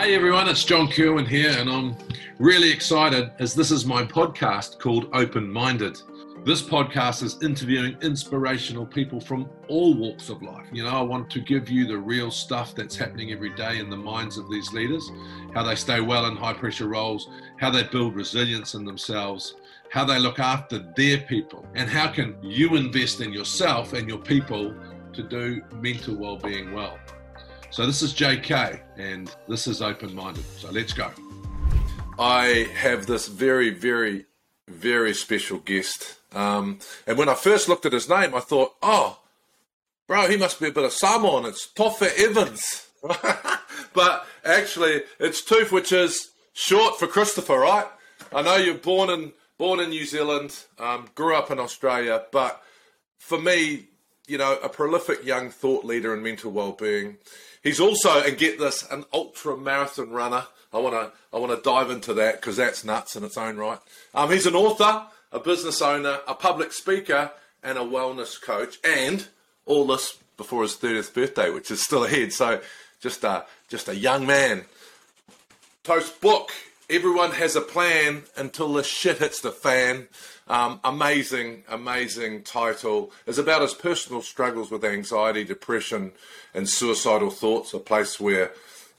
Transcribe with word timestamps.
Hey 0.00 0.14
everyone, 0.14 0.48
it's 0.48 0.64
John 0.64 0.88
Kirwan 0.88 1.26
here, 1.26 1.50
and 1.58 1.68
I'm 1.68 1.94
really 2.38 2.70
excited 2.70 3.32
as 3.38 3.54
this 3.54 3.70
is 3.70 3.84
my 3.84 4.02
podcast 4.02 4.78
called 4.78 5.10
Open 5.12 5.52
Minded. 5.52 6.00
This 6.42 6.62
podcast 6.62 7.22
is 7.22 7.36
interviewing 7.42 7.98
inspirational 8.00 8.86
people 8.86 9.20
from 9.20 9.50
all 9.68 9.92
walks 9.92 10.30
of 10.30 10.40
life. 10.40 10.66
You 10.72 10.84
know, 10.84 10.88
I 10.88 11.02
want 11.02 11.28
to 11.32 11.40
give 11.40 11.68
you 11.68 11.86
the 11.86 11.98
real 11.98 12.30
stuff 12.30 12.74
that's 12.74 12.96
happening 12.96 13.30
every 13.30 13.50
day 13.50 13.78
in 13.78 13.90
the 13.90 13.96
minds 13.96 14.38
of 14.38 14.50
these 14.50 14.72
leaders, 14.72 15.06
how 15.52 15.64
they 15.64 15.74
stay 15.74 16.00
well 16.00 16.24
in 16.24 16.34
high 16.34 16.54
pressure 16.54 16.88
roles, 16.88 17.28
how 17.58 17.68
they 17.70 17.82
build 17.82 18.16
resilience 18.16 18.72
in 18.72 18.86
themselves, 18.86 19.56
how 19.90 20.06
they 20.06 20.18
look 20.18 20.38
after 20.38 20.78
their 20.96 21.18
people, 21.18 21.66
and 21.74 21.90
how 21.90 22.10
can 22.10 22.38
you 22.42 22.74
invest 22.76 23.20
in 23.20 23.34
yourself 23.34 23.92
and 23.92 24.08
your 24.08 24.18
people 24.18 24.74
to 25.12 25.22
do 25.22 25.60
mental 25.74 26.16
well-being 26.16 26.72
well. 26.72 26.98
So 27.72 27.86
this 27.86 28.02
is 28.02 28.12
JK 28.12 28.80
and 28.96 29.32
this 29.46 29.68
is 29.68 29.80
open 29.80 30.12
minded. 30.14 30.44
So 30.58 30.70
let's 30.70 30.92
go. 30.92 31.10
I 32.18 32.68
have 32.74 33.06
this 33.06 33.28
very, 33.28 33.70
very, 33.70 34.26
very 34.66 35.14
special 35.14 35.58
guest. 35.58 36.16
Um, 36.32 36.80
and 37.06 37.16
when 37.16 37.28
I 37.28 37.34
first 37.34 37.68
looked 37.68 37.86
at 37.86 37.92
his 37.92 38.08
name, 38.08 38.34
I 38.34 38.40
thought, 38.40 38.74
oh, 38.82 39.20
bro, 40.08 40.28
he 40.28 40.36
must 40.36 40.58
be 40.58 40.66
a 40.66 40.72
bit 40.72 40.84
of 40.84 40.92
Samoan. 40.92 41.46
It's 41.46 41.68
Tofa 41.68 42.10
Evans. 42.18 42.88
but 43.94 44.26
actually, 44.44 45.02
it's 45.20 45.40
Toph, 45.40 45.70
which 45.70 45.92
is 45.92 46.32
short 46.52 46.98
for 46.98 47.06
Christopher, 47.06 47.58
right? 47.58 47.86
I 48.32 48.42
know 48.42 48.56
you're 48.56 48.74
born 48.74 49.10
in 49.10 49.32
born 49.58 49.78
in 49.78 49.90
New 49.90 50.06
Zealand, 50.06 50.58
um, 50.78 51.08
grew 51.14 51.36
up 51.36 51.50
in 51.50 51.58
Australia, 51.60 52.24
but 52.32 52.62
for 53.18 53.38
me, 53.38 53.88
you 54.26 54.38
know, 54.38 54.58
a 54.62 54.68
prolific 54.68 55.24
young 55.24 55.50
thought 55.50 55.84
leader 55.84 56.14
in 56.14 56.22
mental 56.22 56.50
well-being. 56.50 57.18
He's 57.62 57.80
also, 57.80 58.22
and 58.22 58.38
get 58.38 58.58
this, 58.58 58.86
an 58.90 59.04
ultra 59.12 59.56
marathon 59.56 60.10
runner. 60.10 60.44
I 60.72 60.78
want 60.78 60.94
to, 60.94 61.12
I 61.34 61.38
want 61.38 61.52
to 61.56 61.62
dive 61.62 61.90
into 61.90 62.14
that 62.14 62.36
because 62.36 62.56
that's 62.56 62.84
nuts 62.84 63.16
in 63.16 63.24
its 63.24 63.36
own 63.36 63.56
right. 63.56 63.78
Um, 64.14 64.30
he's 64.30 64.46
an 64.46 64.54
author, 64.54 65.06
a 65.32 65.40
business 65.40 65.82
owner, 65.82 66.20
a 66.26 66.34
public 66.34 66.72
speaker, 66.72 67.32
and 67.62 67.76
a 67.76 67.82
wellness 67.82 68.40
coach, 68.40 68.78
and 68.84 69.28
all 69.66 69.86
this 69.86 70.16
before 70.36 70.62
his 70.62 70.76
30th 70.76 71.12
birthday, 71.12 71.50
which 71.50 71.70
is 71.70 71.84
still 71.84 72.04
ahead. 72.04 72.32
So, 72.32 72.60
just 73.00 73.24
a, 73.24 73.44
just 73.68 73.88
a 73.88 73.96
young 73.96 74.26
man. 74.26 74.64
Toast 75.84 76.20
book. 76.20 76.50
Everyone 76.88 77.32
has 77.32 77.56
a 77.56 77.60
plan 77.60 78.22
until 78.36 78.72
the 78.72 78.82
shit 78.82 79.18
hits 79.18 79.40
the 79.40 79.52
fan. 79.52 80.08
Um, 80.50 80.80
amazing, 80.82 81.62
amazing 81.68 82.42
title. 82.42 83.12
It's 83.24 83.38
about 83.38 83.62
his 83.62 83.72
personal 83.72 84.20
struggles 84.20 84.68
with 84.68 84.84
anxiety, 84.84 85.44
depression, 85.44 86.10
and 86.52 86.68
suicidal 86.68 87.30
thoughts, 87.30 87.72
a 87.72 87.78
place 87.78 88.18
where 88.18 88.50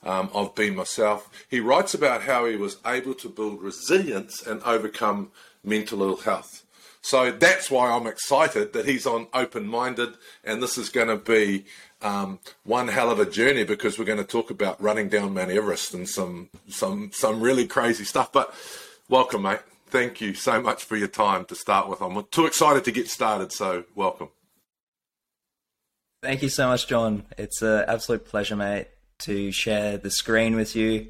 um, 0.02 0.30
I've 0.34 0.56
been 0.56 0.78
myself. 0.78 1.30
He 1.50 1.60
writes 1.60 1.94
about 1.94 2.22
how 2.22 2.46
he 2.46 2.56
was 2.56 2.78
able 2.86 3.14
to 3.16 3.28
build 3.28 3.62
resilience 3.62 4.42
and 4.42 4.64
overcome 4.64 5.32
mental 5.62 6.02
ill 6.04 6.16
health. 6.16 6.64
So 7.02 7.32
that's 7.32 7.70
why 7.70 7.92
I'm 7.92 8.08
excited 8.08 8.72
that 8.72 8.86
he's 8.86 9.06
on 9.06 9.28
open 9.34 9.68
minded, 9.68 10.14
and 10.46 10.64
this 10.64 10.78
is 10.78 10.88
going 10.88 11.10
to 11.10 11.18
be 11.18 11.66
um, 12.02 12.40
one 12.64 12.88
hell 12.88 13.12
of 13.12 13.20
a 13.20 13.30
journey 13.30 13.66
because 13.66 14.00
we're 14.00 14.06
going 14.06 14.20
to 14.20 14.24
talk 14.24 14.52
about 14.52 14.82
running 14.82 15.10
down 15.10 15.34
Mount 15.34 15.52
Everest 15.52 15.94
and 15.94 16.08
some 16.08 16.48
some 16.70 17.12
some 17.12 17.42
really 17.42 17.68
crazy 17.68 18.06
stuff. 18.06 18.32
But 18.32 18.56
welcome, 19.10 19.42
mate 19.42 19.60
thank 19.92 20.22
you 20.22 20.34
so 20.34 20.62
much 20.62 20.84
for 20.84 20.98
your 20.98 21.08
time 21.08 21.46
to 21.46 21.56
start 21.56 21.90
with. 21.90 22.02
I'm 22.02 22.24
too 22.32 22.46
excited 22.46 22.84
to 22.86 22.92
get 22.92 23.10
started, 23.10 23.52
so 23.52 23.84
welcome. 23.94 24.30
Thank 26.24 26.42
you 26.42 26.50
so 26.50 26.68
much, 26.68 26.88
John. 26.88 27.26
It's 27.38 27.62
an 27.62 27.86
absolute 27.88 28.26
pleasure, 28.26 28.56
mate, 28.56 28.88
to 29.20 29.52
share 29.52 29.98
the 29.98 30.12
screen 30.12 30.56
with 30.56 30.76
you. 30.76 31.08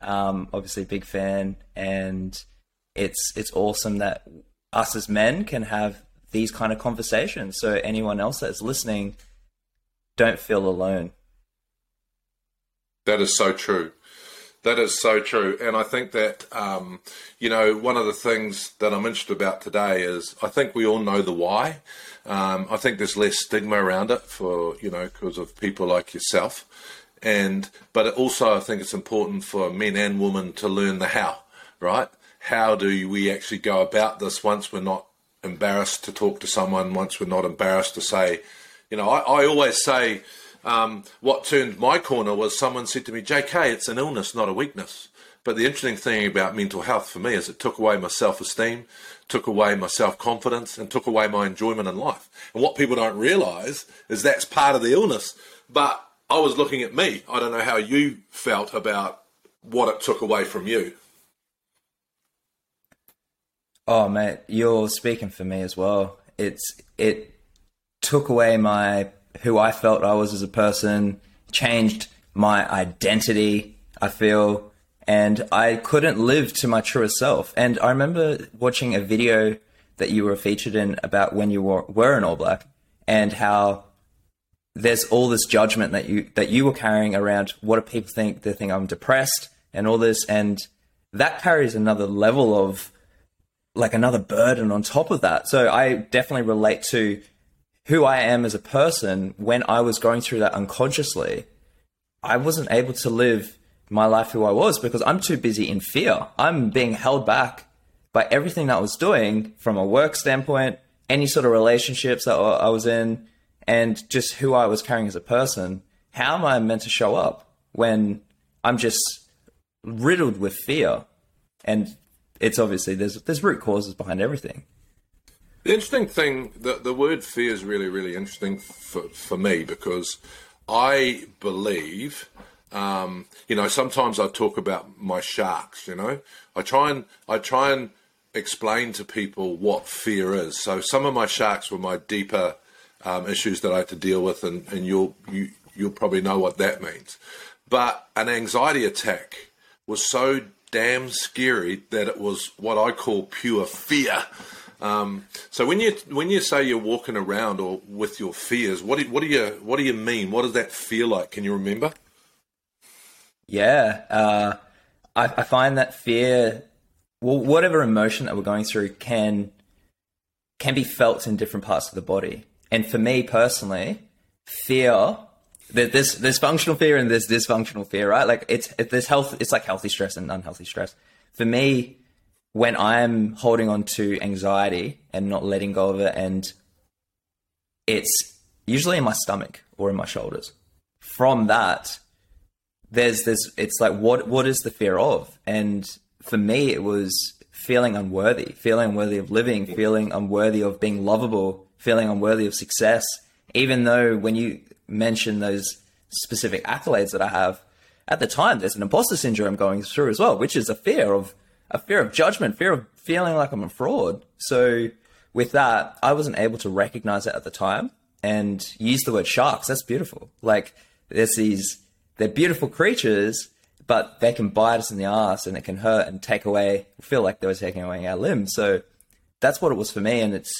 Um, 0.00 0.48
obviously, 0.52 0.84
big 0.84 1.04
fan, 1.04 1.56
and 1.76 2.42
it's 2.94 3.32
it's 3.36 3.52
awesome 3.54 3.98
that 3.98 4.26
us 4.72 4.96
as 4.96 5.08
men 5.08 5.44
can 5.44 5.62
have 5.62 6.02
these 6.32 6.50
kind 6.50 6.72
of 6.72 6.78
conversations. 6.78 7.58
So 7.58 7.80
anyone 7.84 8.20
else 8.20 8.40
that's 8.40 8.60
listening, 8.60 9.16
don't 10.16 10.38
feel 10.38 10.66
alone. 10.66 11.12
That 13.06 13.20
is 13.20 13.36
so 13.36 13.52
true. 13.52 13.92
That 14.64 14.78
is 14.78 15.00
so 15.00 15.20
true. 15.20 15.58
And 15.60 15.76
I 15.76 15.82
think 15.82 16.12
that, 16.12 16.46
um, 16.50 17.00
you 17.38 17.50
know, 17.50 17.76
one 17.76 17.98
of 17.98 18.06
the 18.06 18.14
things 18.14 18.72
that 18.78 18.94
I'm 18.94 19.04
interested 19.04 19.36
about 19.36 19.60
today 19.60 20.02
is 20.02 20.34
I 20.42 20.48
think 20.48 20.74
we 20.74 20.86
all 20.86 21.00
know 21.00 21.20
the 21.20 21.34
why. 21.34 21.80
Um, 22.24 22.66
I 22.70 22.78
think 22.78 22.96
there's 22.96 23.16
less 23.16 23.38
stigma 23.44 23.76
around 23.76 24.10
it 24.10 24.22
for, 24.22 24.76
you 24.80 24.90
know, 24.90 25.04
because 25.04 25.36
of 25.36 25.54
people 25.60 25.86
like 25.86 26.14
yourself. 26.14 26.64
And, 27.22 27.68
but 27.92 28.14
also 28.14 28.56
I 28.56 28.60
think 28.60 28.80
it's 28.80 28.94
important 28.94 29.44
for 29.44 29.70
men 29.70 29.96
and 29.96 30.18
women 30.18 30.54
to 30.54 30.68
learn 30.68 30.98
the 30.98 31.08
how, 31.08 31.40
right? 31.78 32.08
How 32.38 32.74
do 32.74 33.08
we 33.08 33.30
actually 33.30 33.58
go 33.58 33.82
about 33.82 34.18
this 34.18 34.42
once 34.42 34.72
we're 34.72 34.80
not 34.80 35.06
embarrassed 35.42 36.04
to 36.04 36.12
talk 36.12 36.40
to 36.40 36.46
someone, 36.46 36.94
once 36.94 37.20
we're 37.20 37.26
not 37.26 37.44
embarrassed 37.44 37.94
to 37.94 38.00
say, 38.00 38.40
you 38.90 38.96
know, 38.96 39.10
I, 39.10 39.42
I 39.42 39.46
always 39.46 39.84
say, 39.84 40.22
um, 40.64 41.04
what 41.20 41.44
turned 41.44 41.78
my 41.78 41.98
corner 41.98 42.34
was 42.34 42.58
someone 42.58 42.86
said 42.86 43.06
to 43.06 43.12
me, 43.12 43.22
JK, 43.22 43.72
it's 43.72 43.88
an 43.88 43.98
illness, 43.98 44.34
not 44.34 44.48
a 44.48 44.52
weakness. 44.52 45.08
But 45.44 45.56
the 45.56 45.66
interesting 45.66 45.96
thing 45.96 46.26
about 46.26 46.56
mental 46.56 46.82
health 46.82 47.10
for 47.10 47.18
me 47.18 47.34
is 47.34 47.50
it 47.50 47.60
took 47.60 47.78
away 47.78 47.98
my 47.98 48.08
self 48.08 48.40
esteem, 48.40 48.86
took 49.28 49.46
away 49.46 49.74
my 49.74 49.88
self 49.88 50.16
confidence, 50.16 50.78
and 50.78 50.90
took 50.90 51.06
away 51.06 51.28
my 51.28 51.46
enjoyment 51.46 51.86
in 51.86 51.98
life. 51.98 52.30
And 52.54 52.62
what 52.62 52.76
people 52.76 52.96
don't 52.96 53.18
realize 53.18 53.84
is 54.08 54.22
that's 54.22 54.46
part 54.46 54.74
of 54.74 54.82
the 54.82 54.92
illness. 54.92 55.36
But 55.68 56.02
I 56.30 56.38
was 56.38 56.56
looking 56.56 56.82
at 56.82 56.94
me. 56.94 57.22
I 57.28 57.40
don't 57.40 57.52
know 57.52 57.60
how 57.60 57.76
you 57.76 58.18
felt 58.30 58.72
about 58.72 59.22
what 59.60 59.94
it 59.94 60.00
took 60.00 60.22
away 60.22 60.44
from 60.44 60.66
you. 60.66 60.94
Oh, 63.86 64.08
mate, 64.08 64.40
you're 64.48 64.88
speaking 64.88 65.28
for 65.28 65.44
me 65.44 65.60
as 65.60 65.76
well. 65.76 66.18
It's 66.38 66.80
it 66.96 67.34
took 68.00 68.30
away 68.30 68.56
my 68.56 69.10
who 69.42 69.58
I 69.58 69.72
felt 69.72 70.04
I 70.04 70.14
was 70.14 70.32
as 70.32 70.42
a 70.42 70.48
person, 70.48 71.20
changed 71.52 72.08
my 72.34 72.70
identity, 72.70 73.76
I 74.00 74.08
feel, 74.08 74.72
and 75.06 75.46
I 75.52 75.76
couldn't 75.76 76.18
live 76.18 76.52
to 76.54 76.68
my 76.68 76.80
truest 76.80 77.16
self. 77.16 77.52
And 77.56 77.78
I 77.80 77.90
remember 77.90 78.48
watching 78.58 78.94
a 78.94 79.00
video 79.00 79.56
that 79.96 80.10
you 80.10 80.24
were 80.24 80.36
featured 80.36 80.74
in 80.74 80.96
about 81.02 81.34
when 81.34 81.50
you 81.50 81.62
were, 81.62 81.82
were 81.82 82.16
an 82.16 82.24
All 82.24 82.36
Black 82.36 82.66
and 83.06 83.32
how 83.32 83.84
there's 84.74 85.04
all 85.04 85.28
this 85.28 85.46
judgment 85.46 85.92
that 85.92 86.08
you 86.08 86.28
that 86.34 86.48
you 86.48 86.64
were 86.64 86.72
carrying 86.72 87.14
around 87.14 87.52
what 87.60 87.76
do 87.76 87.82
people 87.82 88.10
think 88.12 88.42
they 88.42 88.52
think 88.52 88.72
I'm 88.72 88.86
depressed 88.86 89.48
and 89.72 89.86
all 89.86 89.98
this 89.98 90.24
and 90.24 90.58
that 91.12 91.40
carries 91.42 91.76
another 91.76 92.06
level 92.06 92.58
of 92.58 92.90
like 93.76 93.94
another 93.94 94.18
burden 94.18 94.70
on 94.70 94.82
top 94.82 95.10
of 95.10 95.20
that. 95.20 95.48
So 95.48 95.70
I 95.70 95.94
definitely 95.94 96.42
relate 96.42 96.82
to 96.90 97.22
who 97.86 98.04
I 98.04 98.20
am 98.20 98.44
as 98.44 98.54
a 98.54 98.58
person 98.58 99.34
when 99.36 99.62
I 99.68 99.80
was 99.80 99.98
going 99.98 100.20
through 100.20 100.40
that 100.40 100.54
unconsciously, 100.54 101.44
I 102.22 102.36
wasn't 102.38 102.70
able 102.70 102.94
to 102.94 103.10
live 103.10 103.58
my 103.90 104.06
life 104.06 104.30
who 104.30 104.44
I 104.44 104.50
was 104.50 104.78
because 104.78 105.02
I'm 105.06 105.20
too 105.20 105.36
busy 105.36 105.68
in 105.68 105.80
fear. 105.80 106.26
I'm 106.38 106.70
being 106.70 106.92
held 106.92 107.26
back 107.26 107.66
by 108.12 108.26
everything 108.30 108.68
that 108.68 108.76
I 108.76 108.80
was 108.80 108.96
doing 108.96 109.52
from 109.58 109.76
a 109.76 109.84
work 109.84 110.16
standpoint, 110.16 110.78
any 111.10 111.26
sort 111.26 111.44
of 111.44 111.52
relationships 111.52 112.24
that 112.24 112.34
I 112.36 112.68
was 112.70 112.86
in, 112.86 113.26
and 113.66 114.08
just 114.08 114.34
who 114.34 114.54
I 114.54 114.66
was 114.66 114.80
carrying 114.80 115.06
as 115.06 115.16
a 115.16 115.20
person. 115.20 115.82
How 116.12 116.36
am 116.36 116.44
I 116.44 116.58
meant 116.60 116.82
to 116.82 116.88
show 116.88 117.16
up 117.16 117.50
when 117.72 118.22
I'm 118.62 118.78
just 118.78 119.02
riddled 119.82 120.38
with 120.38 120.54
fear? 120.54 121.04
And 121.64 121.96
it's 122.40 122.58
obviously 122.58 122.94
there's 122.94 123.20
there's 123.22 123.42
root 123.42 123.60
causes 123.60 123.94
behind 123.94 124.20
everything. 124.20 124.64
The 125.64 125.72
interesting 125.72 126.06
thing, 126.06 126.52
the, 126.60 126.74
the 126.74 126.92
word 126.92 127.24
fear 127.24 127.50
is 127.50 127.64
really, 127.64 127.88
really 127.88 128.14
interesting 128.14 128.58
for, 128.58 129.08
for 129.08 129.38
me 129.38 129.64
because 129.64 130.18
I 130.68 131.24
believe, 131.40 132.28
um, 132.70 133.24
you 133.48 133.56
know, 133.56 133.68
sometimes 133.68 134.20
I 134.20 134.28
talk 134.28 134.58
about 134.58 135.00
my 135.00 135.22
sharks, 135.22 135.88
you 135.88 135.94
know, 135.94 136.20
I 136.54 136.60
try 136.60 136.90
and, 136.90 137.06
I 137.26 137.38
try 137.38 137.72
and 137.72 137.88
explain 138.34 138.92
to 138.92 139.06
people 139.06 139.56
what 139.56 139.88
fear 139.88 140.34
is. 140.34 140.62
So 140.62 140.80
some 140.80 141.06
of 141.06 141.14
my 141.14 141.24
sharks 141.24 141.70
were 141.70 141.78
my 141.78 141.96
deeper 141.96 142.56
um, 143.02 143.26
issues 143.26 143.62
that 143.62 143.72
I 143.72 143.78
had 143.78 143.88
to 143.88 143.96
deal 143.96 144.22
with 144.22 144.44
and, 144.44 144.70
and 144.70 144.84
you'll, 144.84 145.16
you, 145.32 145.48
you'll 145.74 145.92
probably 145.92 146.20
know 146.20 146.38
what 146.38 146.58
that 146.58 146.82
means. 146.82 147.16
But 147.70 148.06
an 148.14 148.28
anxiety 148.28 148.84
attack 148.84 149.34
was 149.86 150.06
so 150.10 150.42
damn 150.70 151.08
scary 151.08 151.84
that 151.88 152.06
it 152.06 152.20
was 152.20 152.50
what 152.58 152.76
I 152.76 152.92
call 152.92 153.22
pure 153.22 153.64
fear. 153.64 154.26
Um, 154.84 155.24
so 155.50 155.64
when 155.64 155.80
you 155.80 155.92
when 156.10 156.28
you 156.28 156.40
say 156.40 156.62
you're 156.62 156.76
walking 156.76 157.16
around 157.16 157.58
or 157.58 157.80
with 157.88 158.20
your 158.20 158.34
fears, 158.34 158.82
what 158.82 158.98
do, 158.98 159.08
what 159.08 159.20
do 159.20 159.26
you 159.26 159.58
what 159.62 159.78
do 159.78 159.82
you 159.82 159.94
mean? 159.94 160.30
What 160.30 160.42
does 160.42 160.52
that 160.52 160.70
feel 160.70 161.08
like? 161.08 161.30
Can 161.30 161.42
you 161.42 161.54
remember? 161.54 161.94
Yeah, 163.46 164.02
uh, 164.10 164.56
I, 165.16 165.24
I 165.24 165.42
find 165.42 165.78
that 165.78 165.94
fear, 165.94 166.64
well, 167.22 167.38
whatever 167.38 167.82
emotion 167.82 168.26
that 168.26 168.36
we're 168.36 168.42
going 168.42 168.64
through, 168.64 168.90
can 168.96 169.52
can 170.58 170.74
be 170.74 170.84
felt 170.84 171.26
in 171.26 171.36
different 171.36 171.64
parts 171.64 171.88
of 171.88 171.94
the 171.94 172.02
body. 172.02 172.44
And 172.70 172.84
for 172.86 172.98
me 172.98 173.22
personally, 173.22 174.00
fear, 174.44 175.16
there's 175.70 176.16
there's 176.16 176.38
functional 176.38 176.76
fear 176.76 176.98
and 176.98 177.10
there's 177.10 177.26
dysfunctional 177.26 177.86
fear, 177.86 178.10
right? 178.10 178.28
Like 178.28 178.44
it's 178.48 178.74
it, 178.78 178.90
there's 178.90 179.06
health. 179.06 179.34
It's 179.40 179.50
like 179.50 179.64
healthy 179.64 179.88
stress 179.88 180.18
and 180.18 180.30
unhealthy 180.30 180.66
stress. 180.66 180.94
For 181.32 181.46
me, 181.46 181.96
when 182.54 182.76
I'm 182.76 183.34
holding 183.34 183.68
on 183.68 183.82
to 183.82 184.16
anxiety 184.22 185.00
and 185.12 185.28
not 185.28 185.44
letting 185.44 185.72
go 185.72 185.90
of 185.90 186.00
it, 186.00 186.14
and 186.16 186.50
it's 187.86 188.38
usually 188.64 188.96
in 188.96 189.04
my 189.04 189.12
stomach 189.12 189.62
or 189.76 189.90
in 189.90 189.96
my 189.96 190.06
shoulders. 190.06 190.52
From 191.00 191.48
that, 191.48 191.98
there's 192.90 193.24
this. 193.24 193.38
it's 193.56 193.80
like 193.80 193.98
what 193.98 194.28
what 194.28 194.46
is 194.46 194.58
the 194.58 194.70
fear 194.70 194.96
of? 194.96 195.36
And 195.46 195.84
for 196.22 196.38
me, 196.38 196.72
it 196.72 196.82
was 196.82 197.12
feeling 197.50 197.96
unworthy, 197.96 198.52
feeling 198.52 198.90
unworthy 198.90 199.18
of 199.18 199.32
living, 199.32 199.66
feeling 199.66 200.12
unworthy 200.12 200.62
of 200.62 200.80
being 200.80 201.04
lovable, 201.04 201.66
feeling 201.76 202.08
unworthy 202.08 202.46
of 202.46 202.54
success. 202.54 203.04
Even 203.52 203.82
though 203.82 204.16
when 204.16 204.36
you 204.36 204.60
mention 204.86 205.40
those 205.40 205.66
specific 206.08 206.62
accolades 206.64 207.10
that 207.10 207.22
I 207.22 207.28
have, 207.28 207.60
at 208.06 208.20
the 208.20 208.28
time 208.28 208.60
there's 208.60 208.76
an 208.76 208.82
imposter 208.82 209.16
syndrome 209.16 209.56
going 209.56 209.82
through 209.82 210.10
as 210.10 210.20
well, 210.20 210.38
which 210.38 210.54
is 210.54 210.68
a 210.68 210.74
fear 210.76 211.12
of 211.12 211.34
a 211.74 211.78
fear 211.78 212.00
of 212.00 212.12
judgment, 212.12 212.56
fear 212.56 212.72
of 212.72 212.86
feeling 212.94 213.34
like 213.34 213.52
I'm 213.52 213.64
a 213.64 213.68
fraud. 213.68 214.24
So 214.38 214.88
with 215.34 215.52
that, 215.52 215.98
I 216.02 216.12
wasn't 216.12 216.38
able 216.38 216.56
to 216.58 216.70
recognize 216.70 217.26
it 217.26 217.34
at 217.34 217.42
the 217.42 217.50
time 217.50 217.90
and 218.22 218.64
use 218.78 219.02
the 219.02 219.12
word 219.12 219.26
sharks. 219.26 219.66
That's 219.66 219.82
beautiful. 219.82 220.30
Like 220.40 220.74
there's 221.08 221.34
these, 221.34 221.78
they're 222.16 222.28
beautiful 222.28 222.68
creatures, 222.68 223.48
but 223.88 224.20
they 224.20 224.32
can 224.32 224.48
bite 224.48 224.78
us 224.78 224.92
in 224.92 224.98
the 224.98 225.04
ass 225.04 225.46
and 225.46 225.56
it 225.56 225.64
can 225.64 225.78
hurt 225.78 226.06
and 226.06 226.22
take 226.22 226.44
away, 226.44 226.86
feel 227.00 227.22
like 227.22 227.40
they 227.40 227.48
were 227.48 227.54
taking 227.54 227.82
away 227.82 228.06
our 228.06 228.16
limbs. 228.16 228.52
So 228.54 228.82
that's 229.40 229.60
what 229.60 229.72
it 229.72 229.76
was 229.76 229.90
for 229.90 230.00
me. 230.00 230.20
And 230.20 230.32
it's, 230.32 230.52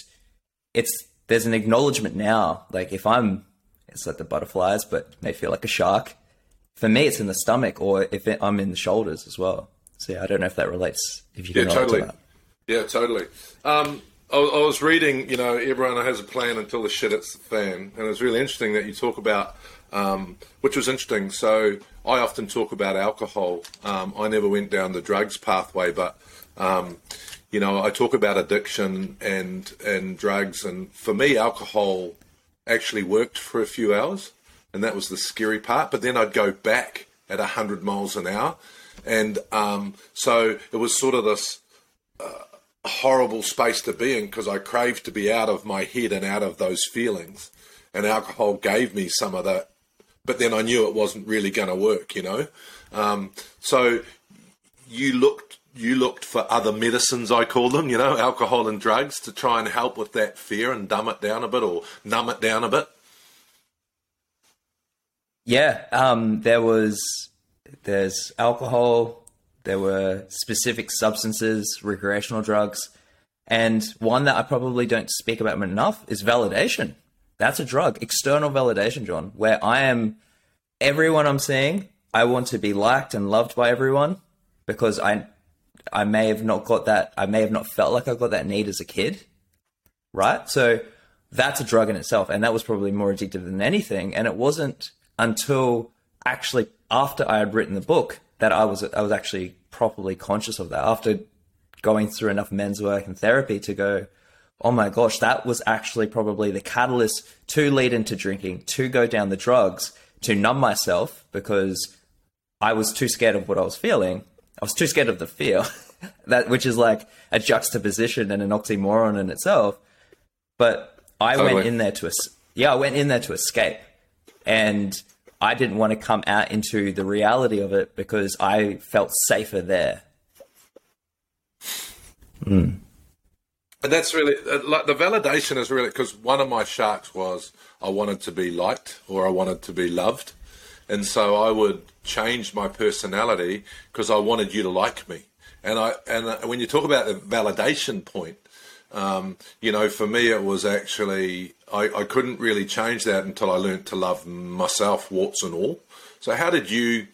it's, 0.74 0.92
there's 1.28 1.46
an 1.46 1.54
acknowledgement 1.54 2.16
now. 2.16 2.66
Like 2.72 2.92
if 2.92 3.06
I'm, 3.06 3.46
it's 3.86 4.04
like 4.04 4.18
the 4.18 4.24
butterflies, 4.24 4.84
but 4.84 5.14
may 5.22 5.32
feel 5.32 5.52
like 5.52 5.64
a 5.64 5.68
shark. 5.68 6.16
For 6.74 6.88
me, 6.88 7.06
it's 7.06 7.20
in 7.20 7.28
the 7.28 7.34
stomach 7.34 7.80
or 7.80 8.08
if 8.10 8.26
it, 8.26 8.40
I'm 8.42 8.58
in 8.58 8.70
the 8.70 8.76
shoulders 8.76 9.28
as 9.28 9.38
well. 9.38 9.70
So 10.04 10.12
yeah, 10.12 10.22
I 10.22 10.26
don't 10.26 10.40
know 10.40 10.46
if 10.46 10.56
that 10.56 10.68
relates. 10.68 11.22
If 11.34 11.48
you 11.48 11.62
yeah, 11.62 11.72
totally. 11.72 12.02
To 12.02 12.14
yeah, 12.66 12.82
totally. 12.82 13.24
Um, 13.64 14.02
I, 14.30 14.36
I, 14.36 14.58
was 14.66 14.82
reading, 14.82 15.30
you 15.30 15.38
know, 15.38 15.56
everyone 15.56 15.96
has 16.04 16.20
a 16.20 16.24
plan 16.24 16.58
until 16.58 16.82
the 16.82 16.90
shit 16.90 17.12
hits 17.12 17.32
the 17.32 17.38
fan, 17.38 17.90
and 17.96 18.06
it's 18.06 18.20
really 18.20 18.38
interesting 18.38 18.74
that 18.74 18.84
you 18.84 18.92
talk 18.92 19.16
about, 19.16 19.56
um, 19.94 20.36
which 20.60 20.76
was 20.76 20.88
interesting. 20.88 21.30
So 21.30 21.78
I 22.04 22.18
often 22.18 22.48
talk 22.48 22.72
about 22.72 22.96
alcohol. 22.96 23.64
Um, 23.82 24.12
I 24.18 24.28
never 24.28 24.46
went 24.46 24.70
down 24.70 24.92
the 24.92 25.00
drugs 25.00 25.38
pathway, 25.38 25.90
but 25.90 26.18
um, 26.58 26.98
you 27.50 27.58
know, 27.58 27.82
I 27.82 27.88
talk 27.88 28.12
about 28.12 28.36
addiction 28.36 29.16
and 29.22 29.72
and 29.86 30.18
drugs, 30.18 30.66
and 30.66 30.92
for 30.92 31.14
me, 31.14 31.38
alcohol 31.38 32.12
actually 32.66 33.04
worked 33.04 33.38
for 33.38 33.62
a 33.62 33.66
few 33.66 33.94
hours, 33.94 34.32
and 34.74 34.84
that 34.84 34.94
was 34.94 35.08
the 35.08 35.16
scary 35.16 35.60
part. 35.60 35.90
But 35.90 36.02
then 36.02 36.18
I'd 36.18 36.34
go 36.34 36.52
back 36.52 37.06
at 37.30 37.40
hundred 37.40 37.82
miles 37.82 38.16
an 38.16 38.26
hour, 38.26 38.56
and 39.04 39.38
um, 39.52 39.94
so 40.12 40.58
it 40.72 40.76
was 40.76 40.98
sort 40.98 41.14
of 41.14 41.24
this. 41.24 41.60
Uh, 42.18 42.44
horrible 42.86 43.42
space 43.42 43.80
to 43.80 43.92
be 43.92 44.18
in 44.18 44.26
because 44.26 44.46
I 44.46 44.58
craved 44.58 45.04
to 45.06 45.10
be 45.10 45.32
out 45.32 45.48
of 45.48 45.64
my 45.64 45.84
head 45.84 46.12
and 46.12 46.24
out 46.24 46.42
of 46.42 46.58
those 46.58 46.84
feelings. 46.84 47.50
And 47.94 48.04
alcohol 48.04 48.54
gave 48.54 48.94
me 48.94 49.08
some 49.08 49.34
of 49.34 49.44
that, 49.44 49.70
but 50.24 50.38
then 50.38 50.52
I 50.52 50.62
knew 50.62 50.86
it 50.86 50.94
wasn't 50.94 51.26
really 51.26 51.50
going 51.50 51.68
to 51.68 51.74
work, 51.74 52.14
you 52.14 52.22
know. 52.22 52.48
Um, 52.92 53.30
so 53.60 54.00
you 54.88 55.14
looked 55.14 55.58
you 55.76 55.96
looked 55.96 56.24
for 56.24 56.46
other 56.50 56.72
medicines, 56.72 57.32
I 57.32 57.44
call 57.44 57.68
them, 57.68 57.88
you 57.88 57.98
know, 57.98 58.16
alcohol 58.16 58.68
and 58.68 58.80
drugs 58.80 59.18
to 59.20 59.32
try 59.32 59.58
and 59.58 59.68
help 59.68 59.98
with 59.98 60.12
that 60.12 60.38
fear 60.38 60.72
and 60.72 60.88
dumb 60.88 61.08
it 61.08 61.20
down 61.20 61.42
a 61.42 61.48
bit 61.48 61.64
or 61.64 61.82
numb 62.04 62.28
it 62.28 62.40
down 62.40 62.62
a 62.62 62.68
bit. 62.68 62.88
Yeah, 65.44 65.84
um, 65.90 66.42
there 66.42 66.62
was 66.62 67.00
there's 67.84 68.32
alcohol, 68.38 69.24
there 69.64 69.78
were 69.78 70.24
specific 70.28 70.90
substances, 70.90 71.80
recreational 71.82 72.42
drugs. 72.42 72.90
And 73.46 73.84
one 73.98 74.24
that 74.24 74.36
I 74.36 74.42
probably 74.42 74.86
don't 74.86 75.10
speak 75.10 75.40
about 75.40 75.60
enough 75.62 76.04
is 76.08 76.22
validation. 76.22 76.94
That's 77.36 77.60
a 77.60 77.64
drug, 77.64 78.02
external 78.02 78.50
validation, 78.50 79.06
John, 79.06 79.32
where 79.34 79.62
I 79.62 79.82
am 79.82 80.16
everyone 80.80 81.26
I'm 81.26 81.38
seeing, 81.38 81.88
I 82.12 82.24
want 82.24 82.46
to 82.48 82.58
be 82.58 82.72
liked 82.72 83.12
and 83.14 83.30
loved 83.30 83.56
by 83.56 83.70
everyone 83.70 84.18
because 84.66 85.00
I 85.00 85.26
I 85.92 86.04
may 86.04 86.28
have 86.28 86.44
not 86.44 86.64
got 86.64 86.86
that 86.86 87.12
I 87.18 87.26
may 87.26 87.40
have 87.40 87.50
not 87.50 87.66
felt 87.66 87.92
like 87.92 88.08
I 88.08 88.14
got 88.14 88.30
that 88.30 88.46
need 88.46 88.68
as 88.68 88.80
a 88.80 88.84
kid. 88.84 89.24
Right? 90.12 90.48
So 90.48 90.80
that's 91.32 91.60
a 91.60 91.64
drug 91.64 91.90
in 91.90 91.96
itself 91.96 92.30
and 92.30 92.44
that 92.44 92.52
was 92.52 92.62
probably 92.62 92.92
more 92.92 93.12
addictive 93.12 93.44
than 93.44 93.60
anything 93.60 94.14
and 94.14 94.28
it 94.28 94.36
wasn't 94.36 94.92
until 95.18 95.90
actually 96.24 96.68
after 96.94 97.28
I 97.28 97.38
had 97.38 97.54
written 97.54 97.74
the 97.74 97.80
book 97.80 98.20
that 98.38 98.52
I 98.52 98.64
was 98.64 98.84
I 98.84 99.02
was 99.02 99.12
actually 99.12 99.56
properly 99.70 100.14
conscious 100.14 100.58
of 100.58 100.68
that 100.68 100.84
after 100.84 101.18
going 101.82 102.08
through 102.08 102.30
enough 102.30 102.52
men's 102.52 102.80
work 102.80 103.06
and 103.06 103.18
therapy 103.18 103.58
to 103.60 103.74
go, 103.74 104.06
oh 104.60 104.70
my 104.70 104.88
gosh, 104.88 105.18
that 105.18 105.44
was 105.44 105.60
actually 105.66 106.06
probably 106.06 106.50
the 106.50 106.60
catalyst 106.60 107.28
to 107.48 107.70
lead 107.70 107.92
into 107.92 108.16
drinking, 108.16 108.62
to 108.62 108.88
go 108.88 109.06
down 109.06 109.28
the 109.28 109.36
drugs, 109.36 109.92
to 110.22 110.34
numb 110.34 110.58
myself 110.58 111.24
because 111.32 111.96
I 112.60 112.72
was 112.72 112.92
too 112.92 113.08
scared 113.08 113.36
of 113.36 113.48
what 113.48 113.58
I 113.58 113.62
was 113.62 113.76
feeling. 113.76 114.22
I 114.62 114.64
was 114.64 114.72
too 114.72 114.86
scared 114.86 115.08
of 115.08 115.18
the 115.18 115.26
fear, 115.26 115.64
that 116.26 116.48
which 116.48 116.64
is 116.64 116.78
like 116.78 117.06
a 117.32 117.40
juxtaposition 117.40 118.30
and 118.30 118.40
an 118.40 118.50
oxymoron 118.50 119.18
in 119.18 119.30
itself. 119.30 119.76
But 120.58 120.98
I 121.20 121.34
totally. 121.34 121.54
went 121.54 121.66
in 121.66 121.78
there 121.78 121.92
to 121.92 122.10
yeah, 122.54 122.72
I 122.72 122.76
went 122.76 122.94
in 122.94 123.08
there 123.08 123.20
to 123.20 123.32
escape, 123.32 123.78
and 124.46 125.02
I 125.40 125.54
didn't 125.54 125.76
want 125.76 125.92
to 125.92 125.96
come 125.96 126.22
out 126.26 126.50
into 126.50 126.92
the 126.92 127.04
reality 127.04 127.60
of 127.60 127.72
it 127.72 127.96
because 127.96 128.36
I 128.40 128.74
felt 128.76 129.12
safer 129.26 129.60
there. 129.60 130.02
Mm. 132.44 132.78
And 133.82 133.92
that's 133.92 134.14
really 134.14 134.34
uh, 134.50 134.60
like 134.66 134.86
the 134.86 134.94
validation 134.94 135.58
is 135.58 135.70
really 135.70 135.88
because 135.88 136.14
one 136.14 136.40
of 136.40 136.48
my 136.48 136.64
sharks 136.64 137.14
was 137.14 137.52
I 137.82 137.90
wanted 137.90 138.20
to 138.22 138.32
be 138.32 138.50
liked 138.50 139.00
or 139.08 139.26
I 139.26 139.30
wanted 139.30 139.60
to 139.62 139.72
be 139.72 139.90
loved, 139.90 140.32
and 140.88 141.04
so 141.04 141.36
I 141.36 141.50
would 141.50 141.82
change 142.02 142.54
my 142.54 142.66
personality 142.66 143.64
because 143.92 144.10
I 144.10 144.16
wanted 144.16 144.54
you 144.54 144.62
to 144.62 144.70
like 144.70 145.06
me. 145.06 145.24
And 145.62 145.78
I 145.78 145.92
and 146.06 146.26
uh, 146.26 146.38
when 146.46 146.60
you 146.60 146.66
talk 146.66 146.84
about 146.84 147.06
the 147.06 147.14
validation 147.14 148.02
point, 148.02 148.38
um, 148.94 149.36
you 149.60 149.72
know, 149.72 149.88
for 149.88 150.06
me, 150.06 150.30
it 150.30 150.44
was 150.44 150.64
actually, 150.64 151.54
I, 151.72 151.90
I, 151.94 152.04
couldn't 152.04 152.38
really 152.38 152.64
change 152.64 153.02
that 153.04 153.24
until 153.24 153.50
I 153.50 153.56
learned 153.56 153.86
to 153.86 153.96
love 153.96 154.24
myself, 154.24 155.10
warts 155.10 155.42
and 155.42 155.52
all. 155.52 155.80
So, 156.20 156.34
how 156.36 156.48
did 156.48 156.70
you, 156.70 157.08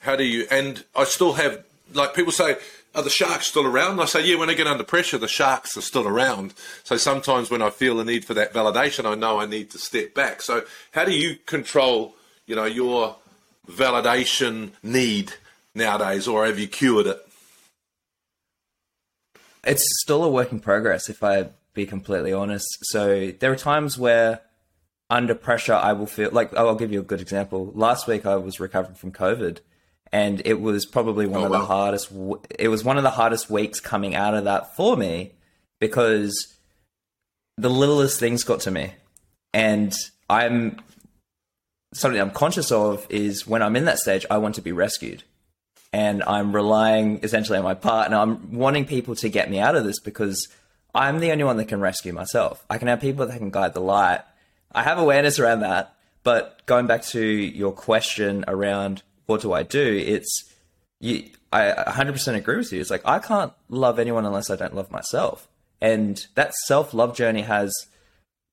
how 0.00 0.14
do 0.14 0.24
you, 0.24 0.46
and 0.50 0.84
I 0.94 1.04
still 1.04 1.32
have, 1.32 1.64
like 1.94 2.14
people 2.14 2.32
say, 2.32 2.56
are 2.94 3.02
the 3.02 3.08
sharks 3.08 3.46
still 3.46 3.66
around? 3.66 3.92
And 3.92 4.02
I 4.02 4.04
say, 4.04 4.26
yeah, 4.26 4.36
when 4.36 4.50
I 4.50 4.54
get 4.54 4.66
under 4.66 4.84
pressure, 4.84 5.16
the 5.16 5.26
sharks 5.26 5.74
are 5.78 5.82
still 5.82 6.06
around. 6.06 6.52
So 6.84 6.98
sometimes 6.98 7.50
when 7.50 7.62
I 7.62 7.70
feel 7.70 7.96
the 7.96 8.04
need 8.04 8.26
for 8.26 8.34
that 8.34 8.52
validation, 8.52 9.10
I 9.10 9.14
know 9.14 9.40
I 9.40 9.46
need 9.46 9.70
to 9.70 9.78
step 9.78 10.12
back. 10.12 10.42
So, 10.42 10.64
how 10.90 11.06
do 11.06 11.12
you 11.12 11.36
control, 11.46 12.14
you 12.46 12.54
know, 12.54 12.66
your 12.66 13.16
validation 13.70 14.72
need 14.82 15.32
nowadays, 15.74 16.28
or 16.28 16.44
have 16.44 16.58
you 16.58 16.68
cured 16.68 17.06
it? 17.06 17.26
It's 19.64 19.84
still 20.00 20.24
a 20.24 20.28
work 20.30 20.52
in 20.52 20.60
progress, 20.60 21.08
if 21.08 21.22
I 21.22 21.50
be 21.74 21.86
completely 21.86 22.32
honest. 22.32 22.66
So 22.82 23.30
there 23.30 23.52
are 23.52 23.56
times 23.56 23.96
where 23.96 24.42
under 25.08 25.34
pressure, 25.34 25.74
I 25.74 25.92
will 25.92 26.06
feel 26.06 26.30
like 26.32 26.54
I'll 26.56 26.74
give 26.74 26.92
you 26.92 27.00
a 27.00 27.04
good 27.04 27.20
example. 27.20 27.70
Last 27.74 28.06
week, 28.06 28.24
I 28.24 28.36
was 28.36 28.58
recovering 28.58 28.94
from 28.94 29.12
COVID, 29.12 29.58
and 30.10 30.40
it 30.44 30.60
was 30.60 30.86
probably 30.86 31.26
one 31.26 31.42
oh, 31.42 31.46
of 31.46 31.50
wow. 31.50 31.58
the 31.58 31.66
hardest. 31.66 32.12
It 32.58 32.68
was 32.68 32.82
one 32.82 32.96
of 32.96 33.02
the 33.02 33.10
hardest 33.10 33.50
weeks 33.50 33.78
coming 33.78 34.14
out 34.14 34.34
of 34.34 34.44
that 34.44 34.74
for 34.74 34.96
me 34.96 35.32
because 35.80 36.54
the 37.58 37.68
littlest 37.68 38.18
things 38.18 38.42
got 38.42 38.60
to 38.60 38.70
me, 38.70 38.92
and 39.52 39.94
I'm 40.30 40.80
something 41.92 42.20
I'm 42.20 42.30
conscious 42.30 42.72
of 42.72 43.06
is 43.10 43.46
when 43.46 43.62
I'm 43.62 43.76
in 43.76 43.84
that 43.84 43.98
stage, 43.98 44.24
I 44.30 44.38
want 44.38 44.54
to 44.54 44.62
be 44.62 44.72
rescued 44.72 45.24
and 45.92 46.22
I'm 46.22 46.54
relying 46.54 47.20
essentially 47.22 47.58
on 47.58 47.64
my 47.64 47.74
partner. 47.74 48.16
I'm 48.16 48.52
wanting 48.52 48.86
people 48.86 49.14
to 49.16 49.28
get 49.28 49.50
me 49.50 49.58
out 49.58 49.76
of 49.76 49.84
this 49.84 50.00
because 50.00 50.48
I'm 50.94 51.20
the 51.20 51.32
only 51.32 51.44
one 51.44 51.56
that 51.58 51.68
can 51.68 51.80
rescue 51.80 52.12
myself. 52.12 52.64
I 52.70 52.78
can 52.78 52.88
have 52.88 53.00
people 53.00 53.26
that 53.26 53.38
can 53.38 53.50
guide 53.50 53.74
the 53.74 53.80
light. 53.80 54.22
I 54.72 54.82
have 54.82 54.98
awareness 54.98 55.38
around 55.38 55.60
that. 55.60 55.94
But 56.24 56.64
going 56.66 56.86
back 56.86 57.02
to 57.06 57.22
your 57.22 57.72
question 57.72 58.44
around 58.48 59.02
what 59.26 59.42
do 59.42 59.52
I 59.52 59.64
do, 59.64 60.02
it's 60.06 60.50
you, 61.00 61.24
I 61.52 61.72
100% 61.88 62.34
agree 62.36 62.56
with 62.56 62.72
you. 62.72 62.80
It's 62.80 62.90
like 62.90 63.02
I 63.04 63.18
can't 63.18 63.52
love 63.68 63.98
anyone 63.98 64.24
unless 64.24 64.48
I 64.48 64.56
don't 64.56 64.74
love 64.74 64.90
myself. 64.90 65.48
And 65.80 66.24
that 66.36 66.54
self 66.66 66.94
love 66.94 67.16
journey 67.16 67.42
has 67.42 67.72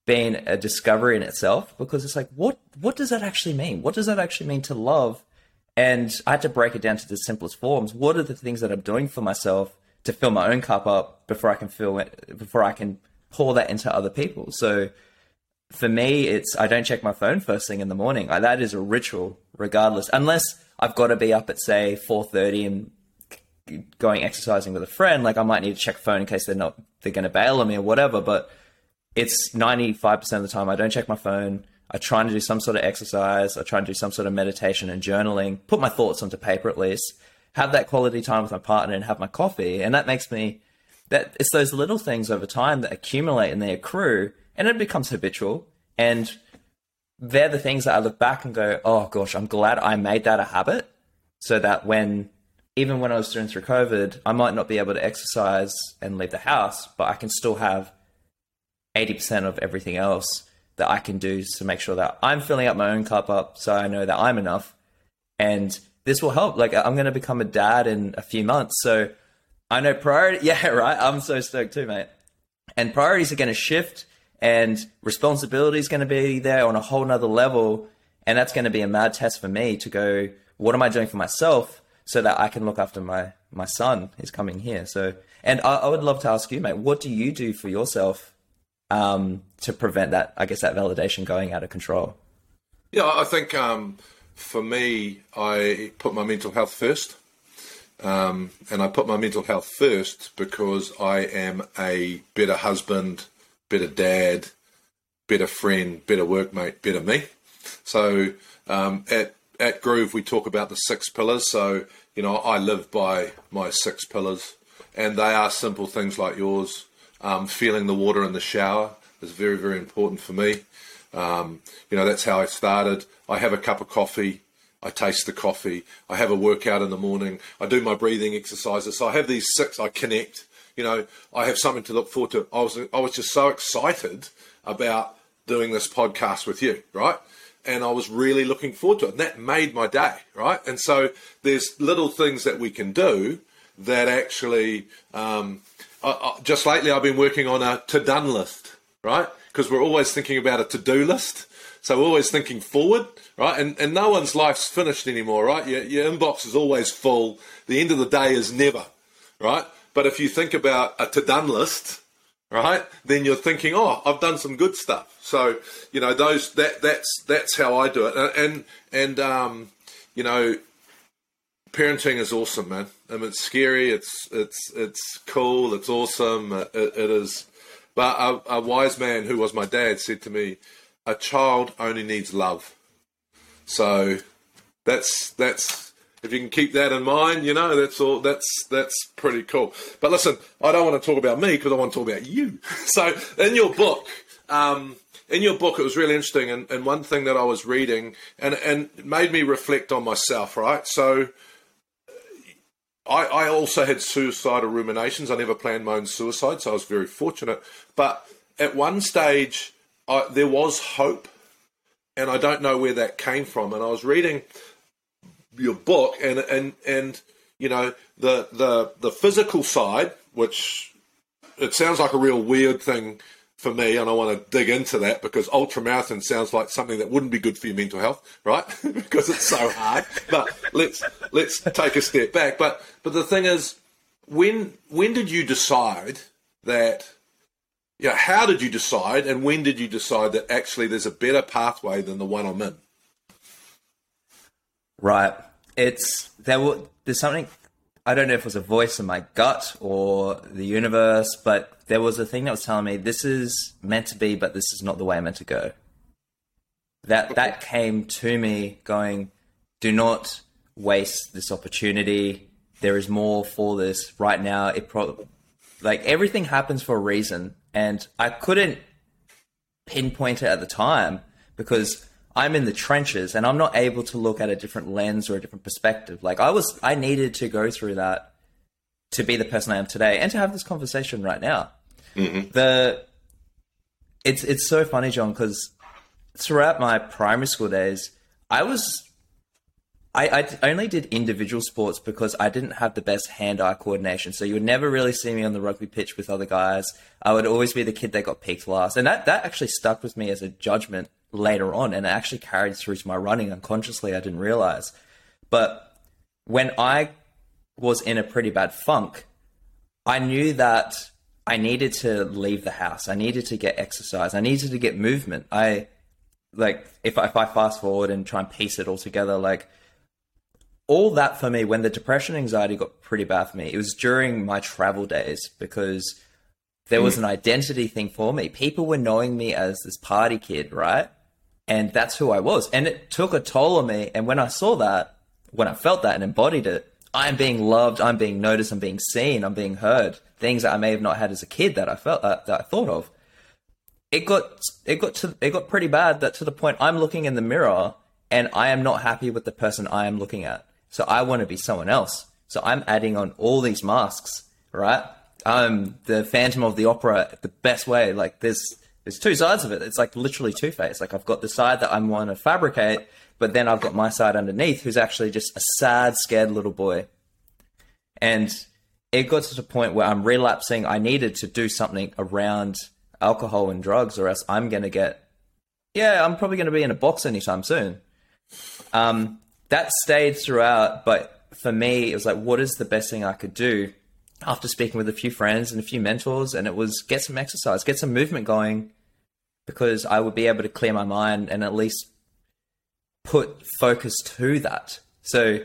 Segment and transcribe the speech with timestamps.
[0.08, 3.84] been a discovery in itself because it's like, what, what does that actually mean?
[3.84, 5.24] What does that actually mean to love
[5.80, 7.94] and I had to break it down to the simplest forms.
[7.94, 11.26] What are the things that I'm doing for myself to fill my own cup up
[11.26, 13.00] before I can fill it, before I can
[13.32, 14.52] pour that into other people?
[14.52, 14.90] So
[15.72, 18.28] for me, it's I don't check my phone first thing in the morning.
[18.28, 20.44] That is a ritual, regardless, unless
[20.80, 22.92] I've got to be up at say four thirty and
[24.00, 25.24] going exercising with a friend.
[25.24, 27.62] Like I might need to check phone in case they're not they're going to bail
[27.62, 28.20] on me or whatever.
[28.20, 28.50] But
[29.16, 31.64] it's ninety five percent of the time I don't check my phone.
[31.92, 33.58] I try to do some sort of exercise.
[33.58, 35.60] I try and do some sort of meditation and journaling.
[35.68, 37.14] Put my thoughts onto paper at least.
[37.54, 40.62] Have that quality time with my partner and have my coffee, and that makes me.
[41.10, 45.10] That it's those little things over time that accumulate and they accrue, and it becomes
[45.10, 45.68] habitual.
[45.98, 46.32] And
[47.18, 50.26] they're the things that I look back and go, "Oh gosh, I'm glad I made
[50.26, 50.88] that a habit."
[51.40, 52.30] So that when
[52.76, 56.18] even when I was doing through COVID, I might not be able to exercise and
[56.18, 57.92] leave the house, but I can still have
[58.96, 60.49] 80% of everything else
[60.80, 63.58] that I can do to make sure that I'm filling up my own cup up
[63.58, 64.76] so I know that I'm enough.
[65.38, 66.58] And this will help.
[66.58, 68.76] Like, I'm going to become a dad in a few months.
[68.82, 69.12] So
[69.70, 70.40] I know priority.
[70.46, 70.98] Yeah, right.
[71.00, 72.08] I'm so stoked too, mate.
[72.76, 74.06] And priorities are going to shift
[74.42, 77.88] and responsibility is going to be there on a whole nother level.
[78.26, 80.90] And that's going to be a mad test for me to go, what am I
[80.90, 84.86] doing for myself so that I can look after my, my son who's coming here?
[84.86, 87.70] So, and I, I would love to ask you, mate, what do you do for
[87.70, 88.34] yourself
[88.90, 92.16] um, to prevent that, I guess, that validation going out of control?
[92.92, 93.98] Yeah, I think um,
[94.36, 97.16] for me, I put my mental health first.
[98.02, 103.26] Um, and I put my mental health first because I am a better husband,
[103.68, 104.48] better dad,
[105.28, 107.26] better friend, better workmate, better me.
[107.84, 108.34] So
[108.68, 111.52] um, at at Groove we talk about the six pillars.
[111.52, 114.56] So you know I live by my six pillars,
[114.96, 116.86] and they are simple things like yours.
[117.22, 120.62] Um, feeling the water in the shower is very, very important for me.
[121.14, 123.06] Um, you know, that's how I started.
[123.28, 124.42] I have a cup of coffee.
[124.82, 125.84] I taste the coffee.
[126.10, 127.40] I have a workout in the morning.
[127.60, 128.98] I do my breathing exercises.
[128.98, 129.80] So I have these six.
[129.80, 130.46] I connect.
[130.78, 132.48] You know, I have something to look forward to.
[132.54, 134.30] I was I was just so excited
[134.64, 137.18] about doing this podcast with you, right?
[137.66, 139.12] And I was really looking forward to it.
[139.12, 140.66] And that made my day, right?
[140.66, 141.10] And so
[141.44, 143.40] there's little things that we can do
[143.78, 145.62] that actually um,
[146.44, 149.28] Just lately I've been working on a to done list, right?
[149.52, 151.48] Because we're always thinking about a to do list.
[151.82, 153.60] So we're always thinking forward, right?
[153.60, 155.68] And, and no one's life's finished anymore, right?
[155.68, 157.40] Your, your inbox is always full.
[157.68, 158.86] The end of the day is never,
[159.40, 159.66] right?
[159.94, 162.02] But if you think about a to done list,
[162.52, 165.18] right, then you're thinking, oh, I've done some good stuff.
[165.22, 165.58] So
[165.92, 168.16] you know those that that's that's how I do it.
[168.16, 169.70] And and, and um,
[170.16, 170.56] you know
[171.72, 172.88] parenting is awesome, man.
[173.10, 173.92] I mean, it's scary.
[173.92, 175.74] It's it's it's cool.
[175.74, 176.54] It's awesome.
[176.54, 177.48] It, it is.
[177.96, 180.58] But a, a, wise man who was my dad said to me,
[181.06, 182.76] "A child only needs love."
[183.66, 184.20] So
[184.86, 188.20] that's that's if you can keep that in mind, you know, that's all.
[188.20, 189.74] That's that's pretty cool.
[190.02, 192.28] But listen, I don't want to talk about me because I want to talk about
[192.28, 192.60] you.
[192.86, 194.08] So in your book.
[194.50, 194.96] Um,
[195.30, 198.16] in your book, it was really interesting, and, and one thing that I was reading,
[198.40, 200.58] and and made me reflect on myself.
[200.58, 201.30] Right, so
[203.08, 205.32] I, I also had suicidal ruminations.
[205.32, 207.62] I never planned my own suicide, so I was very fortunate.
[207.96, 208.26] But
[208.58, 209.74] at one stage,
[210.08, 211.28] I, there was hope,
[212.16, 213.74] and I don't know where that came from.
[213.74, 214.44] And I was reading
[215.58, 217.20] your book, and and and
[217.58, 220.94] you know the the the physical side, which
[221.58, 223.20] it sounds like a real weird thing
[223.60, 227.12] for me, and I want to dig into that because ultramarathon sounds like something that
[227.12, 228.64] wouldn't be good for your mental health, right?
[228.94, 230.06] because it's so hard.
[230.32, 232.58] But let's let's take a step back.
[232.58, 233.76] But but the thing is,
[234.28, 236.22] when when did you decide
[236.64, 237.10] that?
[238.02, 241.42] Yeah, how did you decide, and when did you decide that actually there's a better
[241.42, 242.78] pathway than the one I'm in?
[245.02, 245.34] Right.
[245.76, 246.62] It's there.
[246.62, 247.48] Will, there's something
[248.06, 251.80] I don't know if it was a voice in my gut or the universe, but
[251.88, 254.74] there was a thing that was telling me this is meant to be, but this
[254.74, 255.74] is not the way I'm meant to go.
[257.04, 259.32] That that came to me going,
[259.80, 260.42] do not
[260.76, 262.50] waste this opportunity.
[262.82, 264.68] There is more for this right now.
[264.68, 265.28] It pro-
[265.82, 268.80] like everything happens for a reason, and I couldn't
[269.86, 271.22] pinpoint it at the time
[271.56, 272.09] because
[272.40, 275.36] I'm in the trenches and I'm not able to look at a different lens or
[275.36, 276.24] a different perspective.
[276.24, 278.32] Like I was, I needed to go through that
[279.12, 281.72] to be the person I am today and to have this conversation right now.
[282.16, 282.52] Mm-hmm.
[282.52, 283.06] The
[284.24, 285.72] it's it's so funny, John, because
[286.38, 288.12] throughout my primary school days,
[288.50, 289.04] I was
[290.16, 294.32] I, I only did individual sports because I didn't have the best hand-eye coordination.
[294.32, 296.86] So you would never really see me on the rugby pitch with other guys.
[297.22, 300.02] I would always be the kid that got picked last, and that that actually stuck
[300.04, 303.52] with me as a judgment later on, and it actually carried through to my running
[303.52, 304.16] unconsciously.
[304.16, 304.92] I didn't realize,
[305.50, 305.98] but
[306.46, 307.10] when I
[307.78, 309.26] was in a pretty bad funk,
[310.06, 310.96] I knew that
[311.46, 313.08] I needed to leave the house.
[313.08, 314.34] I needed to get exercise.
[314.34, 315.48] I needed to get movement.
[315.52, 315.88] I
[316.56, 319.68] like if I, if I fast forward and try and piece it all together, like
[320.88, 323.72] all that for me when the depression anxiety got pretty bad for me.
[323.72, 326.20] It was during my travel days because
[326.88, 327.24] there was hmm.
[327.24, 328.50] an identity thing for me.
[328.50, 331.10] People were knowing me as this party kid, right?
[331.70, 332.70] And that's who I was.
[332.72, 334.10] And it took a toll on me.
[334.16, 335.16] And when I saw that,
[335.52, 339.00] when I felt that and embodied it, I'm being loved, I'm being noticed, I'm being
[339.00, 340.20] seen, I'm being heard.
[340.38, 342.62] Things that I may have not had as a kid that I felt uh, that
[342.62, 343.10] I thought of.
[344.12, 347.26] It got it got to it got pretty bad that to the point I'm looking
[347.26, 347.94] in the mirror
[348.32, 350.66] and I am not happy with the person I am looking at.
[350.90, 352.26] So I want to be someone else.
[352.48, 355.04] So I'm adding on all these masks, right?
[355.46, 358.14] I'm the Phantom of the Opera the best way.
[358.14, 359.82] Like there's there's two sides of it.
[359.82, 361.02] It's like literally two faced.
[361.02, 364.10] Like I've got the side that I'm want to fabricate, but then I've got my
[364.10, 367.08] side underneath who's actually just a sad, scared little boy.
[368.22, 368.54] And
[369.12, 370.86] it got to the point where I'm relapsing.
[370.86, 372.76] I needed to do something around
[373.22, 375.30] alcohol and drugs, or else I'm going to get,
[375.94, 378.02] yeah, I'm probably going to be in a box anytime soon.
[378.94, 379.40] Um,
[379.70, 383.34] that stayed throughout, but for me, it was like, what is the best thing I
[383.34, 383.94] could do?
[384.46, 387.38] After speaking with a few friends and a few mentors, and it was get some
[387.38, 388.92] exercise, get some movement going,
[389.66, 392.08] because I would be able to clear my mind and at least
[393.24, 395.00] put focus to that.
[395.22, 395.60] So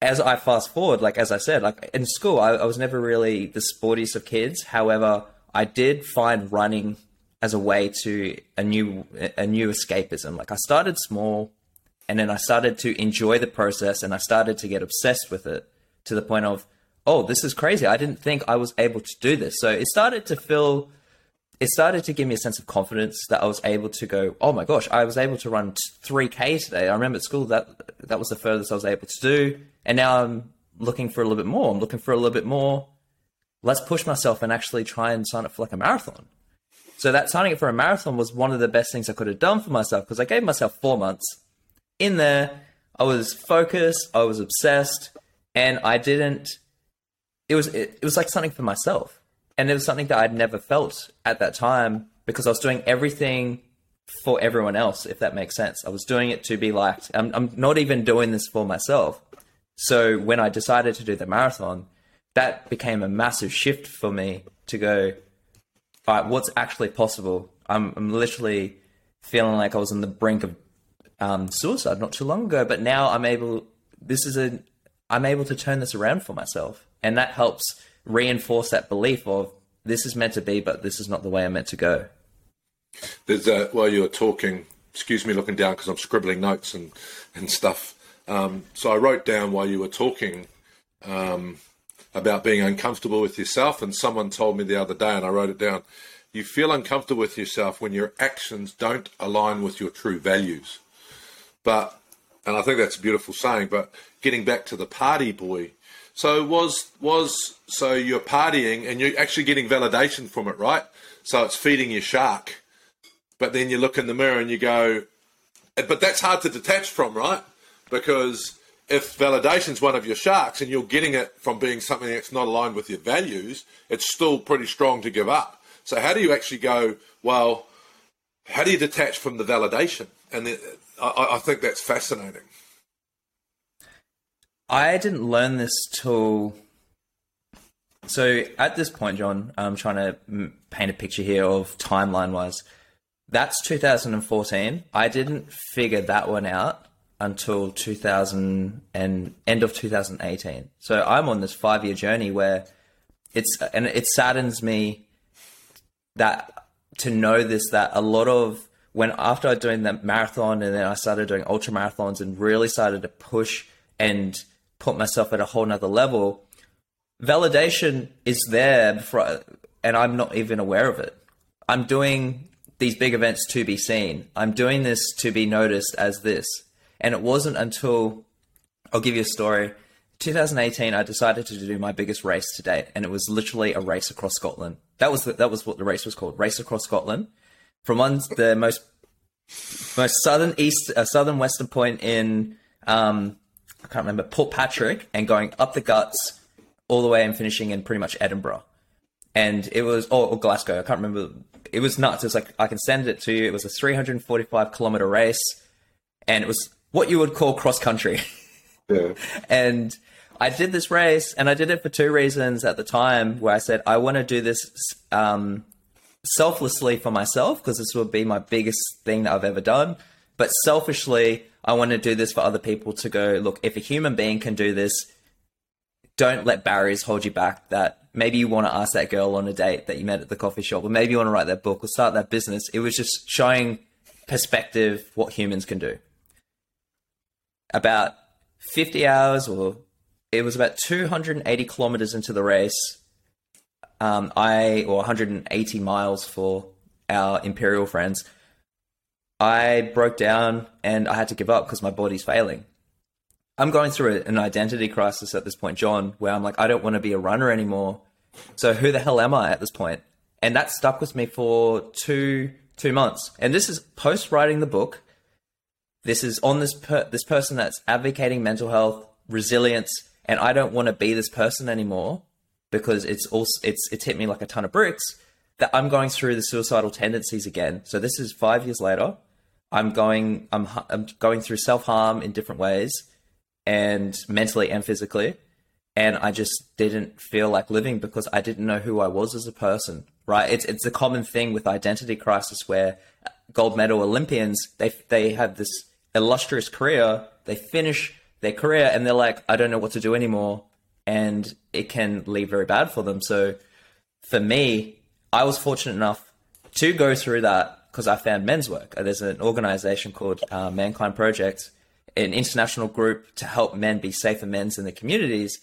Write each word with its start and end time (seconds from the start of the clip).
as 0.00 0.20
I 0.20 0.36
fast 0.36 0.72
forward, 0.72 1.02
like 1.02 1.18
as 1.18 1.32
I 1.32 1.38
said, 1.38 1.62
like 1.62 1.90
in 1.92 2.06
school, 2.06 2.38
I, 2.38 2.50
I 2.50 2.64
was 2.64 2.78
never 2.78 3.00
really 3.00 3.46
the 3.46 3.62
sportiest 3.74 4.14
of 4.14 4.24
kids. 4.24 4.64
However, 4.64 5.24
I 5.52 5.64
did 5.64 6.04
find 6.04 6.52
running 6.52 6.96
as 7.42 7.54
a 7.54 7.58
way 7.58 7.90
to 8.02 8.38
a 8.56 8.64
new 8.64 9.06
a 9.36 9.46
new 9.46 9.68
escapism. 9.70 10.36
Like 10.36 10.50
I 10.50 10.56
started 10.56 10.96
small, 10.98 11.52
and 12.08 12.18
then 12.18 12.30
I 12.30 12.36
started 12.36 12.78
to 12.78 13.00
enjoy 13.00 13.38
the 13.38 13.46
process, 13.46 14.02
and 14.02 14.14
I 14.14 14.18
started 14.18 14.58
to 14.58 14.68
get 14.68 14.82
obsessed 14.82 15.30
with 15.30 15.46
it 15.46 15.68
to 16.04 16.14
the 16.14 16.22
point 16.22 16.44
of, 16.44 16.66
oh, 17.06 17.22
this 17.22 17.44
is 17.44 17.54
crazy. 17.54 17.86
I 17.86 17.96
didn't 17.96 18.20
think 18.20 18.42
I 18.48 18.56
was 18.56 18.74
able 18.78 19.00
to 19.00 19.16
do 19.20 19.36
this. 19.36 19.56
So 19.58 19.70
it 19.70 19.86
started 19.86 20.26
to 20.26 20.36
feel 20.36 20.90
it 21.60 21.68
started 21.68 22.04
to 22.04 22.12
give 22.12 22.26
me 22.26 22.34
a 22.34 22.38
sense 22.38 22.58
of 22.58 22.66
confidence 22.66 23.18
that 23.28 23.42
I 23.42 23.46
was 23.46 23.60
able 23.64 23.88
to 23.88 24.06
go, 24.06 24.36
oh 24.40 24.52
my 24.52 24.64
gosh, 24.64 24.88
I 24.90 25.04
was 25.04 25.16
able 25.16 25.36
to 25.38 25.50
run 25.50 25.74
3K 26.02 26.64
today. 26.64 26.88
I 26.88 26.94
remember 26.94 27.16
at 27.16 27.22
school 27.22 27.44
that 27.46 27.68
that 28.08 28.18
was 28.18 28.28
the 28.28 28.36
furthest 28.36 28.72
I 28.72 28.74
was 28.74 28.84
able 28.84 29.06
to 29.06 29.20
do. 29.20 29.60
And 29.84 29.96
now 29.96 30.22
I'm 30.22 30.52
looking 30.78 31.08
for 31.08 31.22
a 31.22 31.24
little 31.24 31.36
bit 31.36 31.46
more. 31.46 31.70
I'm 31.70 31.78
looking 31.78 32.00
for 32.00 32.12
a 32.12 32.16
little 32.16 32.30
bit 32.30 32.44
more. 32.44 32.88
Let's 33.62 33.80
push 33.80 34.06
myself 34.06 34.42
and 34.42 34.52
actually 34.52 34.84
try 34.84 35.12
and 35.12 35.26
sign 35.26 35.44
up 35.44 35.52
for 35.52 35.62
like 35.62 35.72
a 35.72 35.76
marathon. 35.76 36.26
So 36.98 37.12
that 37.12 37.30
signing 37.30 37.52
up 37.52 37.58
for 37.58 37.68
a 37.68 37.72
marathon 37.72 38.16
was 38.16 38.32
one 38.32 38.52
of 38.52 38.60
the 38.60 38.68
best 38.68 38.92
things 38.92 39.08
I 39.08 39.12
could 39.12 39.26
have 39.26 39.38
done 39.38 39.60
for 39.60 39.70
myself 39.70 40.04
because 40.04 40.20
I 40.20 40.24
gave 40.24 40.42
myself 40.42 40.78
four 40.80 40.98
months 40.98 41.24
in 41.98 42.16
there. 42.16 42.62
I 42.98 43.04
was 43.04 43.32
focused, 43.32 44.08
I 44.14 44.22
was 44.22 44.40
obsessed, 44.40 45.16
and 45.54 45.78
I 45.80 45.98
didn't. 45.98 46.48
It 47.48 47.54
was 47.54 47.68
it, 47.68 47.98
it 48.00 48.04
was 48.04 48.16
like 48.16 48.28
something 48.28 48.50
for 48.50 48.62
myself 48.62 49.20
and 49.56 49.70
it 49.70 49.74
was 49.74 49.84
something 49.84 50.06
that 50.08 50.18
I'd 50.18 50.34
never 50.34 50.58
felt 50.58 51.10
at 51.24 51.38
that 51.38 51.54
time 51.54 52.06
because 52.26 52.46
I 52.46 52.50
was 52.50 52.58
doing 52.58 52.82
everything 52.86 53.60
for 54.24 54.40
everyone 54.40 54.76
else, 54.76 55.06
if 55.06 55.18
that 55.20 55.34
makes 55.34 55.56
sense. 55.56 55.84
I 55.86 55.90
was 55.90 56.04
doing 56.04 56.30
it 56.30 56.44
to 56.44 56.56
be 56.56 56.72
liked. 56.72 57.10
I'm, 57.14 57.30
I'm 57.34 57.50
not 57.56 57.78
even 57.78 58.04
doing 58.04 58.32
this 58.32 58.46
for 58.46 58.66
myself. 58.66 59.20
So 59.76 60.18
when 60.18 60.40
I 60.40 60.48
decided 60.48 60.94
to 60.96 61.04
do 61.04 61.16
the 61.16 61.26
marathon, 61.26 61.86
that 62.34 62.68
became 62.68 63.02
a 63.02 63.08
massive 63.08 63.52
shift 63.52 63.86
for 63.86 64.10
me 64.10 64.44
to 64.66 64.78
go, 64.78 65.12
all 66.06 66.14
right, 66.14 66.26
what's 66.26 66.50
actually 66.56 66.88
possible? 66.88 67.50
I'm, 67.66 67.94
I'm 67.96 68.12
literally 68.12 68.76
feeling 69.22 69.56
like 69.56 69.74
I 69.74 69.78
was 69.78 69.92
on 69.92 70.00
the 70.00 70.06
brink 70.06 70.44
of 70.44 70.56
um, 71.20 71.48
suicide 71.50 72.00
not 72.00 72.12
too 72.12 72.24
long 72.24 72.46
ago, 72.46 72.64
but 72.64 72.80
now 72.80 73.10
I'm 73.10 73.24
able. 73.24 73.66
This 74.00 74.26
is 74.26 74.36
a. 74.36 74.58
I'm 75.08 75.24
able 75.24 75.44
to 75.44 75.54
turn 75.54 75.80
this 75.80 75.94
around 75.94 76.24
for 76.24 76.32
myself, 76.32 76.86
and 77.04 77.18
that 77.18 77.32
helps 77.32 77.80
reinforce 78.06 78.70
that 78.70 78.88
belief 78.88 79.28
of 79.28 79.52
this 79.84 80.06
is 80.06 80.16
meant 80.16 80.32
to 80.32 80.40
be, 80.40 80.60
but 80.60 80.82
this 80.82 80.98
is 80.98 81.08
not 81.08 81.22
the 81.22 81.28
way 81.28 81.44
I'm 81.44 81.52
meant 81.52 81.68
to 81.68 81.76
go. 81.76 82.06
There's 83.26 83.46
a, 83.46 83.66
while 83.66 83.88
you 83.88 84.00
were 84.00 84.08
talking, 84.08 84.64
excuse 84.92 85.26
me 85.26 85.34
looking 85.34 85.54
down 85.54 85.74
because 85.74 85.88
I'm 85.88 85.98
scribbling 85.98 86.40
notes 86.40 86.72
and, 86.72 86.92
and 87.34 87.50
stuff. 87.50 87.94
Um, 88.26 88.64
so 88.72 88.90
I 88.90 88.96
wrote 88.96 89.26
down 89.26 89.52
while 89.52 89.66
you 89.66 89.80
were 89.80 89.88
talking 89.88 90.46
um, 91.04 91.58
about 92.14 92.42
being 92.42 92.62
uncomfortable 92.62 93.20
with 93.20 93.38
yourself, 93.38 93.82
and 93.82 93.94
someone 93.94 94.30
told 94.30 94.56
me 94.56 94.64
the 94.64 94.80
other 94.80 94.94
day, 94.94 95.14
and 95.14 95.26
I 95.26 95.28
wrote 95.28 95.50
it 95.50 95.58
down. 95.58 95.82
You 96.32 96.42
feel 96.42 96.72
uncomfortable 96.72 97.20
with 97.20 97.36
yourself 97.36 97.80
when 97.80 97.92
your 97.92 98.14
actions 98.18 98.72
don't 98.72 99.10
align 99.20 99.62
with 99.62 99.78
your 99.78 99.90
true 99.90 100.18
values. 100.18 100.78
But, 101.64 102.00
and 102.46 102.56
I 102.56 102.62
think 102.62 102.78
that's 102.78 102.96
a 102.96 103.02
beautiful 103.02 103.34
saying, 103.34 103.68
but 103.68 103.92
getting 104.22 104.44
back 104.44 104.64
to 104.66 104.76
the 104.76 104.86
party 104.86 105.32
boy, 105.32 105.72
so 106.14 106.44
was 106.44 106.92
was 107.00 107.56
so 107.66 107.92
you're 107.92 108.20
partying 108.20 108.88
and 108.88 109.00
you're 109.00 109.18
actually 109.18 109.44
getting 109.44 109.68
validation 109.68 110.28
from 110.28 110.48
it, 110.48 110.58
right? 110.58 110.84
So 111.24 111.44
it's 111.44 111.56
feeding 111.56 111.90
your 111.90 112.02
shark. 112.02 112.62
But 113.38 113.52
then 113.52 113.68
you 113.68 113.78
look 113.78 113.98
in 113.98 114.06
the 114.06 114.14
mirror 114.14 114.38
and 114.38 114.48
you 114.48 114.58
go, 114.58 115.02
eh, 115.76 115.82
but 115.86 116.00
that's 116.00 116.20
hard 116.20 116.40
to 116.42 116.48
detach 116.48 116.88
from, 116.88 117.14
right? 117.14 117.42
Because 117.90 118.58
if 118.88 119.18
validation's 119.18 119.82
one 119.82 119.96
of 119.96 120.06
your 120.06 120.14
sharks 120.14 120.60
and 120.60 120.70
you're 120.70 120.84
getting 120.84 121.14
it 121.14 121.34
from 121.38 121.58
being 121.58 121.80
something 121.80 122.08
that's 122.08 122.32
not 122.32 122.46
aligned 122.46 122.76
with 122.76 122.88
your 122.88 123.00
values, 123.00 123.64
it's 123.88 124.14
still 124.14 124.38
pretty 124.38 124.66
strong 124.66 125.02
to 125.02 125.10
give 125.10 125.28
up. 125.28 125.62
So 125.82 126.00
how 126.00 126.14
do 126.14 126.20
you 126.20 126.32
actually 126.32 126.58
go, 126.58 126.96
well, 127.22 127.66
how 128.46 128.62
do 128.62 128.70
you 128.70 128.78
detach 128.78 129.18
from 129.18 129.36
the 129.36 129.44
validation? 129.44 130.06
And 130.30 130.46
the, 130.46 130.60
I, 131.02 131.28
I 131.32 131.38
think 131.38 131.60
that's 131.60 131.80
fascinating. 131.80 132.42
I 134.68 134.96
didn't 134.98 135.24
learn 135.24 135.56
this 135.56 135.74
till. 135.92 136.54
So 138.06 138.44
at 138.58 138.76
this 138.76 138.90
point, 138.90 139.18
John, 139.18 139.52
I'm 139.56 139.76
trying 139.76 139.96
to 139.96 140.50
paint 140.70 140.90
a 140.90 140.94
picture 140.94 141.22
here 141.22 141.44
of 141.44 141.76
timeline 141.78 142.32
wise. 142.32 142.62
That's 143.28 143.62
2014. 143.62 144.84
I 144.92 145.08
didn't 145.08 145.52
figure 145.52 146.02
that 146.02 146.28
one 146.28 146.46
out 146.46 146.86
until 147.20 147.70
2000 147.70 148.82
and 148.92 149.34
end 149.46 149.62
of 149.62 149.72
2018. 149.72 150.70
So 150.78 151.02
I'm 151.02 151.28
on 151.28 151.40
this 151.40 151.54
five 151.54 151.84
year 151.84 151.94
journey 151.94 152.30
where 152.30 152.66
it's 153.32 153.58
and 153.72 153.86
it 153.86 154.06
saddens 154.06 154.62
me 154.62 155.06
that 156.16 156.66
to 156.98 157.10
know 157.10 157.42
this 157.42 157.70
that 157.70 157.90
a 157.94 158.00
lot 158.00 158.28
of 158.28 158.68
when 158.92 159.12
after 159.18 159.48
I 159.48 159.54
doing 159.54 159.82
the 159.82 159.94
marathon 160.02 160.62
and 160.62 160.74
then 160.74 160.86
I 160.86 160.94
started 160.94 161.28
doing 161.28 161.44
ultra 161.46 161.72
marathons 161.72 162.20
and 162.20 162.38
really 162.38 162.68
started 162.68 163.02
to 163.02 163.08
push 163.08 163.64
and 163.98 164.42
put 164.84 164.98
myself 164.98 165.32
at 165.32 165.40
a 165.40 165.46
whole 165.46 165.64
nother 165.64 165.86
level, 165.86 166.44
validation 167.22 168.08
is 168.24 168.38
there 168.50 168.94
before, 168.94 169.40
and 169.82 169.96
I'm 169.96 170.16
not 170.16 170.34
even 170.36 170.60
aware 170.60 170.88
of 170.88 170.98
it. 170.98 171.16
I'm 171.66 171.84
doing 171.84 172.48
these 172.78 172.94
big 172.94 173.14
events 173.14 173.46
to 173.52 173.64
be 173.64 173.78
seen. 173.78 174.28
I'm 174.36 174.52
doing 174.52 174.82
this 174.82 175.00
to 175.20 175.32
be 175.32 175.46
noticed 175.46 175.94
as 175.96 176.20
this. 176.20 176.44
And 177.00 177.14
it 177.14 177.22
wasn't 177.22 177.56
until 177.56 178.26
I'll 178.92 179.00
give 179.00 179.14
you 179.14 179.22
a 179.22 179.24
story. 179.24 179.72
2018, 180.18 180.92
I 180.92 181.02
decided 181.02 181.46
to 181.46 181.58
do 181.58 181.78
my 181.78 181.92
biggest 181.92 182.22
race 182.22 182.46
to 182.56 182.62
date, 182.62 182.86
and 182.94 183.04
it 183.04 183.10
was 183.10 183.26
literally 183.28 183.72
a 183.72 183.80
race 183.80 184.10
across 184.10 184.34
Scotland. 184.34 184.76
That 184.98 185.10
was 185.10 185.24
the, 185.24 185.32
that 185.32 185.50
was 185.50 185.66
what 185.66 185.78
the 185.78 185.84
race 185.84 186.04
was 186.04 186.14
called, 186.14 186.38
race 186.38 186.60
across 186.60 186.84
Scotland, 186.84 187.28
from 187.84 187.98
one 187.98 188.20
the 188.36 188.54
most 188.54 188.80
most 189.96 190.14
southern 190.22 190.54
east, 190.56 190.92
uh, 190.96 191.04
southern 191.04 191.38
western 191.38 191.66
point 191.66 192.02
in 192.02 192.56
um, 192.86 193.36
I 193.84 193.88
can't 193.88 194.06
remember 194.06 194.22
Portpatrick 194.22 195.02
and 195.12 195.28
going 195.28 195.52
up 195.58 195.74
the 195.74 195.80
guts 195.80 196.40
all 196.88 197.02
the 197.02 197.08
way 197.08 197.24
and 197.24 197.36
finishing 197.36 197.70
in 197.70 197.82
pretty 197.82 198.00
much 198.00 198.16
Edinburgh. 198.20 198.64
And 199.34 199.68
it 199.72 199.82
was 199.82 200.06
or, 200.08 200.28
or 200.28 200.38
Glasgow. 200.38 200.80
I 200.80 200.82
can't 200.82 201.00
remember. 201.00 201.34
It 201.72 201.80
was 201.80 201.98
nuts. 201.98 202.24
It 202.24 202.28
was 202.28 202.34
like 202.34 202.54
I 202.58 202.66
can 202.66 202.78
send 202.78 203.08
it 203.08 203.20
to 203.22 203.32
you. 203.32 203.44
It 203.44 203.52
was 203.52 203.64
a 203.64 203.68
345 203.68 204.72
kilometer 204.72 205.06
race, 205.08 205.40
and 206.26 206.42
it 206.42 206.46
was 206.46 206.70
what 206.92 207.10
you 207.10 207.18
would 207.18 207.34
call 207.34 207.54
cross 207.54 207.78
country. 207.78 208.20
Yeah. 208.86 209.14
and 209.48 209.96
I 210.38 210.50
did 210.50 210.70
this 210.70 210.90
race 210.90 211.32
and 211.38 211.48
I 211.48 211.54
did 211.54 211.70
it 211.70 211.82
for 211.82 211.88
two 211.88 212.12
reasons 212.12 212.66
at 212.66 212.76
the 212.76 212.84
time 212.84 213.40
where 213.40 213.54
I 213.54 213.58
said, 213.58 213.80
I 213.86 213.96
want 213.96 214.16
to 214.16 214.22
do 214.22 214.42
this 214.42 214.58
um, 215.10 215.64
selflessly 216.22 216.98
for 216.98 217.10
myself 217.10 217.62
because 217.62 217.78
this 217.78 217.94
would 217.94 218.12
be 218.12 218.24
my 218.24 218.40
biggest 218.40 218.78
thing 219.02 219.22
that 219.22 219.32
I've 219.32 219.42
ever 219.44 219.62
done. 219.62 219.96
But 220.36 220.50
selfishly, 220.50 221.44
I 221.64 221.72
want 221.72 221.92
to 221.92 221.98
do 221.98 222.14
this 222.14 222.32
for 222.32 222.40
other 222.40 222.58
people 222.58 222.92
to 222.94 223.08
go, 223.08 223.40
look, 223.42 223.58
if 223.62 223.76
a 223.76 223.80
human 223.80 224.14
being 224.14 224.38
can 224.38 224.54
do 224.54 224.74
this, 224.74 224.92
don't 226.16 226.44
let 226.44 226.62
barriers 226.62 227.02
hold 227.02 227.24
you 227.24 227.30
back. 227.30 227.68
That 227.70 228.06
maybe 228.12 228.38
you 228.38 228.48
want 228.48 228.66
to 228.66 228.74
ask 228.74 228.92
that 228.92 229.10
girl 229.10 229.34
on 229.36 229.48
a 229.48 229.52
date 229.52 229.86
that 229.86 229.98
you 229.98 230.04
met 230.04 230.20
at 230.20 230.28
the 230.28 230.36
coffee 230.36 230.62
shop, 230.62 230.84
or 230.84 230.90
maybe 230.90 231.12
you 231.12 231.16
want 231.16 231.26
to 231.26 231.32
write 231.32 231.46
that 231.46 231.62
book 231.62 231.82
or 231.82 231.88
start 231.88 232.14
that 232.14 232.30
business. 232.30 232.68
It 232.72 232.80
was 232.80 232.94
just 232.94 233.28
showing 233.28 233.78
perspective 234.28 235.04
what 235.14 235.32
humans 235.32 235.64
can 235.64 235.78
do. 235.78 235.98
About 237.72 238.14
50 238.72 239.06
hours, 239.06 239.48
or 239.48 239.78
it 240.30 240.42
was 240.42 240.54
about 240.54 240.76
280 240.84 241.64
kilometers 241.64 242.14
into 242.14 242.32
the 242.32 242.42
race. 242.42 242.98
Um, 244.00 244.32
I, 244.36 244.84
or 244.86 244.96
180 244.98 245.80
miles 245.80 246.24
for 246.26 246.66
our 247.08 247.40
Imperial 247.42 247.86
friends. 247.86 248.22
I 249.44 249.82
broke 249.82 250.16
down 250.16 250.66
and 250.82 251.06
I 251.06 251.14
had 251.14 251.28
to 251.28 251.34
give 251.34 251.50
up 251.50 251.66
because 251.66 251.82
my 251.82 251.90
body's 251.90 252.24
failing. 252.24 252.64
I'm 253.58 253.70
going 253.70 253.90
through 253.90 254.22
an 254.22 254.38
identity 254.38 254.88
crisis 254.88 255.34
at 255.34 255.44
this 255.44 255.54
point, 255.54 255.76
John, 255.76 256.14
where 256.18 256.32
I'm 256.32 256.42
like, 256.42 256.58
I 256.58 256.66
don't 256.66 256.82
want 256.82 256.94
to 256.94 257.00
be 257.00 257.12
a 257.12 257.18
runner 257.18 257.50
anymore. 257.50 258.00
So 258.56 258.72
who 258.72 258.90
the 258.90 258.98
hell 258.98 259.20
am 259.20 259.34
I 259.34 259.50
at 259.50 259.60
this 259.60 259.70
point? 259.70 260.00
And 260.42 260.56
that 260.56 260.70
stuck 260.70 260.98
with 260.98 261.14
me 261.14 261.26
for 261.26 261.82
two 261.92 262.52
two 262.76 262.92
months. 262.92 263.30
And 263.38 263.52
this 263.54 263.68
is 263.68 263.80
post 263.80 264.32
writing 264.32 264.60
the 264.60 264.66
book. 264.66 265.02
This 266.04 266.24
is 266.24 266.38
on 266.40 266.60
this 266.60 266.74
per- 266.74 267.08
this 267.10 267.24
person 267.24 267.58
that's 267.58 267.80
advocating 267.86 268.42
mental 268.42 268.70
health, 268.70 269.06
resilience, 269.28 269.90
and 270.24 270.40
I 270.40 270.54
don't 270.54 270.72
want 270.72 270.86
to 270.86 270.94
be 270.94 271.12
this 271.12 271.28
person 271.28 271.68
anymore 271.68 272.22
because 272.70 273.04
it's 273.04 273.26
also 273.26 273.60
it's 273.62 273.88
it's 273.92 274.04
hit 274.04 274.16
me 274.16 274.26
like 274.26 274.42
a 274.42 274.46
ton 274.46 274.64
of 274.64 274.72
bricks 274.72 275.04
that 275.58 275.70
I'm 275.72 275.88
going 275.90 276.08
through 276.08 276.34
the 276.34 276.42
suicidal 276.42 276.90
tendencies 276.90 277.46
again. 277.46 277.82
So 277.84 278.00
this 278.00 278.18
is 278.18 278.32
5 278.32 278.64
years 278.64 278.80
later. 278.80 279.18
I'm 279.74 279.90
going 279.90 280.48
I'm 280.52 280.68
I'm 280.88 281.06
going 281.18 281.40
through 281.40 281.58
self-harm 281.58 282.22
in 282.22 282.30
different 282.30 282.60
ways 282.60 282.92
and 283.66 284.16
mentally 284.28 284.70
and 284.70 284.84
physically. 284.84 285.34
And 285.96 286.16
I 286.16 286.32
just 286.32 286.52
didn't 286.76 287.20
feel 287.20 287.50
like 287.50 287.70
living 287.70 287.98
because 287.98 288.28
I 288.32 288.40
didn't 288.40 288.66
know 288.66 288.78
who 288.78 289.00
I 289.00 289.08
was 289.08 289.34
as 289.34 289.46
a 289.46 289.52
person. 289.52 290.04
Right? 290.26 290.50
It's 290.50 290.64
it's 290.64 290.86
a 290.86 290.90
common 290.90 291.24
thing 291.24 291.52
with 291.52 291.66
identity 291.66 292.16
crisis 292.16 292.60
where 292.66 292.98
gold 293.52 293.76
medal 293.76 294.00
Olympians 294.00 294.56
they 294.78 294.92
they 295.08 295.32
have 295.32 295.56
this 295.56 295.68
illustrious 296.14 296.68
career. 296.68 297.26
They 297.44 297.56
finish 297.56 298.14
their 298.40 298.52
career 298.52 298.90
and 298.92 299.04
they're 299.04 299.12
like, 299.12 299.42
I 299.48 299.56
don't 299.56 299.72
know 299.72 299.78
what 299.78 299.92
to 299.92 300.00
do 300.00 300.14
anymore, 300.14 300.64
and 301.06 301.52
it 301.72 301.88
can 301.88 302.22
leave 302.26 302.48
very 302.48 302.64
bad 302.64 302.92
for 302.92 303.02
them. 303.02 303.20
So 303.20 303.56
for 304.30 304.38
me, 304.38 305.00
I 305.32 305.42
was 305.44 305.58
fortunate 305.58 305.96
enough 305.96 306.30
to 306.76 306.92
go 306.92 307.14
through 307.14 307.40
that 307.42 307.83
because 307.94 308.08
I 308.08 308.16
found 308.16 308.44
men's 308.44 308.68
work. 308.68 308.96
There's 308.96 309.22
an 309.22 309.40
organization 309.40 310.10
called 310.10 310.42
uh, 310.50 310.68
Mankind 310.68 311.14
Project 311.14 311.70
an 312.16 312.32
international 312.32 312.88
group 312.88 313.32
to 313.36 313.44
help 313.44 313.76
men 313.76 313.98
be 313.98 314.10
safer 314.10 314.46
men 314.46 314.70
in 314.76 314.84
the 314.84 314.92
communities 314.92 315.60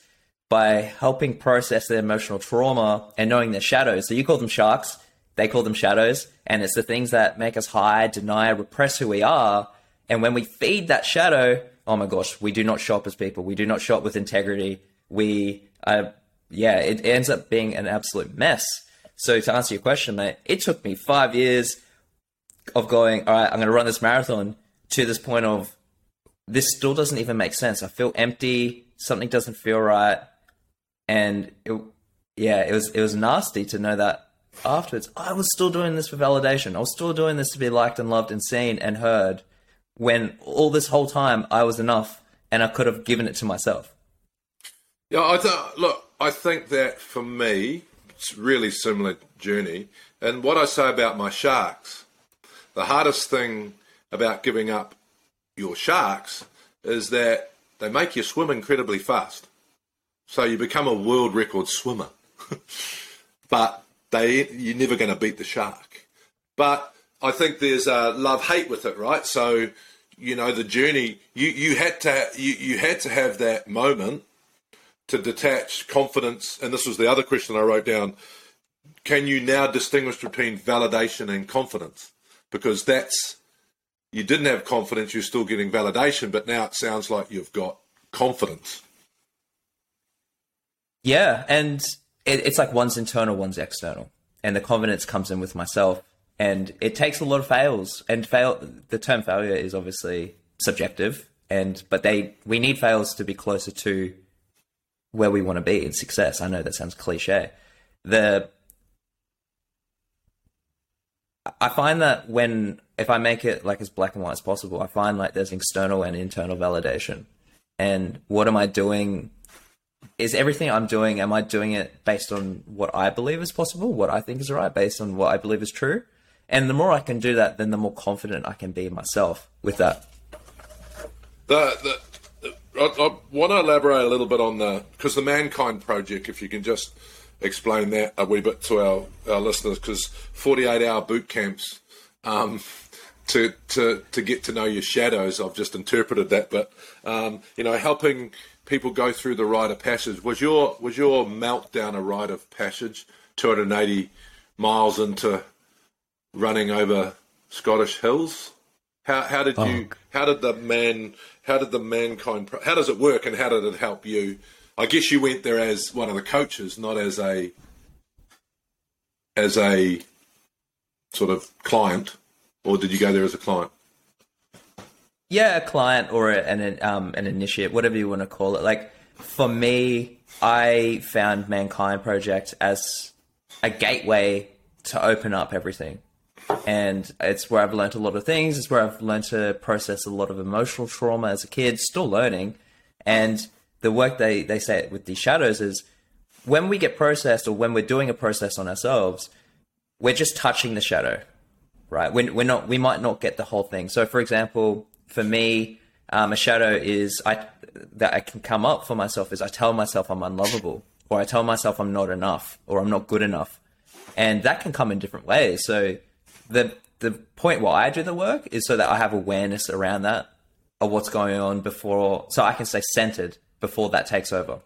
by 0.48 0.82
helping 0.82 1.38
process 1.38 1.88
their 1.88 2.00
emotional 2.00 2.40
trauma 2.40 3.12
and 3.18 3.30
knowing 3.30 3.52
their 3.52 3.62
shadows. 3.62 4.08
So 4.08 4.14
you 4.14 4.24
call 4.24 4.38
them 4.38 4.50
sharks, 4.50 4.98
they 5.36 5.48
call 5.48 5.64
them 5.64 5.74
shadows, 5.74 6.28
and 6.46 6.62
it's 6.62 6.76
the 6.76 6.84
things 6.84 7.12
that 7.12 7.40
make 7.40 7.56
us 7.56 7.68
hide, 7.68 8.12
deny, 8.12 8.50
repress 8.50 8.98
who 8.98 9.08
we 9.08 9.24
are. 9.24 9.70
And 10.10 10.22
when 10.22 10.34
we 10.34 10.44
feed 10.44 10.90
that 10.90 11.06
shadow, 11.06 11.66
oh 11.88 11.96
my 11.96 12.06
gosh, 12.06 12.40
we 12.42 12.52
do 12.52 12.64
not 12.64 12.80
shop 12.80 13.08
as 13.08 13.16
people. 13.16 13.44
We 13.44 13.56
do 13.56 13.66
not 13.66 13.82
shop 13.82 14.04
with 14.04 14.18
integrity. 14.18 14.82
We, 15.10 15.64
uh, 15.86 16.12
yeah, 16.50 16.80
it 16.80 17.06
ends 17.06 17.30
up 17.30 17.50
being 17.50 17.76
an 17.76 17.88
absolute 17.88 18.38
mess. 18.38 18.66
So 19.16 19.40
to 19.40 19.54
answer 19.54 19.76
your 19.76 19.82
question, 19.82 20.16
mate, 20.16 20.38
it 20.46 20.62
took 20.62 20.84
me 20.84 20.96
five 20.96 21.34
years 21.34 21.78
of 22.76 22.88
going, 22.88 23.28
all 23.28 23.34
right, 23.34 23.46
I'm 23.46 23.58
going 23.58 23.68
to 23.68 23.72
run 23.72 23.86
this 23.86 24.02
marathon 24.02 24.56
to 24.92 25.06
this 25.06 25.18
point 25.18 25.46
of 25.46 25.76
this 26.48 26.68
still 26.76 26.94
doesn't 26.94 27.18
even 27.18 27.38
make 27.38 27.54
sense. 27.54 27.82
I 27.82 27.88
feel 27.88 28.12
empty. 28.16 28.86
Something 28.98 29.30
doesn't 29.30 29.56
feel 29.56 29.80
right, 29.80 30.20
and 31.08 31.52
it, 31.66 31.82
yeah, 32.36 32.62
it 32.62 32.72
was 32.72 32.92
it 32.92 33.02
was 33.02 33.16
nasty 33.16 33.66
to 33.66 33.80
know 33.80 33.96
that 33.96 34.28
afterwards. 34.64 35.10
Oh, 35.18 35.24
I 35.30 35.34
was 35.34 35.48
still 35.54 35.70
doing 35.70 35.96
this 35.96 36.10
for 36.10 36.18
validation. 36.18 36.76
I 36.76 36.80
was 36.80 36.92
still 36.92 37.14
doing 37.14 37.38
this 37.38 37.50
to 37.52 37.60
be 37.60 37.70
liked 37.70 38.00
and 38.00 38.10
loved 38.10 38.32
and 38.32 38.44
seen 38.44 38.78
and 38.80 38.98
heard. 38.98 39.42
When 39.96 40.38
all 40.42 40.70
this 40.70 40.88
whole 40.88 41.08
time 41.08 41.48
I 41.50 41.64
was 41.64 41.80
enough, 41.80 42.22
and 42.52 42.62
I 42.62 42.68
could 42.68 42.86
have 42.86 43.06
given 43.06 43.28
it 43.28 43.36
to 43.38 43.46
myself. 43.46 43.94
Yeah, 45.10 45.28
I 45.28 45.38
th- 45.38 45.78
look. 45.78 46.06
I 46.20 46.32
think 46.32 46.70
that 46.70 47.00
for 47.00 47.24
me, 47.24 47.84
it's 48.10 48.38
really 48.38 48.70
similar 48.72 49.18
journey. 49.40 49.90
And 50.22 50.44
what 50.44 50.58
I 50.58 50.66
say 50.66 50.90
about 50.90 51.18
my 51.18 51.32
sharks, 51.32 52.06
the 52.74 52.86
hardest 52.86 53.30
thing 53.30 53.74
about 54.12 54.44
giving 54.44 54.70
up 54.70 54.96
your 55.56 55.76
sharks 55.76 56.46
is 56.84 57.10
that 57.10 57.52
they 57.80 57.90
make 57.90 58.16
you 58.16 58.24
swim 58.24 58.50
incredibly 58.50 59.00
fast. 59.00 59.48
So 60.28 60.44
you 60.44 60.58
become 60.58 60.88
a 60.88 60.94
world 60.94 61.36
record 61.36 61.68
swimmer. 61.68 62.10
but 63.50 63.84
they 64.12 64.48
you're 64.50 64.76
never 64.76 64.96
going 64.96 65.14
to 65.14 65.20
beat 65.20 65.38
the 65.38 65.44
shark. 65.44 66.08
But 66.56 66.94
I 67.22 67.32
think 67.32 67.60
there's 67.60 67.88
a 67.88 68.12
love 68.12 68.46
hate 68.46 68.70
with 68.70 68.86
it, 68.86 68.98
right? 68.98 69.26
So 69.26 69.70
you 70.22 70.36
know 70.36 70.52
the 70.52 70.64
journey 70.64 71.20
you 71.34 71.48
you 71.48 71.76
had 71.76 72.00
to 72.02 72.28
you, 72.38 72.54
you 72.54 72.78
had 72.78 73.02
to 73.02 73.10
have 73.10 73.40
that 73.40 73.68
moment 73.68 74.24
to 75.08 75.18
detach 75.18 75.88
confidence 75.88 76.60
and 76.62 76.72
this 76.72 76.86
was 76.86 76.98
the 76.98 77.10
other 77.10 77.24
question 77.24 77.56
I 77.56 77.62
wrote 77.62 77.86
down 77.86 78.14
can 79.04 79.26
you 79.26 79.40
now 79.40 79.68
distinguish 79.68 80.22
between 80.22 80.60
validation 80.60 81.28
and 81.28 81.48
confidence 81.48 82.11
because 82.52 82.84
that's 82.84 83.38
you 84.12 84.24
didn't 84.24 84.46
have 84.46 84.66
confidence, 84.66 85.14
you're 85.14 85.24
still 85.24 85.46
getting 85.46 85.72
validation, 85.72 86.32
but 86.32 86.46
now 86.46 86.66
it 86.66 86.76
sounds 86.76 87.10
like 87.10 87.32
you've 87.32 87.54
got 87.54 87.78
confidence. 88.12 88.82
Yeah, 91.04 91.46
and 91.48 91.82
it, 92.26 92.46
it's 92.46 92.58
like 92.58 92.74
one's 92.74 92.98
internal, 92.98 93.36
one's 93.36 93.58
external, 93.58 94.12
and 94.44 94.56
the 94.56 94.62
confidence 94.62 95.06
comes 95.06 95.32
in 95.32 95.40
with 95.40 95.56
myself, 95.56 96.04
and 96.38 96.74
it 96.82 96.96
takes 96.96 97.20
a 97.20 97.26
lot 97.26 97.40
of 97.40 97.48
fails. 97.48 98.04
And 98.08 98.28
fail, 98.28 98.62
the 98.90 99.00
term 99.00 99.24
failure 99.24 99.56
is 99.56 99.74
obviously 99.74 100.36
subjective, 100.60 101.30
and 101.50 101.82
but 101.90 102.04
they 102.04 102.36
we 102.46 102.60
need 102.60 102.78
fails 102.78 103.16
to 103.16 103.24
be 103.24 103.34
closer 103.34 103.72
to 103.72 104.14
where 105.12 105.32
we 105.32 105.42
want 105.42 105.58
to 105.58 105.62
be 105.62 105.86
in 105.86 105.94
success. 105.94 106.42
I 106.42 106.48
know 106.48 106.62
that 106.62 106.76
sounds 106.76 106.96
cliche. 106.96 107.52
The 108.04 108.50
I 111.60 111.70
find 111.70 112.02
that 112.02 112.30
when 112.30 112.82
if 112.98 113.10
I 113.10 113.18
make 113.18 113.46
it 113.46 113.66
like 113.66 113.82
as 113.82 113.90
black 113.90 114.16
and 114.16 114.24
white 114.24 114.34
as 114.34 114.42
possible, 114.42 114.82
I 114.82 114.88
find 114.88 115.18
like 115.18 115.34
there's 115.34 115.52
external 115.52 116.04
and 116.04 116.16
internal 116.16 116.56
validation. 116.56 117.26
And 117.80 118.20
what 118.28 118.48
am 118.48 118.56
I 118.56 118.68
doing? 118.68 119.32
Is 120.18 120.36
everything 120.36 120.70
I'm 120.70 120.86
doing, 120.86 121.20
am 121.20 121.34
I 121.34 121.42
doing 121.42 121.72
it 121.72 122.04
based 122.06 122.32
on 122.32 122.64
what 122.66 122.94
I 122.94 123.10
believe 123.10 123.42
is 123.42 123.52
possible, 123.52 123.92
what 123.92 124.10
I 124.10 124.22
think 124.22 124.40
is 124.40 124.52
right, 124.52 124.74
based 124.74 125.02
on 125.02 125.16
what 125.16 125.34
I 125.34 125.38
believe 125.38 125.64
is 125.64 125.72
true? 125.72 126.04
And 126.48 126.70
the 126.70 126.74
more 126.74 126.92
I 126.92 127.00
can 127.00 127.20
do 127.20 127.34
that, 127.36 127.58
then 127.58 127.72
the 127.72 127.78
more 127.78 127.94
confident 127.94 128.48
I 128.48 128.54
can 128.54 128.72
be 128.72 128.90
myself 128.90 129.50
with 129.64 129.78
that. 129.78 130.06
The, 131.48 131.98
the, 132.42 132.54
I, 132.80 132.86
I 133.00 133.16
want 133.32 133.52
to 133.52 133.60
elaborate 133.60 134.06
a 134.06 134.08
little 134.08 134.26
bit 134.28 134.40
on 134.40 134.58
the 134.60 134.84
because 134.92 135.16
the 135.16 135.22
Mankind 135.22 135.82
Project, 135.82 136.30
if 136.30 136.42
you 136.42 136.50
can 136.50 136.62
just 136.62 136.96
explain 137.42 137.90
that 137.92 138.14
a 138.18 138.26
wee 138.26 138.42
bit 138.42 138.62
to 138.64 138.80
our, 138.80 139.06
our 139.30 139.42
listeners, 139.42 139.80
because 139.80 140.06
48 140.34 140.86
hour 140.86 141.02
boot 141.02 141.28
camps 141.28 141.80
um, 142.24 142.60
to 143.28 143.54
to 143.70 144.04
to 144.12 144.22
get 144.22 144.44
to 144.44 144.52
know 144.52 144.66
your 144.66 144.82
shadows. 144.82 145.40
I've 145.40 145.56
just 145.56 145.76
interpreted 145.76 146.30
that, 146.30 146.50
but 146.50 146.72
um, 147.04 147.42
you 147.58 147.64
know, 147.64 147.78
helping 147.78 148.32
people 148.66 148.92
go 148.92 149.12
through 149.12 149.36
the 149.36 149.46
rite 149.46 149.72
of 149.72 149.80
passage. 149.80 150.24
Was 150.24 150.42
your 150.42 150.78
was 150.80 150.98
your 150.98 151.26
meltdown 151.26 151.96
a 151.96 152.02
rite 152.02 152.32
of 152.32 152.50
passage? 152.50 153.06
280 153.38 154.10
miles 154.58 155.00
into 155.00 155.44
running 156.34 156.70
over 156.70 157.14
Scottish 157.50 158.00
hills. 158.00 158.52
How 159.04 159.24
how 159.24 159.44
did 159.44 159.58
you 159.58 159.90
oh. 159.92 159.96
how 160.12 160.26
did 160.26 160.42
the 160.42 160.54
man 160.54 161.16
how 161.44 161.58
did 161.58 161.72
the 161.72 161.80
mankind 161.80 162.50
how 162.64 162.76
does 162.76 162.88
it 162.90 163.00
work 163.00 163.26
and 163.26 163.36
how 163.36 163.50
did 163.50 163.64
it 163.64 163.76
help 163.76 164.06
you? 164.06 164.38
I 164.82 164.88
guess 164.88 165.12
you 165.12 165.22
went 165.22 165.44
there 165.44 165.60
as 165.60 165.94
one 165.94 166.10
of 166.10 166.16
the 166.16 166.24
coaches, 166.24 166.80
not 166.80 166.98
as 166.98 167.20
a 167.20 167.52
as 169.38 169.56
a 169.56 170.02
sort 171.14 171.30
of 171.30 171.52
client 171.64 172.18
or 172.64 172.78
did 172.78 172.92
you 172.92 172.98
go 172.98 173.14
there 173.14 173.24
as 173.24 173.36
a 173.36 173.38
client? 173.38 173.72
Yeah, 175.30 175.58
a 175.58 175.62
client 175.62 176.12
or 176.12 176.32
an 176.32 176.80
um, 176.82 177.14
an 177.16 177.28
initiate, 177.28 177.72
whatever 177.72 177.96
you 177.96 178.10
want 178.10 178.22
to 178.22 178.28
call 178.28 178.56
it. 178.56 178.64
Like 178.64 178.92
for 179.16 179.48
me, 179.48 180.18
I 180.42 181.02
found 181.04 181.48
Mankind 181.48 182.02
Project 182.02 182.56
as 182.60 183.14
a 183.62 183.70
gateway 183.70 184.50
to 184.86 185.04
open 185.04 185.34
up 185.34 185.54
everything. 185.54 186.00
And 186.66 187.10
it's 187.20 187.52
where 187.52 187.62
I've 187.62 187.74
learned 187.74 187.94
a 187.94 188.00
lot 188.00 188.16
of 188.16 188.26
things. 188.26 188.58
It's 188.58 188.70
where 188.70 188.82
I've 188.82 189.02
learned 189.02 189.26
to 189.26 189.54
process 189.62 190.08
a 190.08 190.10
lot 190.10 190.32
of 190.32 190.40
emotional 190.40 190.88
trauma 190.88 191.28
as 191.28 191.44
a 191.44 191.48
kid, 191.48 191.80
still 191.80 192.10
learning. 192.10 192.56
And 193.06 193.48
the 193.82 193.92
work 193.92 194.18
they 194.18 194.44
they 194.44 194.60
say 194.60 194.88
with 194.92 195.06
these 195.06 195.18
shadows 195.18 195.60
is 195.62 195.84
when 196.46 196.70
we 196.70 196.78
get 196.78 196.98
processed 196.98 197.48
or 197.48 197.52
when 197.52 197.74
we're 197.74 197.86
doing 197.86 198.10
a 198.10 198.14
process 198.14 198.58
on 198.58 198.68
ourselves, 198.68 199.30
we're 200.00 200.16
just 200.16 200.36
touching 200.36 200.74
the 200.74 200.82
shadow, 200.82 201.22
right? 201.90 202.12
We're, 202.12 202.34
we're 202.34 202.44
not 202.44 202.68
we 202.68 202.78
might 202.78 203.02
not 203.02 203.22
get 203.22 203.38
the 203.38 203.44
whole 203.44 203.64
thing. 203.64 203.90
So, 203.90 204.06
for 204.06 204.20
example, 204.20 204.88
for 205.08 205.24
me, 205.24 205.80
um, 206.12 206.34
a 206.34 206.36
shadow 206.36 206.72
is 206.76 207.22
I 207.26 207.46
that 207.94 208.14
I 208.14 208.20
can 208.20 208.42
come 208.42 208.66
up 208.66 208.86
for 208.86 208.96
myself 208.96 209.32
is 209.32 209.42
I 209.42 209.48
tell 209.48 209.74
myself 209.74 210.10
I'm 210.10 210.24
unlovable, 210.24 210.84
or 211.10 211.20
I 211.20 211.26
tell 211.26 211.44
myself 211.44 211.80
I'm 211.80 211.94
not 211.94 212.10
enough, 212.10 212.58
or 212.68 212.80
I'm 212.80 212.90
not 212.90 213.08
good 213.08 213.22
enough, 213.22 213.60
and 214.18 214.44
that 214.44 214.62
can 214.62 214.72
come 214.72 214.92
in 214.92 215.00
different 215.00 215.26
ways. 215.26 215.64
So 215.66 215.98
the 216.50 216.76
the 217.00 217.12
point 217.12 217.62
why 217.62 217.86
I 217.86 217.90
do 217.90 218.04
the 218.04 218.14
work 218.14 218.48
is 218.52 218.66
so 218.66 218.78
that 218.78 218.90
I 218.90 218.98
have 218.98 219.14
awareness 219.14 219.70
around 219.70 220.04
that 220.04 220.30
of 220.80 220.92
what's 220.92 221.10
going 221.10 221.40
on 221.40 221.62
before, 221.62 222.26
so 222.30 222.44
I 222.44 222.54
can 222.54 222.66
stay 222.66 222.82
centered 222.94 223.38
before 223.62 223.90
that 223.92 224.08
takes 224.08 224.34
over. 224.34 224.60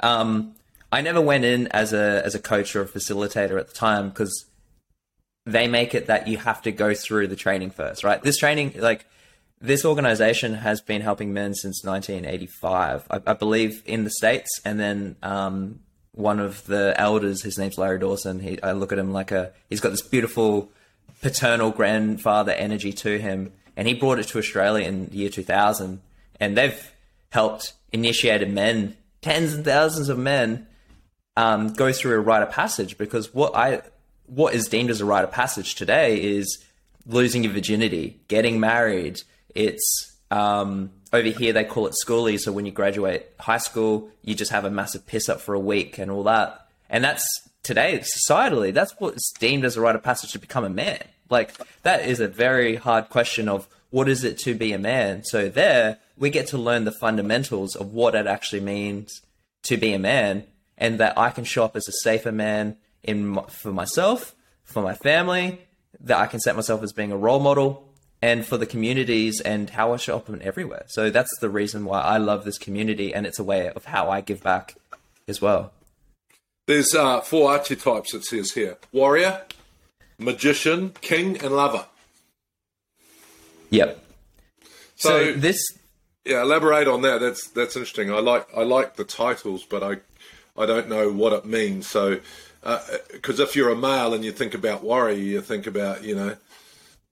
Um, 0.00 0.54
I 0.90 1.00
never 1.00 1.20
went 1.20 1.44
in 1.44 1.68
as 1.68 1.92
a 1.92 2.22
as 2.24 2.34
a 2.34 2.40
coach 2.40 2.74
or 2.74 2.82
a 2.82 2.88
facilitator 2.88 3.58
at 3.58 3.68
the 3.68 3.74
time 3.74 4.08
because 4.08 4.46
they 5.46 5.66
make 5.66 5.94
it 5.94 6.06
that 6.06 6.28
you 6.28 6.38
have 6.38 6.62
to 6.62 6.72
go 6.72 6.94
through 6.94 7.28
the 7.28 7.36
training 7.36 7.70
first, 7.70 8.04
right? 8.04 8.22
This 8.22 8.36
training, 8.36 8.74
like 8.78 9.06
this 9.60 9.84
organization 9.84 10.54
has 10.54 10.80
been 10.80 11.00
helping 11.00 11.32
men 11.32 11.54
since 11.54 11.84
1985, 11.84 13.06
I, 13.10 13.20
I 13.26 13.32
believe, 13.32 13.82
in 13.86 14.04
the 14.04 14.10
states. 14.10 14.60
And 14.64 14.78
then 14.78 15.16
um, 15.22 15.80
one 16.12 16.40
of 16.40 16.64
the 16.66 16.94
elders, 16.96 17.42
his 17.42 17.58
name's 17.58 17.78
Larry 17.78 17.98
Dawson. 17.98 18.40
He, 18.40 18.62
I 18.62 18.72
look 18.72 18.92
at 18.92 18.98
him 18.98 19.12
like 19.12 19.32
a 19.32 19.52
he's 19.68 19.80
got 19.80 19.90
this 19.90 20.02
beautiful 20.02 20.70
paternal 21.22 21.70
grandfather 21.70 22.52
energy 22.52 22.92
to 22.92 23.18
him, 23.18 23.52
and 23.76 23.88
he 23.88 23.94
brought 23.94 24.18
it 24.18 24.28
to 24.28 24.38
Australia 24.38 24.86
in 24.86 25.06
the 25.06 25.16
year 25.16 25.30
2000, 25.30 26.00
and 26.38 26.56
they've 26.56 26.92
helped 27.30 27.72
initiated 27.92 28.52
men, 28.52 28.96
tens 29.20 29.54
and 29.54 29.64
thousands 29.64 30.08
of 30.08 30.18
men, 30.18 30.66
um, 31.36 31.72
go 31.72 31.92
through 31.92 32.14
a 32.14 32.20
rite 32.20 32.42
of 32.42 32.50
passage 32.50 32.98
because 32.98 33.32
what 33.32 33.54
I 33.56 33.82
what 34.26 34.54
is 34.54 34.66
deemed 34.66 34.90
as 34.90 35.00
a 35.00 35.04
rite 35.04 35.24
of 35.24 35.30
passage 35.30 35.74
today 35.74 36.22
is 36.22 36.64
losing 37.06 37.44
your 37.44 37.52
virginity, 37.52 38.20
getting 38.28 38.60
married, 38.60 39.20
it's 39.54 40.16
um, 40.30 40.90
over 41.12 41.28
here 41.28 41.52
they 41.52 41.64
call 41.64 41.86
it 41.86 41.94
schoolie. 42.04 42.40
So 42.40 42.52
when 42.52 42.64
you 42.64 42.72
graduate 42.72 43.26
high 43.38 43.58
school, 43.58 44.08
you 44.22 44.34
just 44.34 44.50
have 44.50 44.64
a 44.64 44.70
massive 44.70 45.06
piss 45.06 45.28
up 45.28 45.40
for 45.40 45.54
a 45.54 45.60
week 45.60 45.98
and 45.98 46.10
all 46.10 46.22
that. 46.24 46.66
And 46.88 47.04
that's 47.04 47.26
today 47.62 48.00
societally, 48.00 48.72
that's 48.72 48.94
what's 48.98 49.32
deemed 49.32 49.64
as 49.64 49.76
a 49.76 49.80
rite 49.80 49.96
of 49.96 50.02
passage 50.02 50.32
to 50.32 50.38
become 50.38 50.64
a 50.64 50.70
man. 50.70 51.02
Like 51.28 51.54
that 51.82 52.06
is 52.06 52.20
a 52.20 52.28
very 52.28 52.76
hard 52.76 53.08
question 53.08 53.48
of 53.48 53.68
what 53.90 54.08
is 54.08 54.24
it 54.24 54.38
to 54.38 54.54
be 54.54 54.72
a 54.72 54.78
man. 54.78 55.24
So 55.24 55.48
there 55.48 55.98
we 56.22 56.30
get 56.30 56.46
to 56.46 56.56
learn 56.56 56.84
the 56.84 56.92
fundamentals 56.92 57.74
of 57.74 57.92
what 57.92 58.14
it 58.14 58.28
actually 58.28 58.60
means 58.60 59.22
to 59.64 59.76
be 59.76 59.92
a 59.92 59.98
man, 59.98 60.44
and 60.78 61.00
that 61.00 61.18
I 61.18 61.30
can 61.30 61.42
show 61.42 61.64
up 61.64 61.74
as 61.74 61.88
a 61.88 61.92
safer 62.04 62.30
man 62.30 62.76
in 63.02 63.40
for 63.48 63.72
myself, 63.72 64.32
for 64.62 64.84
my 64.84 64.94
family, 64.94 65.60
that 65.98 66.18
I 66.20 66.28
can 66.28 66.38
set 66.38 66.54
myself 66.54 66.80
as 66.84 66.92
being 66.92 67.10
a 67.10 67.16
role 67.16 67.40
model 67.40 67.88
and 68.22 68.46
for 68.46 68.56
the 68.56 68.66
communities 68.66 69.40
and 69.40 69.70
how 69.70 69.92
I 69.92 69.96
show 69.96 70.16
up 70.16 70.28
in 70.28 70.40
everywhere. 70.42 70.84
So 70.86 71.10
that's 71.10 71.36
the 71.40 71.50
reason 71.50 71.84
why 71.84 72.00
I 72.00 72.18
love 72.18 72.44
this 72.44 72.56
community, 72.56 73.12
and 73.12 73.26
it's 73.26 73.40
a 73.40 73.44
way 73.44 73.68
of 73.68 73.86
how 73.86 74.08
I 74.08 74.20
give 74.20 74.44
back 74.44 74.76
as 75.26 75.42
well. 75.42 75.72
There's 76.68 76.94
uh, 76.94 77.20
four 77.22 77.50
archetypes 77.50 78.14
it 78.14 78.24
says 78.24 78.52
here: 78.52 78.78
warrior, 78.92 79.42
magician, 80.20 80.90
king, 81.00 81.42
and 81.42 81.56
lover. 81.56 81.86
Yep. 83.70 83.98
So, 84.94 85.08
so 85.08 85.32
this, 85.32 85.58
yeah, 86.24 86.42
elaborate 86.42 86.88
on 86.88 87.02
that. 87.02 87.20
That's 87.20 87.48
that's 87.48 87.76
interesting. 87.76 88.12
I 88.12 88.20
like 88.20 88.46
I 88.56 88.62
like 88.62 88.96
the 88.96 89.04
titles, 89.04 89.64
but 89.64 89.82
I 89.82 89.96
I 90.60 90.66
don't 90.66 90.88
know 90.88 91.10
what 91.10 91.32
it 91.32 91.44
means. 91.44 91.86
So 91.86 92.20
because 93.10 93.40
uh, 93.40 93.42
if 93.42 93.56
you're 93.56 93.70
a 93.70 93.76
male 93.76 94.14
and 94.14 94.24
you 94.24 94.32
think 94.32 94.54
about 94.54 94.84
warrior, 94.84 95.16
you 95.16 95.40
think 95.40 95.66
about 95.66 96.04
you 96.04 96.14
know 96.14 96.36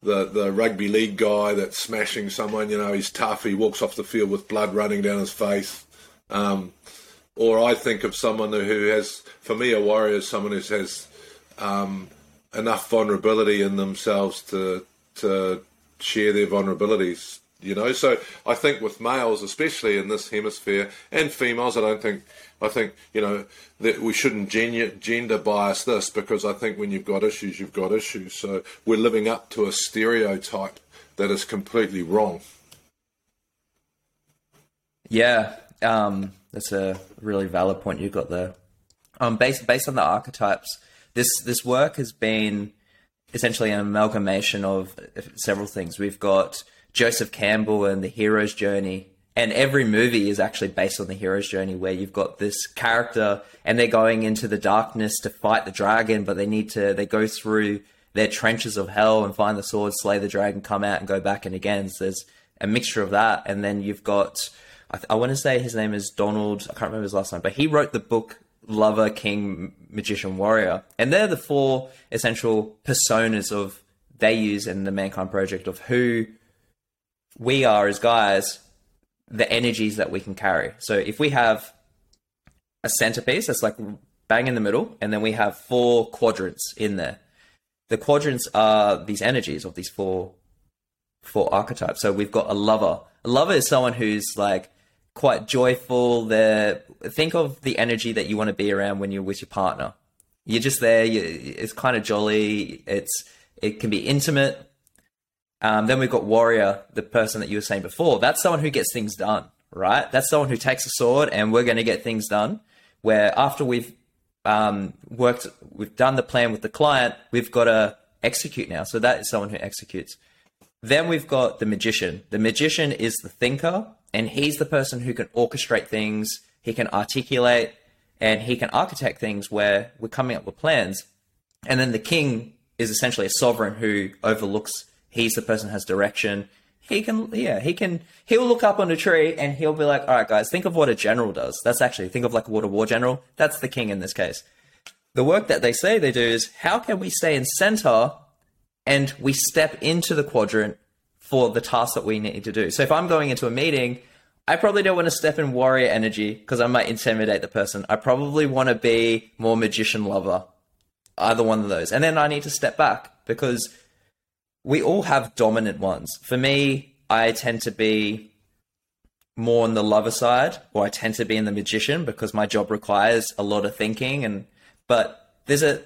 the 0.02 0.26
the 0.26 0.52
rugby 0.52 0.88
league 0.88 1.16
guy 1.16 1.54
that's 1.54 1.76
smashing 1.76 2.30
someone. 2.30 2.70
You 2.70 2.78
know, 2.78 2.92
he's 2.92 3.10
tough. 3.10 3.44
He 3.44 3.54
walks 3.54 3.82
off 3.82 3.96
the 3.96 4.04
field 4.04 4.30
with 4.30 4.48
blood 4.48 4.74
running 4.74 5.02
down 5.02 5.18
his 5.18 5.32
face. 5.32 5.84
Um, 6.30 6.72
or 7.34 7.64
I 7.64 7.74
think 7.74 8.04
of 8.04 8.14
someone 8.14 8.52
who 8.52 8.86
has, 8.88 9.22
for 9.40 9.56
me, 9.56 9.72
a 9.72 9.80
warrior 9.80 10.16
is 10.16 10.28
someone 10.28 10.52
who 10.52 10.58
has 10.58 11.08
um, 11.58 12.08
enough 12.54 12.88
vulnerability 12.90 13.62
in 13.62 13.76
themselves 13.76 14.42
to 14.42 14.86
to 15.16 15.62
share 15.98 16.32
their 16.32 16.46
vulnerabilities. 16.46 17.40
You 17.62 17.74
know, 17.74 17.92
so 17.92 18.18
I 18.46 18.54
think 18.54 18.80
with 18.80 19.00
males, 19.00 19.42
especially 19.42 19.98
in 19.98 20.08
this 20.08 20.30
hemisphere, 20.30 20.90
and 21.12 21.30
females, 21.30 21.76
I 21.76 21.80
don't 21.80 22.00
think 22.00 22.22
I 22.62 22.68
think 22.68 22.94
you 23.12 23.20
know 23.20 23.44
that 23.80 24.00
we 24.00 24.12
shouldn't 24.12 24.48
gender 24.48 25.38
bias 25.38 25.84
this 25.84 26.10
because 26.10 26.44
I 26.44 26.52
think 26.52 26.78
when 26.78 26.90
you've 26.90 27.04
got 27.04 27.22
issues, 27.22 27.60
you've 27.60 27.72
got 27.72 27.92
issues. 27.92 28.34
So 28.34 28.62
we're 28.86 28.98
living 28.98 29.28
up 29.28 29.50
to 29.50 29.66
a 29.66 29.72
stereotype 29.72 30.80
that 31.16 31.30
is 31.30 31.44
completely 31.44 32.02
wrong. 32.02 32.40
Yeah, 35.08 35.56
um, 35.82 36.32
that's 36.52 36.72
a 36.72 36.98
really 37.20 37.46
valid 37.46 37.80
point 37.82 38.00
you've 38.00 38.12
got 38.12 38.30
there. 38.30 38.54
Um, 39.20 39.36
based 39.36 39.66
based 39.66 39.88
on 39.88 39.96
the 39.96 40.02
archetypes, 40.02 40.78
this 41.14 41.28
this 41.44 41.64
work 41.64 41.96
has 41.96 42.12
been 42.12 42.72
essentially 43.34 43.70
an 43.70 43.80
amalgamation 43.80 44.64
of 44.64 44.98
several 45.36 45.66
things. 45.66 45.98
We've 45.98 46.18
got 46.18 46.62
Joseph 46.92 47.32
Campbell 47.32 47.84
and 47.84 48.02
the 48.02 48.08
hero's 48.08 48.54
journey. 48.54 49.08
And 49.36 49.52
every 49.52 49.84
movie 49.84 50.28
is 50.28 50.40
actually 50.40 50.68
based 50.68 51.00
on 51.00 51.06
the 51.06 51.14
hero's 51.14 51.48
journey 51.48 51.74
where 51.74 51.92
you've 51.92 52.12
got 52.12 52.38
this 52.38 52.66
character 52.66 53.42
and 53.64 53.78
they're 53.78 53.86
going 53.86 54.22
into 54.22 54.48
the 54.48 54.58
darkness 54.58 55.16
to 55.22 55.30
fight 55.30 55.64
the 55.64 55.70
dragon 55.70 56.24
but 56.24 56.36
they 56.36 56.46
need 56.46 56.70
to 56.70 56.92
they 56.92 57.06
go 57.06 57.26
through 57.26 57.80
their 58.12 58.26
trenches 58.26 58.76
of 58.76 58.88
hell 58.88 59.24
and 59.24 59.34
find 59.34 59.56
the 59.56 59.62
sword 59.62 59.92
slay 59.96 60.18
the 60.18 60.28
dragon 60.28 60.60
come 60.60 60.82
out 60.82 60.98
and 60.98 61.08
go 61.08 61.20
back 61.20 61.46
and 61.46 61.54
again. 61.54 61.88
So 61.88 62.04
there's 62.04 62.24
a 62.60 62.66
mixture 62.66 63.02
of 63.02 63.10
that. 63.10 63.44
And 63.46 63.62
then 63.64 63.82
you've 63.82 64.04
got 64.04 64.50
i, 64.90 64.98
I 65.10 65.14
want 65.14 65.30
to 65.30 65.36
say 65.36 65.58
his 65.58 65.74
name 65.74 65.94
is 65.94 66.10
donald 66.10 66.62
i 66.68 66.72
can't 66.72 66.90
remember 66.90 67.04
his 67.04 67.14
last 67.14 67.32
name 67.32 67.40
but 67.40 67.52
he 67.52 67.66
wrote 67.66 67.92
the 67.92 68.00
book 68.00 68.40
lover 68.66 69.10
king 69.10 69.74
magician 69.90 70.36
warrior. 70.36 70.82
And 70.98 71.12
they're 71.12 71.26
the 71.26 71.36
four 71.36 71.90
essential 72.10 72.76
personas 72.84 73.52
of 73.52 73.82
they 74.18 74.34
use 74.34 74.66
in 74.66 74.84
the 74.84 74.90
mankind 74.90 75.30
project 75.30 75.66
of 75.66 75.78
who 75.80 76.26
we 77.40 77.64
are 77.64 77.88
as 77.88 77.98
guys 77.98 78.60
the 79.28 79.50
energies 79.50 79.96
that 79.96 80.10
we 80.10 80.20
can 80.20 80.34
carry. 80.34 80.72
So 80.78 80.96
if 80.96 81.18
we 81.18 81.30
have 81.30 81.72
a 82.84 82.88
centerpiece 82.88 83.46
that's 83.46 83.62
like 83.62 83.76
bang 84.28 84.46
in 84.46 84.54
the 84.54 84.60
middle, 84.60 84.96
and 85.00 85.12
then 85.12 85.22
we 85.22 85.32
have 85.32 85.56
four 85.56 86.08
quadrants 86.10 86.72
in 86.76 86.96
there. 86.96 87.18
The 87.88 87.98
quadrants 87.98 88.46
are 88.54 89.04
these 89.04 89.22
energies 89.22 89.64
of 89.64 89.74
these 89.74 89.88
four 89.88 90.34
four 91.22 91.52
archetypes. 91.52 92.00
So 92.00 92.12
we've 92.12 92.30
got 92.30 92.48
a 92.48 92.54
lover. 92.54 93.00
A 93.24 93.28
lover 93.28 93.54
is 93.54 93.66
someone 93.66 93.94
who's 93.94 94.26
like 94.36 94.70
quite 95.14 95.48
joyful. 95.48 96.26
They're 96.26 96.82
think 97.04 97.34
of 97.34 97.60
the 97.62 97.78
energy 97.78 98.12
that 98.12 98.26
you 98.26 98.36
want 98.36 98.48
to 98.48 98.54
be 98.54 98.72
around 98.72 99.00
when 99.00 99.12
you're 99.12 99.22
with 99.22 99.40
your 99.40 99.48
partner. 99.48 99.94
You're 100.46 100.62
just 100.62 100.80
there. 100.80 101.04
You, 101.04 101.22
it's 101.22 101.72
kind 101.72 101.96
of 101.96 102.02
jolly. 102.02 102.82
It's 102.86 103.24
it 103.60 103.80
can 103.80 103.90
be 103.90 104.06
intimate. 104.06 104.69
Um, 105.62 105.86
then 105.86 105.98
we've 105.98 106.10
got 106.10 106.24
Warrior, 106.24 106.82
the 106.94 107.02
person 107.02 107.40
that 107.40 107.50
you 107.50 107.58
were 107.58 107.62
saying 107.62 107.82
before. 107.82 108.18
That's 108.18 108.42
someone 108.42 108.60
who 108.60 108.70
gets 108.70 108.92
things 108.92 109.14
done, 109.14 109.44
right? 109.72 110.10
That's 110.10 110.30
someone 110.30 110.48
who 110.48 110.56
takes 110.56 110.86
a 110.86 110.90
sword 110.90 111.28
and 111.28 111.52
we're 111.52 111.64
going 111.64 111.76
to 111.76 111.84
get 111.84 112.02
things 112.02 112.28
done. 112.28 112.60
Where 113.02 113.38
after 113.38 113.64
we've 113.64 113.92
um, 114.44 114.94
worked, 115.08 115.46
we've 115.72 115.94
done 115.96 116.16
the 116.16 116.22
plan 116.22 116.52
with 116.52 116.62
the 116.62 116.68
client, 116.68 117.14
we've 117.30 117.50
got 117.50 117.64
to 117.64 117.96
execute 118.22 118.68
now. 118.68 118.84
So 118.84 118.98
that 118.98 119.20
is 119.20 119.28
someone 119.28 119.50
who 119.50 119.56
executes. 119.56 120.16
Then 120.82 121.08
we've 121.08 121.26
got 121.26 121.58
the 121.58 121.66
magician. 121.66 122.22
The 122.30 122.38
magician 122.38 122.92
is 122.92 123.14
the 123.16 123.28
thinker, 123.28 123.86
and 124.14 124.30
he's 124.30 124.56
the 124.56 124.64
person 124.64 125.00
who 125.00 125.12
can 125.12 125.26
orchestrate 125.28 125.88
things, 125.88 126.40
he 126.62 126.72
can 126.72 126.88
articulate, 126.88 127.72
and 128.20 128.42
he 128.42 128.56
can 128.56 128.70
architect 128.70 129.20
things 129.20 129.50
where 129.50 129.92
we're 129.98 130.08
coming 130.08 130.36
up 130.36 130.46
with 130.46 130.56
plans. 130.56 131.04
And 131.66 131.78
then 131.78 131.92
the 131.92 131.98
king 131.98 132.54
is 132.78 132.90
essentially 132.90 133.26
a 133.26 133.30
sovereign 133.30 133.74
who 133.74 134.10
overlooks 134.24 134.86
He's 135.10 135.34
the 135.34 135.42
person 135.42 135.68
who 135.68 135.72
has 135.72 135.84
direction. 135.84 136.48
He 136.80 137.02
can, 137.02 137.28
yeah, 137.32 137.60
he 137.60 137.74
can, 137.74 138.00
he'll 138.24 138.46
look 138.46 138.62
up 138.62 138.78
on 138.78 138.90
a 138.90 138.96
tree 138.96 139.34
and 139.34 139.54
he'll 139.54 139.74
be 139.74 139.84
like, 139.84 140.02
all 140.02 140.14
right, 140.14 140.26
guys, 140.26 140.48
think 140.50 140.64
of 140.64 140.74
what 140.74 140.88
a 140.88 140.94
general 140.94 141.32
does. 141.32 141.60
That's 141.64 141.82
actually, 141.82 142.08
think 142.08 142.24
of 142.24 142.32
like 142.32 142.48
what 142.48 142.64
a 142.64 142.68
war 142.68 142.86
general. 142.86 143.22
That's 143.36 143.58
the 143.58 143.68
king 143.68 143.90
in 143.90 143.98
this 144.00 144.12
case. 144.12 144.42
The 145.14 145.24
work 145.24 145.48
that 145.48 145.62
they 145.62 145.72
say 145.72 145.98
they 145.98 146.12
do 146.12 146.20
is 146.20 146.50
how 146.60 146.78
can 146.78 146.98
we 146.98 147.10
stay 147.10 147.36
in 147.36 147.44
center 147.44 148.12
and 148.86 149.12
we 149.20 149.32
step 149.32 149.76
into 149.82 150.14
the 150.14 150.24
quadrant 150.24 150.78
for 151.18 151.50
the 151.50 151.60
task 151.60 151.94
that 151.94 152.04
we 152.04 152.18
need 152.18 152.44
to 152.44 152.52
do. 152.52 152.70
So 152.70 152.82
if 152.82 152.90
I'm 152.90 153.08
going 153.08 153.30
into 153.30 153.46
a 153.46 153.50
meeting, 153.50 153.98
I 154.48 154.56
probably 154.56 154.82
don't 154.82 154.96
want 154.96 155.06
to 155.06 155.12
step 155.12 155.38
in 155.38 155.52
warrior 155.52 155.86
energy 155.88 156.34
because 156.34 156.60
I 156.60 156.66
might 156.66 156.88
intimidate 156.88 157.40
the 157.40 157.48
person. 157.48 157.86
I 157.88 157.96
probably 157.96 158.46
want 158.46 158.68
to 158.68 158.74
be 158.74 159.32
more 159.38 159.56
magician 159.56 160.04
lover, 160.04 160.44
either 161.16 161.44
one 161.44 161.60
of 161.60 161.68
those. 161.68 161.92
And 161.92 162.02
then 162.02 162.18
I 162.18 162.26
need 162.26 162.42
to 162.44 162.50
step 162.50 162.76
back 162.76 163.12
because 163.26 163.68
we 164.64 164.82
all 164.82 165.02
have 165.02 165.34
dominant 165.34 165.78
ones. 165.78 166.18
For 166.22 166.36
me, 166.36 166.94
I 167.08 167.32
tend 167.32 167.62
to 167.62 167.70
be 167.70 168.30
more 169.36 169.64
on 169.64 169.74
the 169.74 169.82
lover 169.82 170.10
side, 170.10 170.58
or 170.72 170.84
I 170.84 170.90
tend 170.90 171.14
to 171.14 171.24
be 171.24 171.36
in 171.36 171.44
the 171.44 171.52
magician 171.52 172.04
because 172.04 172.34
my 172.34 172.46
job 172.46 172.70
requires 172.70 173.32
a 173.38 173.42
lot 173.42 173.64
of 173.64 173.74
thinking. 173.74 174.24
And 174.24 174.46
but 174.86 175.34
there's 175.46 175.62
a 175.62 175.82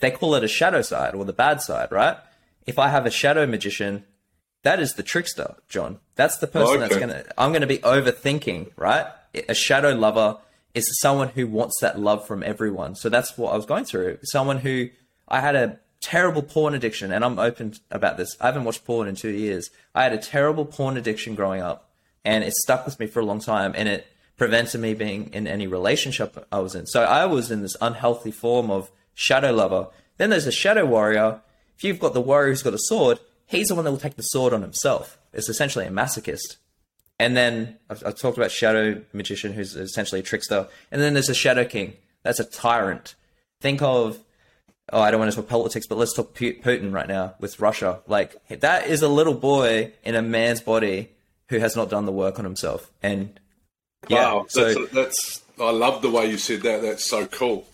they 0.00 0.10
call 0.10 0.34
it 0.34 0.44
a 0.44 0.48
shadow 0.48 0.82
side 0.82 1.14
or 1.14 1.24
the 1.24 1.32
bad 1.32 1.60
side, 1.60 1.90
right? 1.90 2.16
If 2.66 2.78
I 2.78 2.88
have 2.88 3.06
a 3.06 3.10
shadow 3.10 3.46
magician, 3.46 4.04
that 4.62 4.80
is 4.80 4.94
the 4.94 5.02
trickster, 5.02 5.56
John. 5.68 5.98
That's 6.16 6.38
the 6.38 6.46
person 6.46 6.76
okay. 6.76 6.78
that's 6.78 6.96
gonna. 6.96 7.24
I'm 7.36 7.52
gonna 7.52 7.66
be 7.66 7.78
overthinking, 7.78 8.72
right? 8.76 9.06
A 9.48 9.54
shadow 9.54 9.94
lover 9.94 10.38
is 10.74 11.00
someone 11.00 11.28
who 11.30 11.46
wants 11.46 11.80
that 11.80 11.98
love 11.98 12.26
from 12.26 12.42
everyone. 12.42 12.94
So 12.94 13.08
that's 13.08 13.36
what 13.38 13.52
I 13.52 13.56
was 13.56 13.66
going 13.66 13.84
through. 13.84 14.18
Someone 14.22 14.58
who 14.58 14.90
I 15.28 15.40
had 15.40 15.56
a 15.56 15.78
terrible 16.00 16.42
porn 16.42 16.74
addiction, 16.74 17.12
and 17.12 17.24
I'm 17.24 17.38
open 17.38 17.74
about 17.90 18.16
this. 18.16 18.36
I 18.40 18.46
haven't 18.46 18.64
watched 18.64 18.84
porn 18.84 19.08
in 19.08 19.14
two 19.14 19.30
years. 19.30 19.70
I 19.94 20.04
had 20.04 20.12
a 20.12 20.18
terrible 20.18 20.64
porn 20.64 20.96
addiction 20.96 21.34
growing 21.34 21.60
up, 21.60 21.90
and 22.24 22.44
it 22.44 22.54
stuck 22.54 22.84
with 22.84 22.98
me 23.00 23.06
for 23.06 23.20
a 23.20 23.24
long 23.24 23.40
time, 23.40 23.72
and 23.76 23.88
it 23.88 24.06
prevented 24.36 24.80
me 24.80 24.94
being 24.94 25.32
in 25.32 25.46
any 25.46 25.66
relationship 25.66 26.46
I 26.50 26.60
was 26.60 26.74
in. 26.74 26.86
So 26.86 27.02
I 27.02 27.26
was 27.26 27.50
in 27.50 27.62
this 27.62 27.76
unhealthy 27.80 28.30
form 28.30 28.70
of 28.70 28.90
shadow 29.14 29.52
lover. 29.52 29.88
Then 30.16 30.30
there's 30.30 30.46
a 30.46 30.52
shadow 30.52 30.86
warrior. 30.86 31.40
If 31.76 31.84
you've 31.84 31.98
got 31.98 32.14
the 32.14 32.20
warrior 32.20 32.50
who's 32.50 32.62
got 32.62 32.74
a 32.74 32.78
sword, 32.78 33.18
he's 33.46 33.68
the 33.68 33.74
one 33.74 33.84
that 33.84 33.90
will 33.90 33.98
take 33.98 34.16
the 34.16 34.22
sword 34.22 34.52
on 34.52 34.62
himself. 34.62 35.18
It's 35.32 35.48
essentially 35.48 35.86
a 35.86 35.90
masochist. 35.90 36.56
And 37.18 37.36
then 37.36 37.78
I've, 37.90 38.02
I've, 38.06 38.16
talked 38.16 38.38
about 38.38 38.52
Shadow 38.52 39.02
Magician, 39.12 39.52
who's 39.52 39.74
essentially 39.74 40.20
a 40.20 40.24
trickster. 40.24 40.68
And 40.92 41.02
then 41.02 41.14
there's 41.14 41.28
a 41.28 41.34
Shadow 41.34 41.64
King. 41.64 41.94
That's 42.22 42.38
a 42.38 42.44
tyrant. 42.44 43.16
Think 43.60 43.82
of, 43.82 44.20
oh, 44.92 45.00
I 45.00 45.10
don't 45.10 45.20
want 45.20 45.30
to 45.32 45.36
talk 45.36 45.48
politics, 45.48 45.86
but 45.86 45.98
let's 45.98 46.14
talk 46.14 46.34
Putin 46.34 46.92
right 46.92 47.08
now 47.08 47.34
with 47.40 47.60
Russia. 47.60 48.00
Like, 48.06 48.36
that 48.48 48.86
is 48.86 49.02
a 49.02 49.08
little 49.08 49.34
boy 49.34 49.92
in 50.02 50.14
a 50.14 50.22
man's 50.22 50.60
body 50.60 51.10
who 51.48 51.58
has 51.58 51.76
not 51.76 51.90
done 51.90 52.06
the 52.06 52.12
work 52.12 52.38
on 52.38 52.44
himself. 52.44 52.90
And 53.02 53.38
yeah, 54.08 54.32
wow, 54.32 54.46
so, 54.48 54.74
that's, 54.74 54.92
that's, 54.92 55.42
I 55.60 55.70
love 55.70 56.02
the 56.02 56.10
way 56.10 56.30
you 56.30 56.38
said 56.38 56.62
that. 56.62 56.82
That's 56.82 57.08
so 57.08 57.26
cool. 57.26 57.66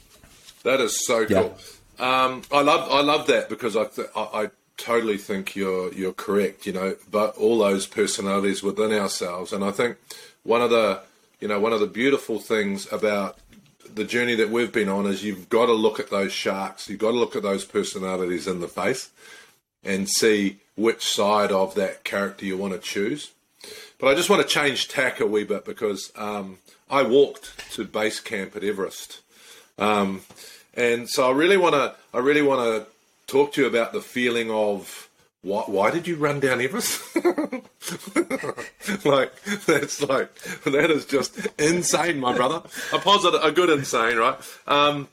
That 0.62 0.80
is 0.80 1.04
so 1.04 1.26
cool. 1.26 1.58
Yeah. 1.98 2.24
Um, 2.24 2.42
I 2.50 2.62
love, 2.62 2.90
I 2.90 3.02
love 3.02 3.26
that 3.28 3.48
because 3.48 3.76
I, 3.76 3.84
th- 3.84 4.08
I, 4.16 4.20
I 4.20 4.50
totally 4.76 5.16
think 5.16 5.54
you're 5.54 5.92
you're 5.92 6.12
correct. 6.12 6.66
You 6.66 6.72
know, 6.72 6.96
but 7.10 7.36
all 7.36 7.58
those 7.58 7.86
personalities 7.86 8.62
within 8.62 8.92
ourselves, 8.92 9.52
and 9.52 9.64
I 9.64 9.70
think 9.70 9.96
one 10.42 10.62
of 10.62 10.70
the 10.70 11.02
you 11.40 11.48
know 11.48 11.60
one 11.60 11.72
of 11.72 11.80
the 11.80 11.86
beautiful 11.86 12.38
things 12.38 12.90
about 12.92 13.38
the 13.94 14.04
journey 14.04 14.34
that 14.34 14.50
we've 14.50 14.72
been 14.72 14.88
on 14.88 15.06
is 15.06 15.24
you've 15.24 15.48
got 15.48 15.66
to 15.66 15.72
look 15.72 16.00
at 16.00 16.10
those 16.10 16.32
sharks. 16.32 16.88
You've 16.88 17.00
got 17.00 17.12
to 17.12 17.18
look 17.18 17.36
at 17.36 17.42
those 17.42 17.64
personalities 17.64 18.46
in 18.46 18.60
the 18.60 18.68
face 18.68 19.10
and 19.84 20.08
see 20.08 20.58
which 20.76 21.06
side 21.06 21.52
of 21.52 21.74
that 21.74 22.04
character 22.04 22.44
you 22.44 22.56
want 22.56 22.72
to 22.72 22.78
choose. 22.78 23.30
But 23.98 24.08
I 24.08 24.14
just 24.14 24.28
want 24.28 24.42
to 24.42 24.48
change 24.48 24.88
tack 24.88 25.20
a 25.20 25.26
wee 25.26 25.44
bit 25.44 25.64
because 25.64 26.10
um, 26.16 26.58
I 26.90 27.02
walked 27.02 27.72
to 27.74 27.84
base 27.84 28.20
camp 28.20 28.56
at 28.56 28.64
Everest, 28.64 29.20
um, 29.78 30.22
and 30.74 31.08
so 31.08 31.28
I 31.28 31.32
really 31.32 31.56
want 31.56 31.74
to 31.74 31.94
I 32.12 32.18
really 32.18 32.42
want 32.42 32.60
to 32.60 32.90
talk 33.26 33.52
to 33.54 33.62
you 33.62 33.66
about 33.66 33.92
the 33.92 34.02
feeling 34.02 34.50
of 34.50 35.08
why, 35.44 35.62
why 35.66 35.90
did 35.90 36.08
you 36.08 36.16
run 36.16 36.40
down 36.40 36.60
Everest? 36.62 37.14
like 39.04 39.30
that's 39.66 40.00
like 40.02 40.34
that 40.64 40.90
is 40.90 41.04
just 41.04 41.38
insane, 41.58 42.18
my 42.18 42.34
brother. 42.34 42.62
A 42.94 42.98
positive, 42.98 43.42
a 43.42 43.52
good 43.52 43.68
insane, 43.68 44.16
right? 44.16 44.38
Um, 44.66 45.08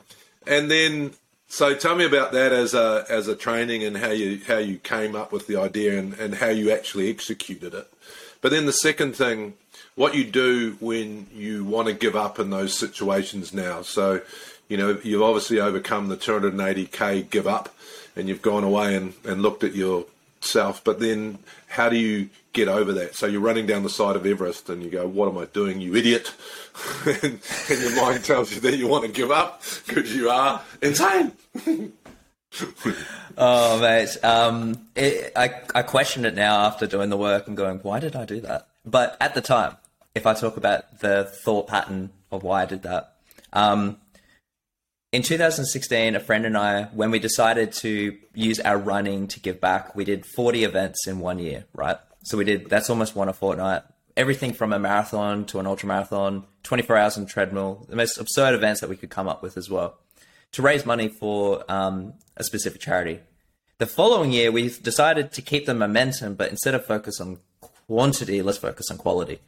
and 0.48 0.72
then, 0.72 1.12
so 1.50 1.76
tell 1.76 1.96
me 1.96 2.06
about 2.06 2.32
that 2.32 2.54
as 2.54 2.74
a 2.74 3.06
as 3.10 3.28
a 3.28 3.36
training 3.36 3.84
and 3.84 3.98
how 3.98 4.12
you 4.12 4.39
how 4.48 4.58
you 4.58 4.78
came 4.78 5.17
up 5.17 5.34
with 5.34 5.48
the 5.48 5.58
idea 5.58 6.00
and, 6.00 6.13
and 6.13 6.36
how 6.36 6.48
you 6.48 6.72
actually 6.72 7.10
executed 7.10 7.74
it. 7.74 7.91
But 8.39 8.52
then 8.52 8.65
the 8.65 8.74
second 8.74 9.17
thing, 9.17 9.56
what 9.96 10.15
you 10.15 10.24
do 10.24 10.78
when 10.80 11.28
you 11.34 11.65
want 11.65 11.89
to 11.89 11.94
give 11.94 12.15
up 12.15 12.39
in 12.39 12.52
those 12.52 12.78
situations 12.78 13.54
now. 13.54 13.82
So, 13.82 14.22
you 14.70 14.78
know, 14.78 14.98
you've 15.04 15.22
obviously 15.22 15.60
overcome 15.60 16.08
the 16.08 16.15
280k 16.15 17.30
give 17.30 17.48
up 17.48 17.76
and 18.15 18.30
you've 18.30 18.41
gone 18.41 18.63
away 18.63 18.96
and, 18.96 19.13
and 19.26 19.41
looked 19.41 19.63
at 19.63 19.76
yourself, 20.42 20.84
but 20.84 21.00
then 21.00 21.38
how 21.68 21.90
do 21.90 21.96
you 21.96 22.30
get 22.54 22.68
over 22.68 22.92
that? 22.94 23.16
So 23.16 23.28
you're 23.28 23.42
running 23.42 23.66
down 23.66 23.84
the 23.84 23.90
side 23.90 24.16
of 24.16 24.26
Everest 24.26 24.70
and 24.70 24.84
you 24.84 24.90
go, 24.90 25.08
What 25.08 25.30
am 25.30 25.38
I 25.38 25.46
doing, 25.46 25.80
you 25.80 25.96
idiot? 25.96 26.34
and, 27.06 27.40
and 27.70 27.80
your 27.82 27.96
mind 27.96 28.24
tells 28.24 28.54
you 28.54 28.60
that 28.62 28.78
you 28.78 28.88
want 28.88 29.06
to 29.06 29.12
give 29.12 29.32
up 29.32 29.62
because 29.88 30.16
you 30.16 30.30
are 30.30 30.62
insane. 30.82 31.34
oh, 33.38 33.80
mate. 33.80 34.18
Um, 34.24 34.88
it, 34.96 35.32
I, 35.36 35.62
I 35.76 35.82
question 35.84 36.26
it 36.26 36.36
now 36.36 36.66
after 36.66 36.88
doing 36.88 37.10
the 37.10 37.18
work 37.18 37.48
and 37.48 37.56
going, 37.56 37.80
Why 37.80 38.00
did 38.00 38.16
I 38.16 38.26
do 38.26 38.42
that? 38.42 38.68
But 38.86 39.18
at 39.22 39.36
the 39.36 39.42
time, 39.42 39.78
if 40.16 40.26
I 40.26 40.34
talk 40.34 40.58
about 40.58 41.00
the 41.00 41.26
thought 41.26 41.68
pattern 41.68 42.10
of 42.32 42.44
why 42.44 42.64
I 42.64 42.66
did 42.66 42.84
that, 42.84 43.14
um, 43.54 43.98
in 45.12 45.21
2016, 45.24 46.15
a 46.15 46.19
friend 46.19 46.45
and 46.45 46.58
I, 46.58 46.84
when 46.93 47.12
we 47.12 47.19
decided 47.19 47.74
to 47.74 48.17
use 48.34 48.60
our 48.60 48.78
running 48.78 49.28
to 49.30 49.39
give 49.39 49.60
back, 49.60 49.95
we 49.95 50.06
did 50.06 50.26
40 50.26 50.63
events 50.63 51.08
in 51.08 51.19
one 51.19 51.39
year, 51.39 51.65
right? 51.74 51.97
So 52.24 52.38
we 52.38 52.45
did, 52.45 52.69
that's 52.69 52.89
almost 52.89 53.15
one 53.15 53.28
a 53.30 53.34
fortnight. 53.34 53.84
Everything 54.15 54.54
from 54.54 54.74
a 54.74 54.80
marathon 54.80 55.45
to 55.45 55.60
an 55.60 55.67
ultra 55.67 55.88
marathon, 55.88 56.45
24 56.63 56.97
hours 56.97 57.17
on 57.17 57.26
treadmill, 57.26 57.86
the 57.89 57.95
most 57.95 58.17
absurd 58.17 58.54
events 58.54 58.82
that 58.82 58.89
we 58.89 58.95
could 58.97 59.10
come 59.10 59.28
up 59.28 59.41
with 59.41 59.58
as 59.58 59.69
well 59.69 59.97
to 60.52 60.62
raise 60.62 60.86
money 60.86 61.08
for 61.08 61.63
um, 61.69 62.13
a 62.38 62.43
specific 62.43 62.82
charity. 62.82 63.19
The 63.78 63.86
following 63.88 64.32
year, 64.32 64.52
we 64.52 64.69
decided 64.69 65.32
to 65.34 65.41
keep 65.41 65.65
the 65.65 65.74
momentum, 65.74 66.36
but 66.36 66.50
instead 66.50 66.76
of 66.76 66.86
focus 66.86 67.19
on 67.19 67.39
quantity, 67.88 68.41
let's 68.41 68.58
focus 68.58 68.91
on 68.91 68.97
quality. 68.97 69.39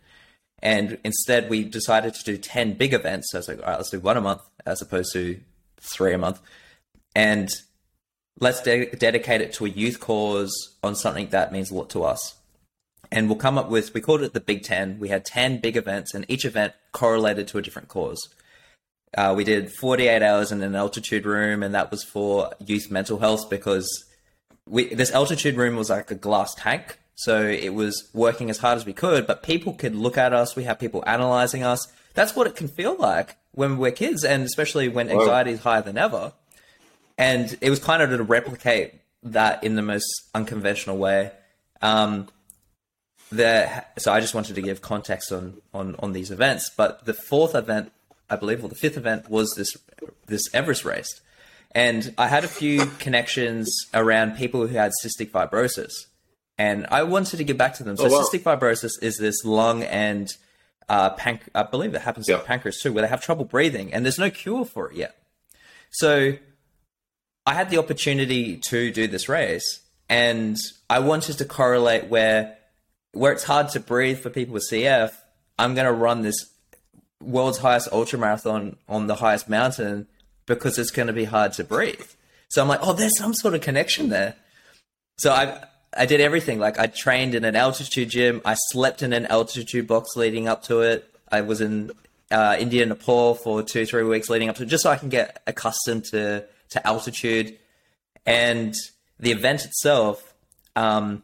And 0.59 0.97
instead, 1.03 1.49
we 1.49 1.65
decided 1.65 2.13
to 2.15 2.23
do 2.23 2.37
10 2.37 2.75
big 2.75 2.93
events. 2.93 3.27
So 3.31 3.37
I 3.37 3.39
was 3.39 3.47
like, 3.49 3.59
all 3.59 3.65
right, 3.65 3.75
let's 3.75 3.89
do 3.89 3.99
one 3.99 4.17
a 4.17 4.21
month 4.21 4.41
as 4.65 4.81
opposed 4.81 5.11
to 5.13 5.39
three 5.83 6.13
a 6.13 6.17
month, 6.17 6.39
and 7.15 7.49
let's 8.39 8.61
de- 8.61 8.91
dedicate 8.91 9.41
it 9.41 9.53
to 9.53 9.65
a 9.65 9.69
youth 9.69 9.99
cause 9.99 10.77
on 10.83 10.95
something 10.95 11.29
that 11.29 11.51
means 11.51 11.71
a 11.71 11.75
lot 11.75 11.89
to 11.91 12.03
us. 12.03 12.35
And 13.11 13.27
we'll 13.27 13.37
come 13.37 13.57
up 13.57 13.69
with, 13.69 13.93
we 13.93 14.01
called 14.01 14.23
it 14.23 14.33
the 14.33 14.39
Big 14.39 14.63
Ten. 14.63 14.97
We 14.99 15.09
had 15.09 15.23
10 15.23 15.59
big 15.59 15.77
events, 15.77 16.13
and 16.13 16.25
each 16.27 16.45
event 16.45 16.73
correlated 16.93 17.47
to 17.49 17.59
a 17.59 17.61
different 17.61 17.87
cause. 17.87 18.27
Uh, 19.15 19.33
we 19.37 19.43
did 19.43 19.71
48 19.71 20.23
hours 20.23 20.51
in 20.51 20.63
an 20.63 20.75
altitude 20.75 21.25
room, 21.25 21.61
and 21.61 21.75
that 21.75 21.91
was 21.91 22.03
for 22.03 22.51
youth 22.65 22.89
mental 22.89 23.19
health 23.19 23.49
because 23.49 23.87
we, 24.67 24.93
this 24.93 25.11
altitude 25.11 25.55
room 25.55 25.75
was 25.75 25.91
like 25.91 26.09
a 26.09 26.15
glass 26.15 26.55
tank. 26.55 26.97
So 27.15 27.45
it 27.45 27.75
was 27.75 28.09
working 28.13 28.49
as 28.49 28.57
hard 28.57 28.77
as 28.77 28.85
we 28.85 28.93
could, 28.93 29.27
but 29.27 29.43
people 29.43 29.73
could 29.73 29.93
look 29.93 30.17
at 30.17 30.33
us. 30.33 30.55
We 30.55 30.63
have 30.63 30.79
people 30.79 31.03
analyzing 31.05 31.61
us. 31.61 31.87
That's 32.13 32.35
what 32.35 32.47
it 32.47 32.55
can 32.55 32.67
feel 32.67 32.95
like 32.97 33.37
when 33.51 33.77
we're 33.77 33.91
kids, 33.91 34.23
and 34.23 34.43
especially 34.43 34.87
when 34.87 35.09
anxiety 35.09 35.51
is 35.51 35.59
higher 35.59 35.81
than 35.81 35.97
ever. 35.97 36.33
And 37.17 37.55
it 37.61 37.69
was 37.69 37.79
kind 37.79 38.01
of 38.01 38.09
to 38.09 38.23
replicate 38.23 38.95
that 39.23 39.63
in 39.63 39.75
the 39.75 39.81
most 39.81 40.05
unconventional 40.33 40.97
way. 40.97 41.31
Um, 41.81 42.27
the, 43.31 43.83
so 43.97 44.11
I 44.13 44.19
just 44.19 44.33
wanted 44.33 44.55
to 44.55 44.61
give 44.61 44.81
context 44.81 45.31
on, 45.31 45.61
on, 45.73 45.95
on 45.99 46.13
these 46.13 46.31
events. 46.31 46.69
But 46.75 47.05
the 47.05 47.13
fourth 47.13 47.55
event, 47.55 47.91
I 48.29 48.35
believe, 48.35 48.63
or 48.63 48.69
the 48.69 48.75
fifth 48.75 48.97
event 48.97 49.29
was 49.29 49.53
this 49.55 49.75
this 50.25 50.53
Everest 50.53 50.83
race, 50.83 51.21
and 51.71 52.13
I 52.17 52.27
had 52.27 52.43
a 52.43 52.47
few 52.47 52.85
connections 52.99 53.69
around 53.93 54.37
people 54.37 54.67
who 54.67 54.75
had 54.75 54.91
cystic 55.03 55.31
fibrosis, 55.31 55.91
and 56.57 56.87
I 56.87 57.03
wanted 57.03 57.37
to 57.37 57.43
give 57.43 57.57
back 57.57 57.75
to 57.75 57.83
them. 57.83 57.97
So 57.97 58.07
oh, 58.07 58.09
wow. 58.09 58.21
cystic 58.21 58.41
fibrosis 58.41 58.91
is 59.01 59.17
this 59.17 59.43
lung 59.45 59.83
and 59.83 60.29
uh, 60.89 61.15
panc- 61.15 61.49
I 61.55 61.63
believe 61.63 61.93
it 61.93 62.01
happens 62.01 62.27
yeah. 62.27 62.37
to 62.37 62.43
pancreas 62.43 62.81
too, 62.81 62.93
where 62.93 63.01
they 63.01 63.07
have 63.07 63.21
trouble 63.21 63.45
breathing, 63.45 63.93
and 63.93 64.05
there's 64.05 64.19
no 64.19 64.29
cure 64.29 64.65
for 64.65 64.91
it 64.91 64.97
yet. 64.97 65.15
So 65.91 66.37
I 67.45 67.53
had 67.53 67.69
the 67.69 67.77
opportunity 67.77 68.57
to 68.57 68.91
do 68.91 69.07
this 69.07 69.29
race, 69.29 69.81
and 70.09 70.57
I 70.89 70.99
wanted 70.99 71.37
to 71.39 71.45
correlate 71.45 72.07
where 72.07 72.57
where 73.13 73.31
it's 73.31 73.43
hard 73.43 73.69
to 73.69 73.79
breathe 73.79 74.19
for 74.19 74.29
people 74.29 74.53
with 74.53 74.67
CF. 74.71 75.13
I'm 75.59 75.75
going 75.75 75.85
to 75.85 75.93
run 75.93 76.23
this 76.23 76.51
world's 77.21 77.59
highest 77.59 77.89
ultra 77.91 78.17
marathon 78.17 78.77
on 78.89 79.07
the 79.07 79.15
highest 79.15 79.47
mountain 79.47 80.07
because 80.45 80.77
it's 80.79 80.89
going 80.89 81.07
to 81.07 81.13
be 81.13 81.25
hard 81.25 81.53
to 81.53 81.63
breathe. 81.63 82.09
So 82.49 82.61
I'm 82.61 82.67
like, 82.67 82.79
oh, 82.81 82.93
there's 82.93 83.17
some 83.17 83.33
sort 83.33 83.53
of 83.53 83.61
connection 83.61 84.09
there. 84.09 84.35
So 85.19 85.31
I 85.31 85.63
I 85.95 86.05
did 86.05 86.21
everything. 86.21 86.59
Like 86.59 86.79
I 86.79 86.87
trained 86.87 87.35
in 87.35 87.45
an 87.45 87.55
altitude 87.55 88.09
gym. 88.09 88.41
I 88.45 88.55
slept 88.55 89.03
in 89.03 89.13
an 89.13 89.25
altitude 89.27 89.87
box 89.87 90.15
leading 90.15 90.47
up 90.47 90.63
to 90.63 90.81
it. 90.81 91.09
I 91.31 91.41
was 91.41 91.61
in 91.61 91.91
uh, 92.31 92.55
India, 92.59 92.85
Nepal 92.85 93.35
for 93.35 93.63
two, 93.63 93.85
three 93.85 94.03
weeks 94.03 94.29
leading 94.29 94.49
up 94.49 94.55
to 94.57 94.63
it, 94.63 94.67
just 94.67 94.83
so 94.83 94.89
I 94.89 94.97
can 94.97 95.09
get 95.09 95.41
accustomed 95.47 96.05
to 96.05 96.45
to 96.69 96.87
altitude. 96.87 97.57
And 98.25 98.75
the 99.19 99.31
event 99.31 99.65
itself, 99.65 100.33
um, 100.75 101.23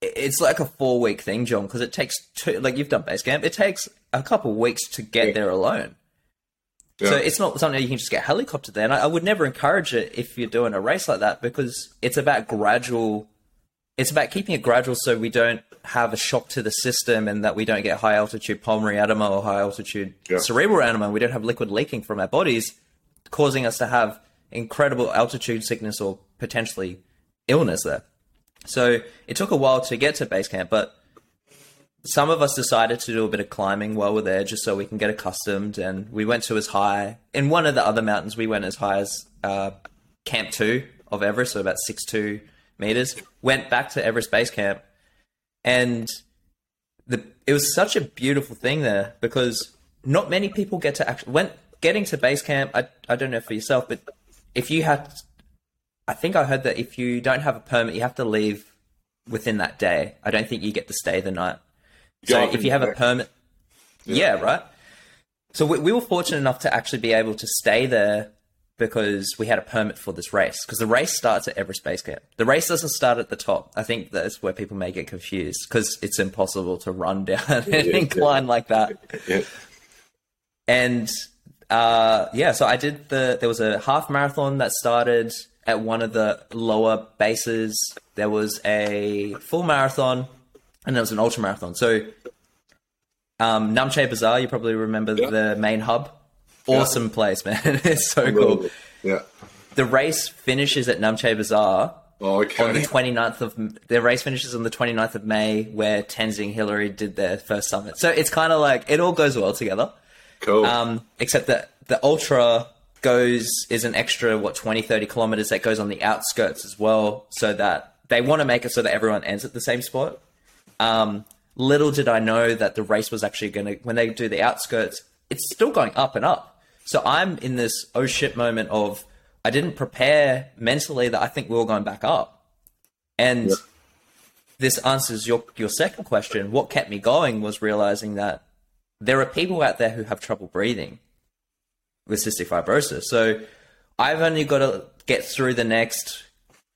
it's 0.00 0.40
like 0.40 0.60
a 0.60 0.66
four 0.66 1.00
week 1.00 1.20
thing, 1.20 1.46
John, 1.46 1.66
because 1.66 1.80
it 1.80 1.92
takes 1.92 2.16
two. 2.36 2.60
Like 2.60 2.76
you've 2.76 2.88
done 2.88 3.02
base 3.02 3.22
camp, 3.22 3.44
it 3.44 3.52
takes 3.52 3.88
a 4.12 4.22
couple 4.22 4.54
weeks 4.54 4.88
to 4.90 5.02
get 5.02 5.28
yeah. 5.28 5.34
there 5.34 5.50
alone. 5.50 5.96
Yeah. 6.98 7.10
So 7.10 7.16
it's 7.16 7.38
not 7.38 7.60
something 7.60 7.80
you 7.80 7.88
can 7.88 7.98
just 7.98 8.10
get 8.10 8.22
helicopter 8.22 8.72
there. 8.72 8.84
And 8.84 8.94
I, 8.94 9.00
I, 9.00 9.06
would 9.06 9.22
never 9.22 9.44
encourage 9.44 9.92
it 9.94 10.12
if 10.16 10.38
you're 10.38 10.48
doing 10.48 10.72
a 10.72 10.80
race 10.80 11.08
like 11.08 11.20
that 11.20 11.42
because 11.42 11.94
it's 12.00 12.16
about 12.16 12.48
gradual 12.48 13.28
it's 13.98 14.10
about 14.10 14.30
keeping 14.30 14.54
it 14.54 14.62
gradual 14.62 14.94
so 14.98 15.16
we 15.18 15.30
don't 15.30 15.62
have 15.84 16.12
a 16.12 16.16
shock 16.16 16.48
to 16.50 16.62
the 16.62 16.70
system 16.70 17.28
and 17.28 17.44
that 17.44 17.56
we 17.56 17.64
don't 17.64 17.82
get 17.82 18.00
high 18.00 18.14
altitude 18.14 18.62
pulmonary 18.62 18.98
edema 18.98 19.28
or 19.30 19.42
high 19.42 19.60
altitude 19.60 20.14
Yeah. 20.28 20.38
cerebral 20.38 20.80
edema. 20.86 21.10
We 21.10 21.20
don't 21.20 21.32
have 21.32 21.44
liquid 21.44 21.70
leaking 21.70 22.02
from 22.02 22.20
our 22.20 22.28
bodies, 22.28 22.74
causing 23.30 23.64
us 23.66 23.78
to 23.78 23.86
have 23.86 24.20
incredible 24.50 25.12
altitude 25.12 25.64
sickness 25.64 26.00
or 26.00 26.18
potentially 26.38 27.00
illness 27.48 27.84
there. 27.84 28.02
So 28.66 29.00
it 29.26 29.36
took 29.36 29.50
a 29.50 29.56
while 29.56 29.80
to 29.82 29.96
get 29.96 30.16
to 30.16 30.26
base 30.26 30.48
camp, 30.48 30.70
but 30.70 30.94
some 32.06 32.30
of 32.30 32.42
us 32.42 32.54
decided 32.54 33.00
to 33.00 33.12
do 33.12 33.24
a 33.24 33.28
bit 33.28 33.40
of 33.40 33.50
climbing 33.50 33.94
while 33.94 34.14
we're 34.14 34.22
there 34.22 34.44
just 34.44 34.64
so 34.64 34.76
we 34.76 34.86
can 34.86 34.98
get 34.98 35.10
accustomed. 35.10 35.78
And 35.78 36.10
we 36.12 36.24
went 36.24 36.44
to 36.44 36.56
as 36.56 36.68
high 36.68 37.18
in 37.34 37.48
one 37.48 37.66
of 37.66 37.74
the 37.74 37.86
other 37.86 38.02
mountains, 38.02 38.36
we 38.36 38.46
went 38.46 38.64
as 38.64 38.76
high 38.76 38.98
as 38.98 39.26
uh, 39.42 39.70
Camp 40.24 40.50
2 40.50 40.84
of 41.08 41.22
Everest, 41.22 41.52
so 41.52 41.60
about 41.60 41.76
6'2 41.88 42.40
meters. 42.78 43.16
Went 43.42 43.70
back 43.70 43.90
to 43.90 44.04
Everest 44.04 44.30
Base 44.30 44.50
Camp, 44.50 44.82
and 45.64 46.08
the 47.06 47.22
it 47.46 47.52
was 47.52 47.74
such 47.74 47.96
a 47.96 48.00
beautiful 48.00 48.56
thing 48.56 48.80
there 48.80 49.14
because 49.20 49.76
not 50.04 50.28
many 50.28 50.48
people 50.48 50.78
get 50.78 50.96
to 50.96 51.08
actually 51.08 51.32
when 51.32 51.50
getting 51.80 52.04
to 52.06 52.16
base 52.18 52.42
camp. 52.42 52.72
I 52.74 52.88
I 53.08 53.16
don't 53.16 53.30
know 53.30 53.40
for 53.40 53.54
yourself, 53.54 53.88
but 53.88 54.00
if 54.54 54.70
you 54.70 54.82
had, 54.82 55.12
I 56.08 56.14
think 56.14 56.34
I 56.34 56.44
heard 56.44 56.64
that 56.64 56.78
if 56.78 56.98
you 56.98 57.20
don't 57.20 57.42
have 57.42 57.56
a 57.56 57.60
permit, 57.60 57.94
you 57.94 58.00
have 58.00 58.14
to 58.16 58.24
leave 58.24 58.72
within 59.28 59.58
that 59.58 59.78
day. 59.78 60.14
I 60.24 60.30
don't 60.30 60.48
think 60.48 60.62
you 60.62 60.72
get 60.72 60.88
to 60.88 60.94
stay 60.94 61.20
the 61.20 61.30
night. 61.30 61.58
So 62.24 62.50
if 62.50 62.64
you 62.64 62.70
have 62.70 62.82
a 62.82 62.92
permit, 62.92 63.30
yeah, 64.04 64.40
right. 64.40 64.62
So 65.52 65.64
we, 65.64 65.78
we 65.78 65.92
were 65.92 66.00
fortunate 66.00 66.38
enough 66.38 66.60
to 66.60 66.74
actually 66.74 66.98
be 66.98 67.12
able 67.12 67.34
to 67.34 67.46
stay 67.46 67.86
there 67.86 68.32
because 68.78 69.34
we 69.38 69.46
had 69.46 69.58
a 69.58 69.62
permit 69.62 69.98
for 69.98 70.12
this 70.12 70.32
race. 70.32 70.64
Because 70.64 70.78
the 70.78 70.86
race 70.86 71.16
starts 71.16 71.48
at 71.48 71.56
Everest 71.56 71.82
Base 71.82 72.02
Camp. 72.02 72.20
The 72.36 72.44
race 72.44 72.68
doesn't 72.68 72.90
start 72.90 73.18
at 73.18 73.30
the 73.30 73.36
top. 73.36 73.72
I 73.74 73.82
think 73.82 74.10
that's 74.10 74.42
where 74.42 74.52
people 74.52 74.76
may 74.76 74.92
get 74.92 75.06
confused 75.06 75.66
because 75.68 75.98
it's 76.02 76.18
impossible 76.18 76.76
to 76.78 76.92
run 76.92 77.24
down 77.26 77.40
an 77.48 77.64
yeah. 77.68 77.96
incline 77.96 78.46
like 78.46 78.68
that. 78.68 78.98
Yeah. 79.26 79.42
And 80.68 81.10
uh, 81.70 82.26
yeah, 82.34 82.52
so 82.52 82.66
I 82.66 82.76
did 82.76 83.08
the. 83.08 83.38
There 83.38 83.48
was 83.48 83.60
a 83.60 83.78
half 83.78 84.10
marathon 84.10 84.58
that 84.58 84.72
started 84.72 85.32
at 85.66 85.80
one 85.80 86.02
of 86.02 86.12
the 86.12 86.42
lower 86.52 87.06
bases. 87.18 87.94
There 88.14 88.30
was 88.30 88.60
a 88.64 89.34
full 89.34 89.62
marathon, 89.62 90.26
and 90.86 90.96
it 90.96 91.00
was 91.00 91.12
an 91.12 91.18
ultra 91.18 91.42
marathon. 91.42 91.74
So, 91.74 92.06
um, 93.38 93.74
Namche 93.74 94.08
Bazaar, 94.08 94.40
you 94.40 94.48
probably 94.48 94.74
remember 94.74 95.14
Yeah. 95.14 95.30
the 95.30 95.56
main 95.56 95.80
hub. 95.80 96.10
Awesome 96.66 97.10
place, 97.10 97.44
man. 97.44 97.60
it's 97.64 98.08
so 98.10 98.32
cool. 98.32 98.66
Yeah. 99.02 99.20
The 99.74 99.84
race 99.84 100.28
finishes 100.28 100.88
at 100.88 100.98
Namche 101.00 101.36
Bazaar 101.36 101.94
Oh, 102.20 102.42
okay. 102.42 102.64
on 102.64 102.72
the 102.72 102.80
29th 102.80 103.40
of 103.42 103.78
the 103.88 104.00
race 104.00 104.22
finishes 104.22 104.54
on 104.54 104.62
the 104.62 104.70
29th 104.70 105.14
of 105.14 105.24
May 105.24 105.64
where 105.64 106.02
Tenzing 106.02 106.54
Hillary 106.54 106.88
did 106.88 107.14
their 107.14 107.36
first 107.36 107.68
summit. 107.68 107.98
So 107.98 108.08
it's 108.08 108.30
kind 108.30 108.52
of 108.54 108.60
like 108.60 108.84
it 108.88 109.00
all 109.00 109.12
goes 109.12 109.36
well 109.36 109.52
together. 109.52 109.92
cool. 110.40 110.64
Um, 110.64 111.02
except 111.20 111.46
that 111.48 111.70
the 111.88 112.02
ultra 112.02 112.68
goes 113.02 113.48
is 113.68 113.84
an 113.84 113.94
extra 113.94 114.36
what 114.38 114.54
20 114.54 114.80
30 114.82 115.06
kilometers 115.06 115.50
that 115.50 115.62
goes 115.62 115.78
on 115.78 115.88
the 115.88 116.02
outskirts 116.02 116.64
as 116.64 116.78
well 116.78 117.26
so 117.30 117.52
that 117.52 117.94
they 118.08 118.20
want 118.22 118.40
to 118.40 118.44
make 118.46 118.64
it 118.64 118.72
so 118.72 118.80
that 118.82 118.92
everyone 118.94 119.22
ends 119.24 119.44
at 119.44 119.52
the 119.52 119.60
same 119.60 119.82
spot 119.82 120.18
um, 120.80 121.24
little 121.54 121.90
did 121.90 122.08
i 122.08 122.18
know 122.18 122.54
that 122.54 122.74
the 122.74 122.82
race 122.82 123.10
was 123.10 123.24
actually 123.24 123.50
going 123.50 123.66
to 123.66 123.74
when 123.82 123.96
they 123.96 124.08
do 124.08 124.28
the 124.28 124.42
outskirts 124.42 125.02
it's 125.30 125.52
still 125.52 125.70
going 125.70 125.92
up 125.96 126.14
and 126.14 126.24
up. 126.24 126.62
So 126.84 127.02
i'm 127.04 127.38
in 127.38 127.56
this 127.56 127.86
oh 127.94 128.06
shit 128.06 128.36
moment 128.36 128.68
of 128.70 129.04
i 129.44 129.50
didn't 129.50 129.76
prepare 129.76 130.50
mentally 130.56 131.08
that 131.08 131.20
i 131.20 131.26
think 131.26 131.48
we're 131.48 131.58
all 131.58 131.64
going 131.64 131.84
back 131.84 132.04
up. 132.04 132.44
And 133.18 133.50
this 134.58 134.78
answers 134.78 135.26
your 135.26 135.44
your 135.56 135.68
second 135.68 136.04
question. 136.04 136.52
What 136.52 136.70
kept 136.70 136.90
me 136.90 136.98
going 136.98 137.40
was 137.40 137.62
realizing 137.62 138.14
that 138.14 138.44
there 139.00 139.20
are 139.20 139.26
people 139.26 139.62
out 139.62 139.78
there 139.78 139.90
who 139.90 140.04
have 140.04 140.20
trouble 140.20 140.46
breathing 140.46 140.98
with 142.06 142.20
cystic 142.20 142.46
fibrosis. 142.46 143.02
So 143.04 143.40
I've 143.98 144.20
only 144.20 144.44
got 144.44 144.58
to 144.58 144.84
get 145.06 145.24
through 145.24 145.54
the 145.54 145.64
next, 145.64 146.24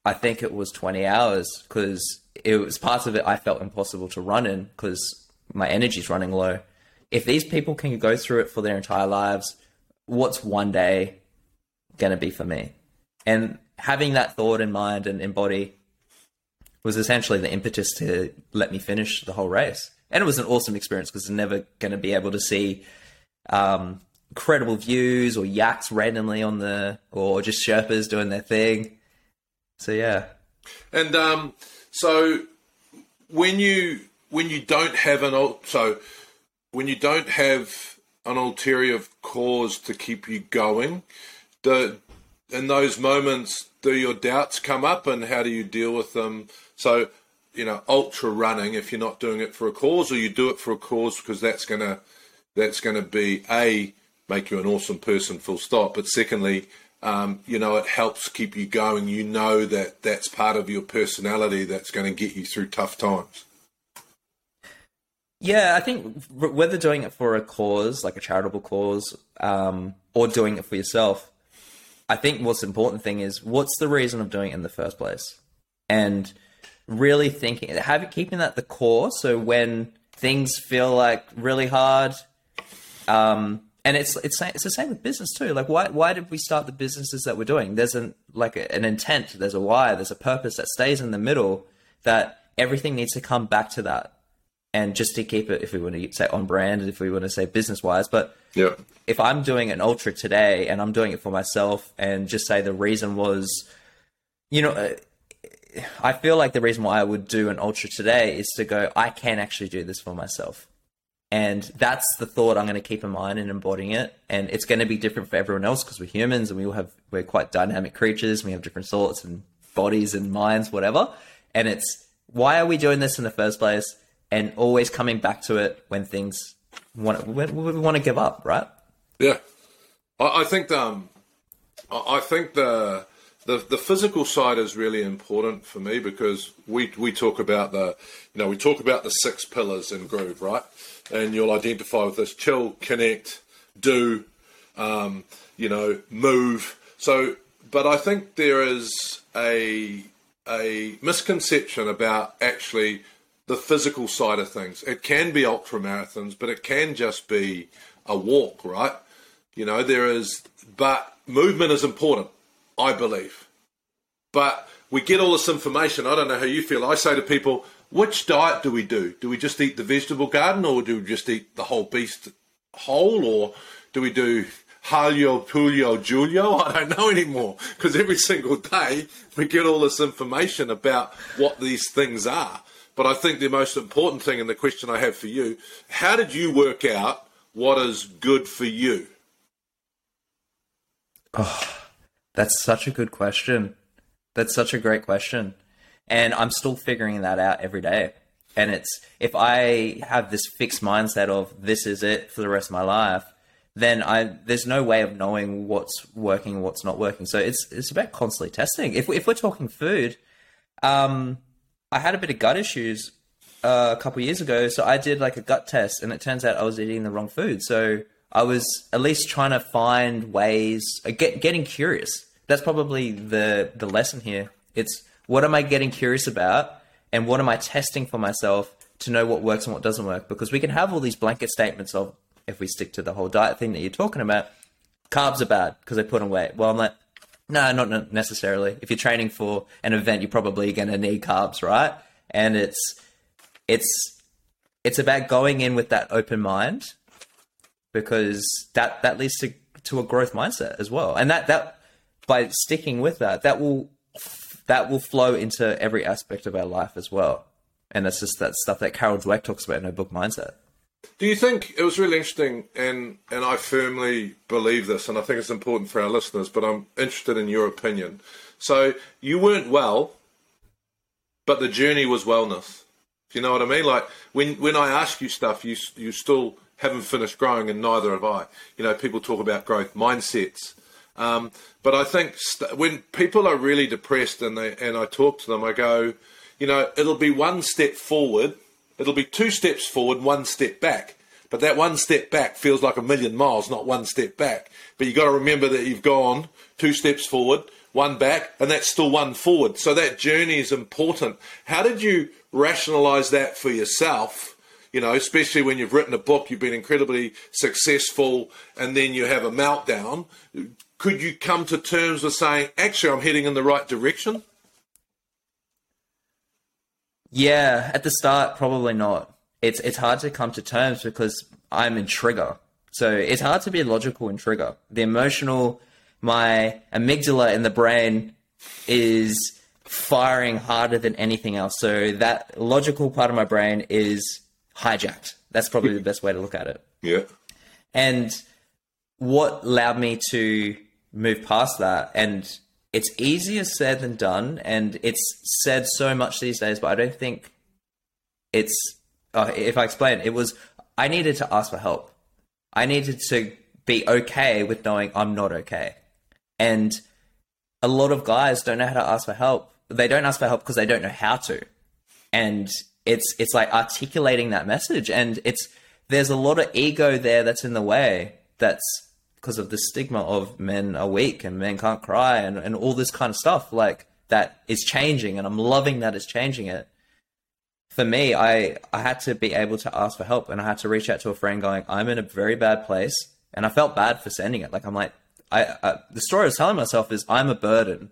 I 0.05 0.12
think 0.12 0.42
it 0.42 0.53
was 0.53 0.70
20 0.72 1.07
hours 1.07 1.62
because 1.68 2.20
it 2.45 2.57
was 2.57 2.78
parts 2.78 3.07
of 3.07 3.16
it 3.16 3.26
I 3.26 3.36
felt 3.36 3.62
impossible 3.62 4.09
to 4.11 4.20
run 4.20 4.47
in 4.47 4.64
because 4.64 5.28
my 5.53 5.68
energy's 5.68 6.11
running 6.11 6.32
low. 6.32 6.61
If 7.11 7.24
these 7.24 7.45
people 7.45 7.74
can 7.74 7.99
go 7.99 8.16
through 8.16 8.41
it 8.41 8.51
for 8.51 8.62
their 8.62 8.76
entire 8.76 9.07
lives, 9.07 9.57
what's 10.07 10.45
one 10.45 10.72
day 10.72 11.16
going 11.97 12.11
to 12.11 12.16
be 12.16 12.30
for 12.30 12.45
me? 12.45 12.72
And 13.26 13.59
having 13.78 14.12
that 14.14 14.36
thought 14.36 14.61
in 14.61 14.70
mind 14.72 15.07
and 15.07 15.20
in 15.20 15.32
body 15.32 15.74
was 16.82 16.97
essentially 16.97 17.38
the 17.38 17.53
impetus 17.53 17.93
to 17.95 18.32
let 18.53 18.72
me 18.72 18.78
finish 18.78 19.24
the 19.24 19.32
whole 19.32 19.49
race. 19.49 19.91
And 20.11 20.22
it 20.22 20.26
was 20.26 20.38
an 20.38 20.47
awesome 20.47 20.76
experience 20.76 21.11
because 21.11 21.28
I'm 21.28 21.36
never 21.36 21.66
going 21.78 21.93
to 21.93 21.99
be 21.99 22.14
able 22.14 22.30
to 22.30 22.41
see 22.41 22.84
um, 23.51 24.01
incredible 24.30 24.76
views 24.76 25.36
or 25.36 25.45
yaks 25.45 25.93
randomly 25.93 26.43
on 26.43 26.59
the, 26.59 26.99
or 27.11 27.43
just 27.43 27.66
Sherpas 27.66 28.09
doing 28.09 28.28
their 28.28 28.41
thing. 28.41 28.99
So 29.78 29.93
yeah, 29.93 30.26
And 30.93 31.14
um, 31.14 31.55
so 32.01 32.44
when 33.28 33.61
you 33.61 34.01
when 34.30 34.48
you 34.48 34.62
don't 34.62 34.96
have 34.96 35.22
an 35.22 35.55
so 35.64 35.98
when 36.72 36.88
you 36.88 36.96
don't 36.96 37.28
have 37.28 37.98
an 38.24 38.38
ulterior 38.38 39.01
cause 39.20 39.78
to 39.78 39.92
keep 39.92 40.26
you 40.26 40.40
going, 40.40 41.03
do, 41.62 41.98
in 42.48 42.68
those 42.68 42.98
moments 42.98 43.68
do 43.82 43.94
your 43.94 44.14
doubts 44.14 44.59
come 44.61 44.82
up 44.82 45.07
and 45.07 45.24
how 45.24 45.42
do 45.42 45.51
you 45.51 45.62
deal 45.62 45.92
with 45.92 46.14
them? 46.14 46.48
So 46.74 47.09
you 47.53 47.66
know, 47.66 47.82
ultra 47.86 48.30
running 48.30 48.72
if 48.72 48.92
you're 48.92 48.98
not 48.98 49.20
doing 49.20 49.40
it 49.40 49.55
for 49.55 49.68
a 49.68 49.72
cause, 49.72 50.11
or 50.11 50.16
you 50.16 50.30
do 50.30 50.48
it 50.48 50.59
for 50.59 50.72
a 50.72 50.78
cause 50.78 51.20
because 51.20 51.42
that's 51.42 51.66
gonna 51.66 52.01
that's 52.55 52.80
gonna 52.80 53.03
be 53.03 53.42
a 53.51 53.92
make 54.26 54.51
you 54.51 54.59
an 54.59 54.66
awesome 54.66 54.98
person, 54.98 55.38
full 55.38 55.59
stop. 55.59 55.96
But 55.96 56.07
secondly, 56.07 56.66
um, 57.03 57.40
you 57.46 57.59
know, 57.59 57.76
it 57.76 57.86
helps 57.86 58.28
keep 58.28 58.57
you 58.57 58.66
going. 58.66 59.09
You 59.09 59.24
know 59.24 59.64
that 59.66 60.03
that's 60.03 60.28
part 60.28 60.57
of 60.57 60.68
your 60.68 60.82
personality 60.82 61.64
that's 61.64 61.90
going 61.90 62.07
to 62.07 62.14
get 62.14 62.36
you 62.36 62.44
through 62.44 62.66
tough 62.66 62.98
times. 62.98 63.44
Yeah, 65.40 65.74
I 65.74 65.80
think 65.80 66.22
whether 66.28 66.76
doing 66.76 67.03
it 67.03 67.14
for 67.14 67.34
a 67.34 67.40
cause, 67.40 68.05
like 68.05 68.18
a 68.18 68.20
charitable 68.20 68.61
cause, 68.61 69.16
um, 69.40 69.94
or 70.12 70.28
doing 70.28 70.59
it 70.59 70.66
for 70.66 70.76
yourself, 70.76 71.30
I 72.11 72.16
think 72.16 72.42
what's 72.42 72.62
important 72.62 73.03
thing 73.03 73.20
is 73.20 73.42
what's 73.42 73.78
the 73.78 73.88
reason 73.88 74.20
of 74.20 74.28
doing 74.28 74.51
it 74.51 74.55
in 74.55 74.62
the 74.62 74.68
first 74.68 74.98
place, 74.98 75.40
and 75.88 76.30
really 76.86 77.30
thinking, 77.30 77.74
having 77.74 78.11
keeping 78.11 78.40
that 78.40 78.55
the 78.55 78.62
core. 78.62 79.11
So 79.11 79.38
when 79.38 79.92
things 80.12 80.59
feel 80.59 80.94
like 80.94 81.24
really 81.34 81.68
hard, 81.68 82.12
um, 83.09 83.62
and 83.84 83.96
it's 83.96 84.16
it's 84.16 84.40
it's 84.40 84.64
the 84.64 84.70
same 84.70 84.88
with 84.88 85.02
business 85.02 85.32
too. 85.32 85.52
Like 85.54 85.68
why 85.68 85.88
why 85.88 86.12
did 86.12 86.30
we 86.30 86.38
start 86.38 86.66
the 86.66 86.72
businesses 86.72 87.22
that 87.22 87.36
we're 87.36 87.44
doing? 87.44 87.74
There's 87.74 87.94
an 87.94 88.14
like 88.32 88.56
a, 88.56 88.72
an 88.74 88.84
intent, 88.84 89.36
there's 89.38 89.54
a 89.54 89.60
why, 89.60 89.94
there's 89.94 90.10
a 90.10 90.16
purpose 90.16 90.56
that 90.56 90.68
stays 90.68 91.00
in 91.00 91.10
the 91.10 91.18
middle. 91.18 91.66
That 92.02 92.44
everything 92.56 92.94
needs 92.94 93.12
to 93.12 93.20
come 93.20 93.46
back 93.46 93.68
to 93.70 93.82
that 93.82 94.20
and 94.72 94.94
just 94.94 95.14
to 95.16 95.24
keep 95.24 95.50
it, 95.50 95.62
if 95.62 95.72
we 95.72 95.80
want 95.80 95.96
to 95.96 96.12
say 96.12 96.28
on 96.28 96.46
brand, 96.46 96.82
if 96.82 97.00
we 97.00 97.10
want 97.10 97.22
to 97.22 97.30
say 97.30 97.44
business 97.44 97.82
wise, 97.82 98.08
but 98.08 98.36
Yeah, 98.54 98.74
if 99.06 99.18
I'm 99.18 99.42
doing 99.42 99.70
an 99.70 99.80
ultra 99.80 100.12
today 100.12 100.68
and 100.68 100.80
I'm 100.80 100.92
doing 100.92 101.12
it 101.12 101.20
for 101.20 101.30
myself 101.30 101.92
and 101.98 102.28
just 102.28 102.46
say 102.46 102.60
the 102.60 102.72
reason 102.72 103.16
was, 103.16 103.68
you 104.50 104.62
know, 104.62 104.70
uh, 104.70 104.94
I 106.02 106.12
feel 106.12 106.36
like 106.36 106.52
the 106.52 106.60
reason 106.60 106.84
why 106.84 107.00
I 107.00 107.04
would 107.04 107.26
do 107.26 107.48
an 107.48 107.58
ultra 107.58 107.90
today 107.90 108.38
is 108.38 108.46
to 108.56 108.64
go, 108.64 108.90
I 108.94 109.10
can 109.10 109.38
actually 109.38 109.68
do 109.68 109.82
this 109.82 110.00
for 110.00 110.14
myself. 110.14 110.68
And 111.32 111.62
that's 111.76 112.06
the 112.18 112.26
thought 112.26 112.58
I'm 112.58 112.64
going 112.64 112.74
to 112.74 112.80
keep 112.80 113.04
in 113.04 113.10
mind 113.10 113.38
and 113.38 113.50
embodying 113.50 113.92
it. 113.92 114.18
And 114.28 114.50
it's 114.50 114.64
going 114.64 114.80
to 114.80 114.86
be 114.86 114.98
different 114.98 115.30
for 115.30 115.36
everyone 115.36 115.64
else 115.64 115.84
because 115.84 116.00
we're 116.00 116.06
humans 116.06 116.50
and 116.50 116.58
we 116.58 116.66
all 116.66 116.72
have, 116.72 116.90
we're 117.10 117.22
quite 117.22 117.52
dynamic 117.52 117.94
creatures. 117.94 118.44
We 118.44 118.52
have 118.52 118.62
different 118.62 118.88
thoughts 118.88 119.22
and 119.22 119.42
bodies 119.74 120.14
and 120.14 120.32
minds, 120.32 120.72
whatever. 120.72 121.12
And 121.54 121.68
it's, 121.68 122.08
why 122.32 122.58
are 122.58 122.66
we 122.66 122.76
doing 122.76 122.98
this 122.98 123.16
in 123.18 123.24
the 123.24 123.30
first 123.30 123.60
place? 123.60 123.96
And 124.32 124.52
always 124.56 124.90
coming 124.90 125.18
back 125.18 125.42
to 125.42 125.56
it 125.56 125.84
when 125.88 126.04
things 126.04 126.54
want, 126.96 127.26
when 127.26 127.54
we 127.54 127.72
want 127.72 127.96
to 127.96 128.02
give 128.02 128.18
up, 128.18 128.42
right? 128.44 128.66
yeah. 129.20 129.38
I, 130.20 130.42
I 130.42 130.44
think 130.44 130.70
um, 130.70 131.08
I 131.90 132.16
I 132.16 132.20
think 132.20 132.54
the 132.54 133.06
the 133.46 133.58
the 133.58 133.78
physical 133.78 134.24
side 134.24 134.58
is 134.58 134.76
really 134.76 135.02
important 135.02 135.64
for 135.64 135.80
me 135.80 135.98
because 135.98 136.52
we 136.66 136.92
we 136.96 137.10
talk 137.10 137.38
about 137.38 137.72
the 137.72 137.96
you 138.34 138.38
know 138.38 138.48
we 138.48 138.56
talk 138.56 138.80
about 138.80 139.02
the 139.02 139.10
six 139.10 139.44
pillars 139.44 139.90
in 139.90 140.06
groove, 140.06 140.42
right? 140.42 140.62
And 141.12 141.34
you'll 141.34 141.52
identify 141.52 142.04
with 142.04 142.16
this: 142.16 142.34
chill, 142.34 142.76
connect, 142.80 143.42
do, 143.78 144.24
um, 144.76 145.24
you 145.56 145.68
know, 145.68 146.00
move. 146.11 146.78
So, 146.98 147.36
but 147.70 147.86
I 147.86 147.96
think 147.96 148.36
there 148.36 148.62
is 148.62 149.20
a 149.34 150.04
a 150.48 150.98
misconception 151.02 151.88
about 151.88 152.34
actually 152.40 153.02
the 153.46 153.56
physical 153.56 154.08
side 154.08 154.38
of 154.38 154.48
things. 154.48 154.82
It 154.84 155.02
can 155.02 155.32
be 155.32 155.44
ultra 155.44 155.80
marathons, 155.80 156.36
but 156.38 156.48
it 156.48 156.62
can 156.62 156.94
just 156.94 157.28
be 157.28 157.68
a 158.06 158.16
walk, 158.16 158.64
right? 158.64 158.92
You 159.54 159.64
know, 159.64 159.82
there 159.82 160.06
is, 160.06 160.42
but 160.76 161.16
movement 161.26 161.72
is 161.72 161.84
important, 161.84 162.28
I 162.78 162.92
believe. 162.92 163.48
But 164.32 164.68
we 164.90 165.00
get 165.00 165.20
all 165.20 165.32
this 165.32 165.48
information. 165.48 166.06
I 166.06 166.14
don't 166.14 166.28
know 166.28 166.38
how 166.38 166.44
you 166.44 166.62
feel. 166.62 166.84
I 166.84 166.94
say 166.94 167.14
to 167.14 167.22
people, 167.22 167.64
which 167.91 168.26
diet 168.26 168.62
do 168.62 168.70
we 168.70 168.84
do? 168.84 169.14
Do 169.20 169.28
we 169.28 169.36
just 169.36 169.61
eat 169.61 169.76
the 169.76 169.82
vegetable 169.82 170.28
garden, 170.28 170.64
or 170.64 170.82
do 170.82 171.01
we 171.01 171.05
just 171.07 171.28
eat 171.28 171.57
the 171.57 171.64
whole 171.64 171.84
beast 171.84 172.28
whole, 172.74 173.24
or 173.24 173.55
do 173.93 174.01
we 174.01 174.12
do 174.12 174.47
Halio, 174.86 175.47
Pulio, 175.47 175.97
Julio? 175.97 176.57
I 176.64 176.84
don't 176.84 176.97
know 176.97 177.11
anymore 177.11 177.57
because 177.76 177.97
every 177.97 178.16
single 178.16 178.57
day 178.57 179.07
we 179.36 179.49
get 179.49 179.66
all 179.66 179.80
this 179.80 180.01
information 180.01 180.70
about 180.70 181.14
what 181.36 181.61
these 181.61 181.91
things 181.91 182.26
are. 182.26 182.62
But 182.95 183.07
I 183.07 183.14
think 183.14 183.41
the 183.41 183.49
most 183.49 183.76
important 183.76 184.22
thing, 184.22 184.41
and 184.41 184.49
the 184.49 184.55
question 184.55 184.91
I 184.91 184.99
have 184.99 185.16
for 185.16 185.26
you, 185.26 185.59
how 185.88 186.16
did 186.16 186.34
you 186.34 186.53
work 186.53 186.84
out 186.84 187.26
what 187.53 187.78
is 187.78 188.05
good 188.05 188.47
for 188.47 188.66
you? 188.66 189.07
Oh, 191.34 191.62
that's 192.34 192.62
such 192.62 192.86
a 192.86 192.91
good 192.91 193.11
question. 193.11 193.74
That's 194.34 194.55
such 194.55 194.74
a 194.74 194.78
great 194.78 195.05
question. 195.05 195.55
And 196.11 196.34
I'm 196.34 196.50
still 196.50 196.76
figuring 196.76 197.22
that 197.22 197.38
out 197.38 197.62
every 197.62 197.80
day. 197.80 198.12
And 198.56 198.70
it's 198.70 199.00
if 199.18 199.34
I 199.34 200.00
have 200.06 200.30
this 200.30 200.42
fixed 200.58 200.82
mindset 200.82 201.28
of 201.28 201.54
this 201.62 201.86
is 201.86 202.02
it 202.02 202.30
for 202.30 202.42
the 202.42 202.48
rest 202.48 202.68
of 202.68 202.72
my 202.72 202.82
life, 202.82 203.24
then 203.76 204.02
I 204.02 204.36
there's 204.44 204.66
no 204.66 204.82
way 204.82 205.02
of 205.02 205.16
knowing 205.16 205.68
what's 205.68 206.06
working 206.14 206.61
what's 206.61 206.84
not 206.84 206.98
working. 206.98 207.26
So 207.26 207.38
it's 207.38 207.70
it's 207.70 207.90
about 207.90 208.12
constantly 208.12 208.50
testing. 208.50 208.94
If 208.94 209.08
if 209.08 209.26
we're 209.26 209.34
talking 209.34 209.68
food, 209.68 210.16
um, 210.82 211.38
I 211.92 212.00
had 212.00 212.14
a 212.14 212.18
bit 212.18 212.30
of 212.30 212.38
gut 212.38 212.56
issues 212.56 213.12
uh, 213.62 213.94
a 213.96 214.00
couple 214.00 214.20
years 214.22 214.40
ago, 214.40 214.68
so 214.68 214.84
I 214.84 214.98
did 214.98 215.20
like 215.20 215.36
a 215.36 215.42
gut 215.42 215.68
test, 215.68 216.02
and 216.02 216.12
it 216.12 216.20
turns 216.20 216.44
out 216.44 216.56
I 216.56 216.64
was 216.64 216.80
eating 216.80 217.04
the 217.04 217.11
wrong 217.11 217.28
food. 217.28 217.62
So 217.62 218.02
I 218.32 218.42
was 218.42 218.64
at 218.92 219.00
least 219.00 219.28
trying 219.28 219.50
to 219.50 219.61
find 219.61 220.32
ways, 220.32 220.84
uh, 221.04 221.11
get 221.11 221.40
getting 221.40 221.64
curious. 221.64 222.26
That's 222.48 222.62
probably 222.62 223.12
the 223.12 223.70
the 223.76 223.86
lesson 223.86 224.20
here. 224.20 224.50
It's 224.74 225.04
what 225.30 225.44
am 225.44 225.54
I 225.54 225.62
getting 225.62 225.92
curious 225.92 226.26
about, 226.26 226.72
and 227.12 227.24
what 227.24 227.38
am 227.38 227.48
I 227.48 227.56
testing 227.56 228.04
for 228.04 228.18
myself 228.18 228.74
to 228.98 229.12
know 229.12 229.24
what 229.24 229.42
works 229.42 229.64
and 229.64 229.72
what 229.72 229.80
doesn't 229.80 230.04
work? 230.04 230.28
Because 230.28 230.50
we 230.50 230.58
can 230.58 230.70
have 230.70 230.92
all 230.92 230.98
these 230.98 231.14
blanket 231.14 231.50
statements 231.50 231.94
of 231.94 232.16
if 232.48 232.58
we 232.58 232.66
stick 232.66 232.92
to 232.94 233.00
the 233.00 233.14
whole 233.14 233.28
diet 233.28 233.56
thing 233.56 233.72
that 233.72 233.78
you're 233.78 233.90
talking 233.90 234.22
about, 234.22 234.48
carbs 235.08 235.40
are 235.40 235.46
bad 235.46 235.76
because 235.78 235.96
they 235.96 236.02
put 236.02 236.20
on 236.20 236.30
weight. 236.30 236.56
Well, 236.56 236.68
I'm 236.70 236.76
like, 236.76 236.94
no, 237.48 237.70
not 237.70 238.12
necessarily. 238.12 238.76
If 238.82 238.90
you're 238.90 238.96
training 238.96 239.28
for 239.28 239.66
an 239.84 239.92
event, 239.92 240.20
you're 240.20 240.28
probably 240.28 240.72
going 240.72 240.88
to 240.88 240.98
need 240.98 241.22
carbs, 241.22 241.62
right? 241.62 241.94
And 242.30 242.56
it's 242.56 242.96
it's 243.68 244.20
it's 244.82 244.98
about 244.98 245.28
going 245.28 245.60
in 245.60 245.76
with 245.76 245.90
that 245.90 246.08
open 246.10 246.40
mind 246.40 246.86
because 247.92 248.44
that 248.74 249.00
that 249.02 249.16
leads 249.16 249.36
to 249.38 249.52
to 249.84 250.00
a 250.00 250.02
growth 250.02 250.32
mindset 250.32 250.74
as 250.80 250.90
well. 250.90 251.14
And 251.14 251.30
that 251.30 251.46
that 251.46 251.78
by 252.26 252.48
sticking 252.48 253.00
with 253.00 253.20
that, 253.20 253.42
that 253.42 253.60
will 253.60 253.90
that 254.70 254.88
will 254.88 255.00
flow 255.00 255.34
into 255.34 255.80
every 255.82 256.04
aspect 256.04 256.46
of 256.46 256.54
our 256.54 256.64
life 256.64 256.92
as 256.96 257.10
well. 257.10 257.44
And 257.90 258.06
that's 258.06 258.20
just 258.20 258.38
that 258.38 258.54
stuff 258.54 258.78
that 258.78 258.94
Carol 258.94 259.18
Dweck 259.18 259.42
talks 259.42 259.64
about 259.64 259.78
in 259.78 259.84
her 259.84 259.92
book 259.92 260.12
Mindset. 260.12 260.52
Do 261.18 261.26
you 261.26 261.34
think 261.34 261.74
it 261.76 261.82
was 261.82 261.98
really 261.98 262.18
interesting, 262.18 262.64
and 262.76 263.18
and 263.30 263.44
I 263.44 263.56
firmly 263.56 264.36
believe 264.48 264.86
this, 264.86 265.08
and 265.08 265.18
I 265.18 265.22
think 265.22 265.38
it's 265.38 265.50
important 265.50 265.90
for 265.90 266.00
our 266.00 266.08
listeners, 266.08 266.48
but 266.48 266.62
I'm 266.62 266.86
interested 266.96 267.36
in 267.36 267.48
your 267.48 267.66
opinion. 267.66 268.20
So 268.58 268.94
you 269.20 269.38
weren't 269.38 269.70
well, 269.70 270.12
but 271.46 271.58
the 271.58 271.68
journey 271.68 272.06
was 272.06 272.24
wellness. 272.24 272.82
Do 273.30 273.38
you 273.38 273.42
know 273.42 273.52
what 273.52 273.62
I 273.62 273.64
mean? 273.64 273.84
Like 273.84 274.04
when 274.32 274.54
when 274.56 274.76
I 274.76 274.90
ask 274.90 275.20
you 275.20 275.28
stuff, 275.28 275.64
you 275.64 275.76
you 275.96 276.12
still 276.12 276.56
haven't 276.76 277.02
finished 277.02 277.38
growing, 277.38 277.68
and 277.70 277.80
neither 277.80 278.12
have 278.12 278.24
I. 278.24 278.46
You 278.76 278.84
know, 278.84 278.94
people 278.94 279.20
talk 279.20 279.40
about 279.40 279.64
growth 279.64 279.94
mindsets, 279.94 280.74
um, 281.16 281.50
but 281.82 281.94
I 281.94 282.04
think 282.04 282.34
st- 282.36 282.76
when 282.76 282.98
people 283.12 283.46
are 283.46 283.56
really 283.56 283.86
depressed, 283.86 284.42
and 284.42 284.56
they 284.56 284.76
and 284.76 284.96
I 284.96 285.06
talk 285.06 285.40
to 285.40 285.50
them, 285.50 285.64
I 285.64 285.72
go, 285.72 286.14
you 286.58 286.66
know, 286.66 286.90
it'll 286.96 287.16
be 287.16 287.30
one 287.30 287.62
step 287.62 287.94
forward 287.94 288.54
It'll 289.00 289.14
be 289.14 289.24
two 289.24 289.50
steps 289.50 289.86
forward, 289.86 290.20
one 290.20 290.44
step 290.44 290.78
back. 290.78 291.16
But 291.48 291.61
that 291.61 291.76
one 291.76 291.96
step 291.96 292.30
back 292.30 292.56
feels 292.56 292.82
like 292.82 292.98
a 292.98 293.02
million 293.02 293.34
miles, 293.34 293.70
not 293.70 293.86
one 293.86 294.04
step 294.04 294.36
back. 294.36 294.70
But 294.98 295.06
you've 295.06 295.16
got 295.16 295.24
to 295.24 295.30
remember 295.30 295.68
that 295.68 295.86
you've 295.86 296.02
gone 296.02 296.48
two 296.76 296.92
steps 296.92 297.26
forward, 297.26 297.62
one 297.92 298.18
back, 298.18 298.52
and 298.61 298.70
that's 298.70 298.86
still 298.86 299.11
one 299.11 299.32
forward. 299.32 299.78
So 299.78 299.94
that 299.94 300.18
journey 300.18 300.58
is 300.58 300.70
important. 300.70 301.38
How 301.64 301.82
did 301.82 302.02
you 302.02 302.28
rationalize 302.52 303.30
that 303.30 303.56
for 303.56 303.70
yourself? 303.70 304.54
You 304.92 305.00
know, 305.00 305.14
especially 305.14 305.62
when 305.62 305.78
you've 305.78 305.94
written 305.94 306.12
a 306.12 306.18
book, 306.18 306.50
you've 306.50 306.61
been 306.61 306.74
incredibly 306.74 307.32
successful, 307.52 308.50
and 308.76 308.94
then 308.94 309.14
you 309.14 309.24
have 309.24 309.44
a 309.44 309.50
meltdown. 309.50 310.26
Could 311.01 311.22
you 311.22 311.34
come 311.34 311.64
to 311.64 311.78
terms 311.78 312.22
with 312.22 312.34
saying, 312.34 312.68
actually, 312.76 313.11
I'm 313.11 313.22
heading 313.22 313.46
in 313.46 313.55
the 313.55 313.62
right 313.62 313.88
direction? 313.88 314.42
Yeah, 317.30 317.90
at 317.94 318.03
the 318.03 318.11
start, 318.11 318.59
probably 318.59 318.92
not. 318.92 319.34
It's 319.62 319.80
it's 319.80 319.96
hard 319.96 320.20
to 320.20 320.30
come 320.30 320.53
to 320.53 320.61
terms 320.61 321.03
because 321.03 321.46
I'm 321.72 321.96
in 321.96 322.05
trigger. 322.05 322.59
So 322.90 323.11
it's 323.16 323.40
hard 323.40 323.62
to 323.62 323.70
be 323.70 323.82
logical 323.82 324.28
in 324.28 324.36
trigger. 324.36 324.76
The 324.90 325.01
emotional, 325.01 325.80
my 326.20 326.82
amygdala 326.92 327.55
in 327.55 327.62
the 327.62 327.70
brain 327.70 328.34
is 328.86 329.59
firing 329.84 330.59
harder 330.59 330.98
than 330.98 331.16
anything 331.16 331.57
else. 331.57 331.76
So 331.78 332.12
that 332.12 332.61
logical 332.61 333.11
part 333.11 333.30
of 333.30 333.36
my 333.36 333.46
brain 333.46 333.86
is 333.88 334.40
hijacked. 334.76 335.32
That's 335.51 335.70
probably 335.70 335.94
the 335.94 336.01
best 336.01 336.22
way 336.22 336.34
to 336.34 336.40
look 336.40 336.55
at 336.55 336.66
it. 336.66 336.84
Yeah. 337.01 337.22
And 337.94 338.30
what 339.16 339.64
allowed 339.64 339.98
me 339.98 340.18
to 340.30 340.76
move 341.12 341.44
past 341.44 341.78
that 341.78 342.11
and 342.14 342.58
it's 342.92 343.11
easier 343.18 343.64
said 343.64 344.00
than 344.00 344.16
done, 344.16 344.58
and 344.64 344.98
it's 345.02 345.22
said 345.62 345.86
so 345.86 346.14
much 346.14 346.40
these 346.40 346.58
days. 346.58 346.80
But 346.80 346.88
I 346.88 346.94
don't 346.96 347.14
think 347.14 347.52
it's. 348.52 348.74
Uh, 349.32 349.52
if 349.54 349.78
I 349.78 349.84
explain, 349.84 350.20
it 350.22 350.34
was 350.34 350.54
I 350.98 351.08
needed 351.08 351.36
to 351.36 351.54
ask 351.54 351.70
for 351.70 351.78
help. 351.78 352.11
I 352.72 352.86
needed 352.86 353.20
to 353.28 353.52
be 353.86 354.06
okay 354.08 354.62
with 354.64 354.84
knowing 354.84 355.12
I'm 355.14 355.34
not 355.34 355.52
okay, 355.52 355.96
and 356.58 356.92
a 357.80 357.88
lot 357.88 358.11
of 358.11 358.24
guys 358.24 358.62
don't 358.62 358.78
know 358.78 358.86
how 358.86 358.94
to 358.94 359.08
ask 359.08 359.24
for 359.26 359.34
help. 359.34 359.72
They 359.88 360.08
don't 360.08 360.24
ask 360.24 360.38
for 360.38 360.48
help 360.48 360.61
because 360.61 360.76
they 360.76 360.86
don't 360.86 361.02
know 361.02 361.08
how 361.08 361.36
to, 361.36 361.61
and 362.32 362.68
it's 363.06 363.34
it's 363.38 363.54
like 363.54 363.72
articulating 363.72 364.50
that 364.50 364.66
message, 364.66 365.11
and 365.11 365.38
it's 365.44 365.68
there's 366.08 366.30
a 366.30 366.36
lot 366.36 366.58
of 366.58 366.68
ego 366.74 367.18
there 367.18 367.44
that's 367.44 367.64
in 367.64 367.74
the 367.74 367.82
way. 367.82 368.34
That's 368.58 368.82
because 369.41 369.59
of 369.59 369.70
the 369.70 369.78
stigma 369.78 370.22
of 370.22 370.61
men 370.61 370.95
are 370.95 371.09
weak 371.09 371.45
and 371.45 371.59
men 371.59 371.78
can't 371.78 372.03
cry 372.03 372.38
and, 372.38 372.59
and 372.59 372.74
all 372.74 372.93
this 372.93 373.11
kind 373.11 373.30
of 373.30 373.36
stuff 373.36 373.72
like 373.72 374.07
that 374.28 374.62
is 374.68 374.80
changing 374.80 375.38
and 375.38 375.47
I'm 375.47 375.59
loving 375.59 376.01
that 376.01 376.14
it's 376.14 376.26
changing 376.26 376.66
it. 376.66 376.88
For 377.88 378.05
me, 378.05 378.34
I, 378.34 378.76
I 378.93 379.01
had 379.01 379.20
to 379.20 379.34
be 379.34 379.53
able 379.53 379.78
to 379.78 379.97
ask 379.97 380.16
for 380.16 380.24
help 380.24 380.49
and 380.49 380.61
I 380.61 380.64
had 380.64 380.78
to 380.78 380.88
reach 380.88 381.11
out 381.11 381.20
to 381.20 381.30
a 381.30 381.34
friend 381.34 381.61
going, 381.61 381.84
I'm 381.88 382.09
in 382.09 382.18
a 382.18 382.22
very 382.22 382.55
bad 382.55 382.86
place. 382.86 383.14
And 383.53 383.66
I 383.66 383.68
felt 383.68 383.97
bad 383.97 384.20
for 384.22 384.30
sending 384.30 384.61
it. 384.61 384.72
Like, 384.72 384.86
I'm 384.86 384.95
like, 384.95 385.12
I, 385.51 385.74
I 385.82 385.99
the 386.12 386.20
story 386.20 386.43
I 386.43 386.45
was 386.47 386.57
telling 386.57 386.76
myself 386.76 387.11
is 387.11 387.24
I'm 387.28 387.49
a 387.49 387.55
burden 387.57 388.11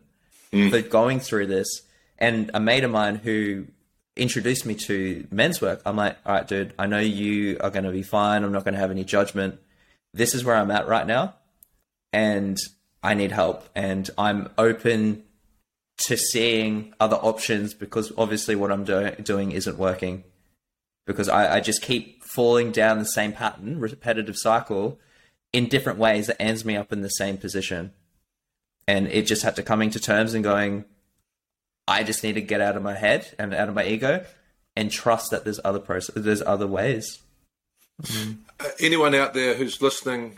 mm. 0.52 0.68
for 0.68 0.82
going 0.82 1.20
through 1.20 1.46
this. 1.46 1.68
And 2.18 2.50
a 2.54 2.58
mate 2.58 2.82
of 2.82 2.90
mine 2.90 3.16
who 3.16 3.66
introduced 4.16 4.66
me 4.66 4.74
to 4.74 5.28
men's 5.30 5.60
work, 5.60 5.80
I'm 5.86 5.94
like, 5.94 6.16
all 6.26 6.34
right, 6.34 6.48
dude, 6.48 6.74
I 6.76 6.86
know 6.86 6.98
you 6.98 7.58
are 7.60 7.70
going 7.70 7.84
to 7.84 7.92
be 7.92 8.02
fine. 8.02 8.42
I'm 8.42 8.50
not 8.50 8.64
going 8.64 8.74
to 8.74 8.80
have 8.80 8.90
any 8.90 9.04
judgment 9.04 9.60
this 10.12 10.34
is 10.34 10.44
where 10.44 10.56
I'm 10.56 10.70
at 10.70 10.88
right 10.88 11.06
now, 11.06 11.34
and 12.12 12.58
I 13.02 13.14
need 13.14 13.32
help, 13.32 13.68
and 13.74 14.08
I'm 14.16 14.48
open 14.58 15.24
to 15.98 16.16
seeing 16.16 16.94
other 17.00 17.16
options 17.16 17.74
because 17.74 18.12
obviously 18.16 18.54
what 18.54 18.70
I'm 18.70 18.84
do- 18.84 19.16
doing 19.22 19.52
isn't 19.52 19.78
working. 19.78 20.24
Because 21.06 21.28
I, 21.28 21.56
I 21.56 21.60
just 21.60 21.82
keep 21.82 22.22
falling 22.22 22.70
down 22.70 22.98
the 22.98 23.04
same 23.04 23.32
pattern, 23.32 23.80
repetitive 23.80 24.36
cycle, 24.36 24.98
in 25.52 25.66
different 25.66 25.98
ways 25.98 26.26
that 26.26 26.40
ends 26.40 26.64
me 26.64 26.76
up 26.76 26.92
in 26.92 27.02
the 27.02 27.08
same 27.08 27.38
position. 27.38 27.92
And 28.86 29.08
it 29.08 29.26
just 29.26 29.42
had 29.42 29.56
to 29.56 29.62
coming 29.62 29.90
to 29.90 30.00
terms 30.00 30.34
and 30.34 30.44
going, 30.44 30.84
I 31.86 32.02
just 32.02 32.22
need 32.22 32.34
to 32.34 32.40
get 32.40 32.60
out 32.60 32.76
of 32.76 32.82
my 32.82 32.94
head 32.94 33.34
and 33.38 33.54
out 33.54 33.68
of 33.68 33.74
my 33.74 33.84
ego 33.84 34.24
and 34.76 34.90
trust 34.90 35.30
that 35.30 35.44
there's 35.44 35.60
other 35.64 35.78
process, 35.78 36.14
there's 36.14 36.42
other 36.42 36.66
ways. 36.66 37.22
Mm. 38.02 38.36
anyone 38.80 39.14
out 39.14 39.34
there 39.34 39.54
who's 39.54 39.82
listening, 39.82 40.36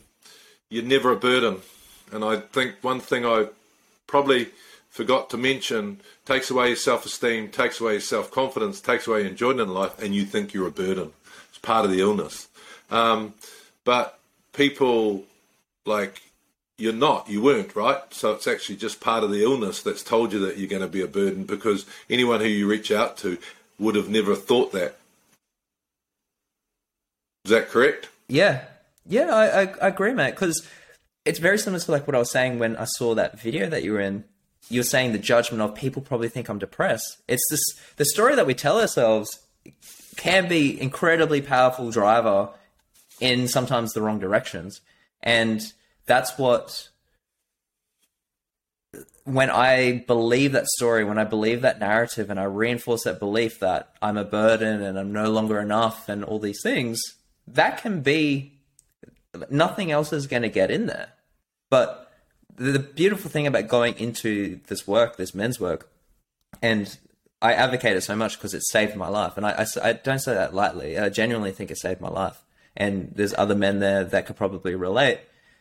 you're 0.68 0.84
never 0.84 1.12
a 1.12 1.16
burden. 1.16 1.58
And 2.12 2.24
I 2.24 2.38
think 2.38 2.76
one 2.82 3.00
thing 3.00 3.24
I 3.24 3.48
probably 4.06 4.48
forgot 4.88 5.30
to 5.30 5.36
mention 5.36 6.00
takes 6.24 6.50
away 6.50 6.68
your 6.68 6.76
self 6.76 7.06
esteem, 7.06 7.48
takes 7.48 7.80
away 7.80 7.92
your 7.92 8.00
self 8.00 8.30
confidence, 8.30 8.80
takes 8.80 9.06
away 9.06 9.20
your 9.20 9.30
enjoyment 9.30 9.68
in 9.68 9.74
life, 9.74 10.00
and 10.02 10.14
you 10.14 10.24
think 10.24 10.52
you're 10.52 10.68
a 10.68 10.72
burden. 10.72 11.12
It's 11.48 11.58
part 11.58 11.84
of 11.84 11.90
the 11.90 12.00
illness. 12.00 12.48
Um, 12.90 13.34
but 13.84 14.18
people 14.52 15.24
like 15.86 16.20
you're 16.76 16.92
not, 16.92 17.28
you 17.28 17.42
weren't, 17.42 17.76
right? 17.76 18.00
So 18.10 18.32
it's 18.32 18.46
actually 18.46 18.76
just 18.76 19.00
part 19.00 19.22
of 19.22 19.30
the 19.30 19.42
illness 19.42 19.82
that's 19.82 20.02
told 20.02 20.32
you 20.32 20.38
that 20.40 20.56
you're 20.56 20.68
going 20.68 20.82
to 20.82 20.88
be 20.88 21.02
a 21.02 21.06
burden 21.06 21.44
because 21.44 21.86
anyone 22.08 22.40
who 22.40 22.46
you 22.46 22.66
reach 22.66 22.90
out 22.90 23.18
to 23.18 23.38
would 23.78 23.94
have 23.94 24.08
never 24.08 24.34
thought 24.34 24.72
that. 24.72 24.96
Is 27.44 27.50
that 27.50 27.68
correct? 27.68 28.08
Yeah, 28.28 28.64
yeah, 29.06 29.34
I, 29.34 29.62
I, 29.62 29.74
I 29.82 29.88
agree, 29.88 30.12
mate. 30.14 30.32
Because 30.32 30.66
it's 31.24 31.38
very 31.38 31.58
similar 31.58 31.80
to 31.80 31.90
like 31.90 32.06
what 32.06 32.14
I 32.14 32.20
was 32.20 32.30
saying 32.30 32.58
when 32.58 32.76
I 32.76 32.84
saw 32.84 33.14
that 33.14 33.40
video 33.40 33.68
that 33.68 33.82
you 33.82 33.92
were 33.92 34.00
in. 34.00 34.24
you're 34.68 34.84
saying 34.84 35.12
the 35.12 35.18
judgment 35.18 35.62
of 35.62 35.74
people 35.74 36.02
probably 36.02 36.28
think 36.28 36.48
I'm 36.48 36.58
depressed. 36.58 37.18
It's 37.28 37.46
this 37.50 37.62
the 37.96 38.04
story 38.04 38.34
that 38.36 38.46
we 38.46 38.54
tell 38.54 38.80
ourselves 38.80 39.40
can 40.16 40.48
be 40.48 40.80
incredibly 40.80 41.40
powerful 41.40 41.90
driver 41.90 42.50
in 43.20 43.48
sometimes 43.48 43.92
the 43.92 44.02
wrong 44.02 44.18
directions. 44.18 44.80
And 45.22 45.72
that's 46.06 46.38
what 46.38 46.88
when 49.24 49.50
I 49.50 50.04
believe 50.06 50.52
that 50.52 50.66
story, 50.66 51.04
when 51.04 51.18
I 51.18 51.24
believe 51.24 51.62
that 51.62 51.78
narrative 51.78 52.30
and 52.30 52.40
I 52.40 52.44
reinforce 52.44 53.04
that 53.04 53.20
belief 53.20 53.60
that 53.60 53.92
I'm 54.02 54.16
a 54.16 54.24
burden 54.24 54.82
and 54.82 54.98
I'm 54.98 55.12
no 55.12 55.30
longer 55.30 55.60
enough 55.60 56.08
and 56.08 56.24
all 56.24 56.38
these 56.38 56.62
things, 56.62 57.00
that 57.48 57.82
can 57.82 58.02
be 58.02 58.60
nothing 59.50 59.90
else 59.90 60.12
is 60.12 60.26
going 60.26 60.42
to 60.42 60.48
get 60.48 60.70
in 60.70 60.86
there. 60.86 61.08
But 61.68 62.12
the 62.56 62.78
beautiful 62.78 63.30
thing 63.30 63.46
about 63.46 63.68
going 63.68 63.94
into 63.98 64.60
this 64.66 64.86
work, 64.86 65.16
this 65.16 65.34
men's 65.34 65.60
work, 65.60 65.90
and 66.60 66.96
I 67.40 67.54
advocate 67.54 67.96
it 67.96 68.02
so 68.02 68.16
much 68.16 68.36
because 68.36 68.54
it 68.54 68.64
saved 68.66 68.96
my 68.96 69.08
life. 69.08 69.36
And 69.36 69.46
I, 69.46 69.64
I, 69.82 69.88
I, 69.88 69.92
don't 69.94 70.18
say 70.18 70.34
that 70.34 70.54
lightly. 70.54 70.98
I 70.98 71.08
genuinely 71.08 71.52
think 71.52 71.70
it 71.70 71.78
saved 71.78 72.00
my 72.00 72.10
life. 72.10 72.44
And 72.76 73.12
there's 73.14 73.34
other 73.34 73.54
men 73.54 73.78
there 73.78 74.04
that 74.04 74.26
could 74.26 74.36
probably 74.36 74.74
relate. 74.74 75.20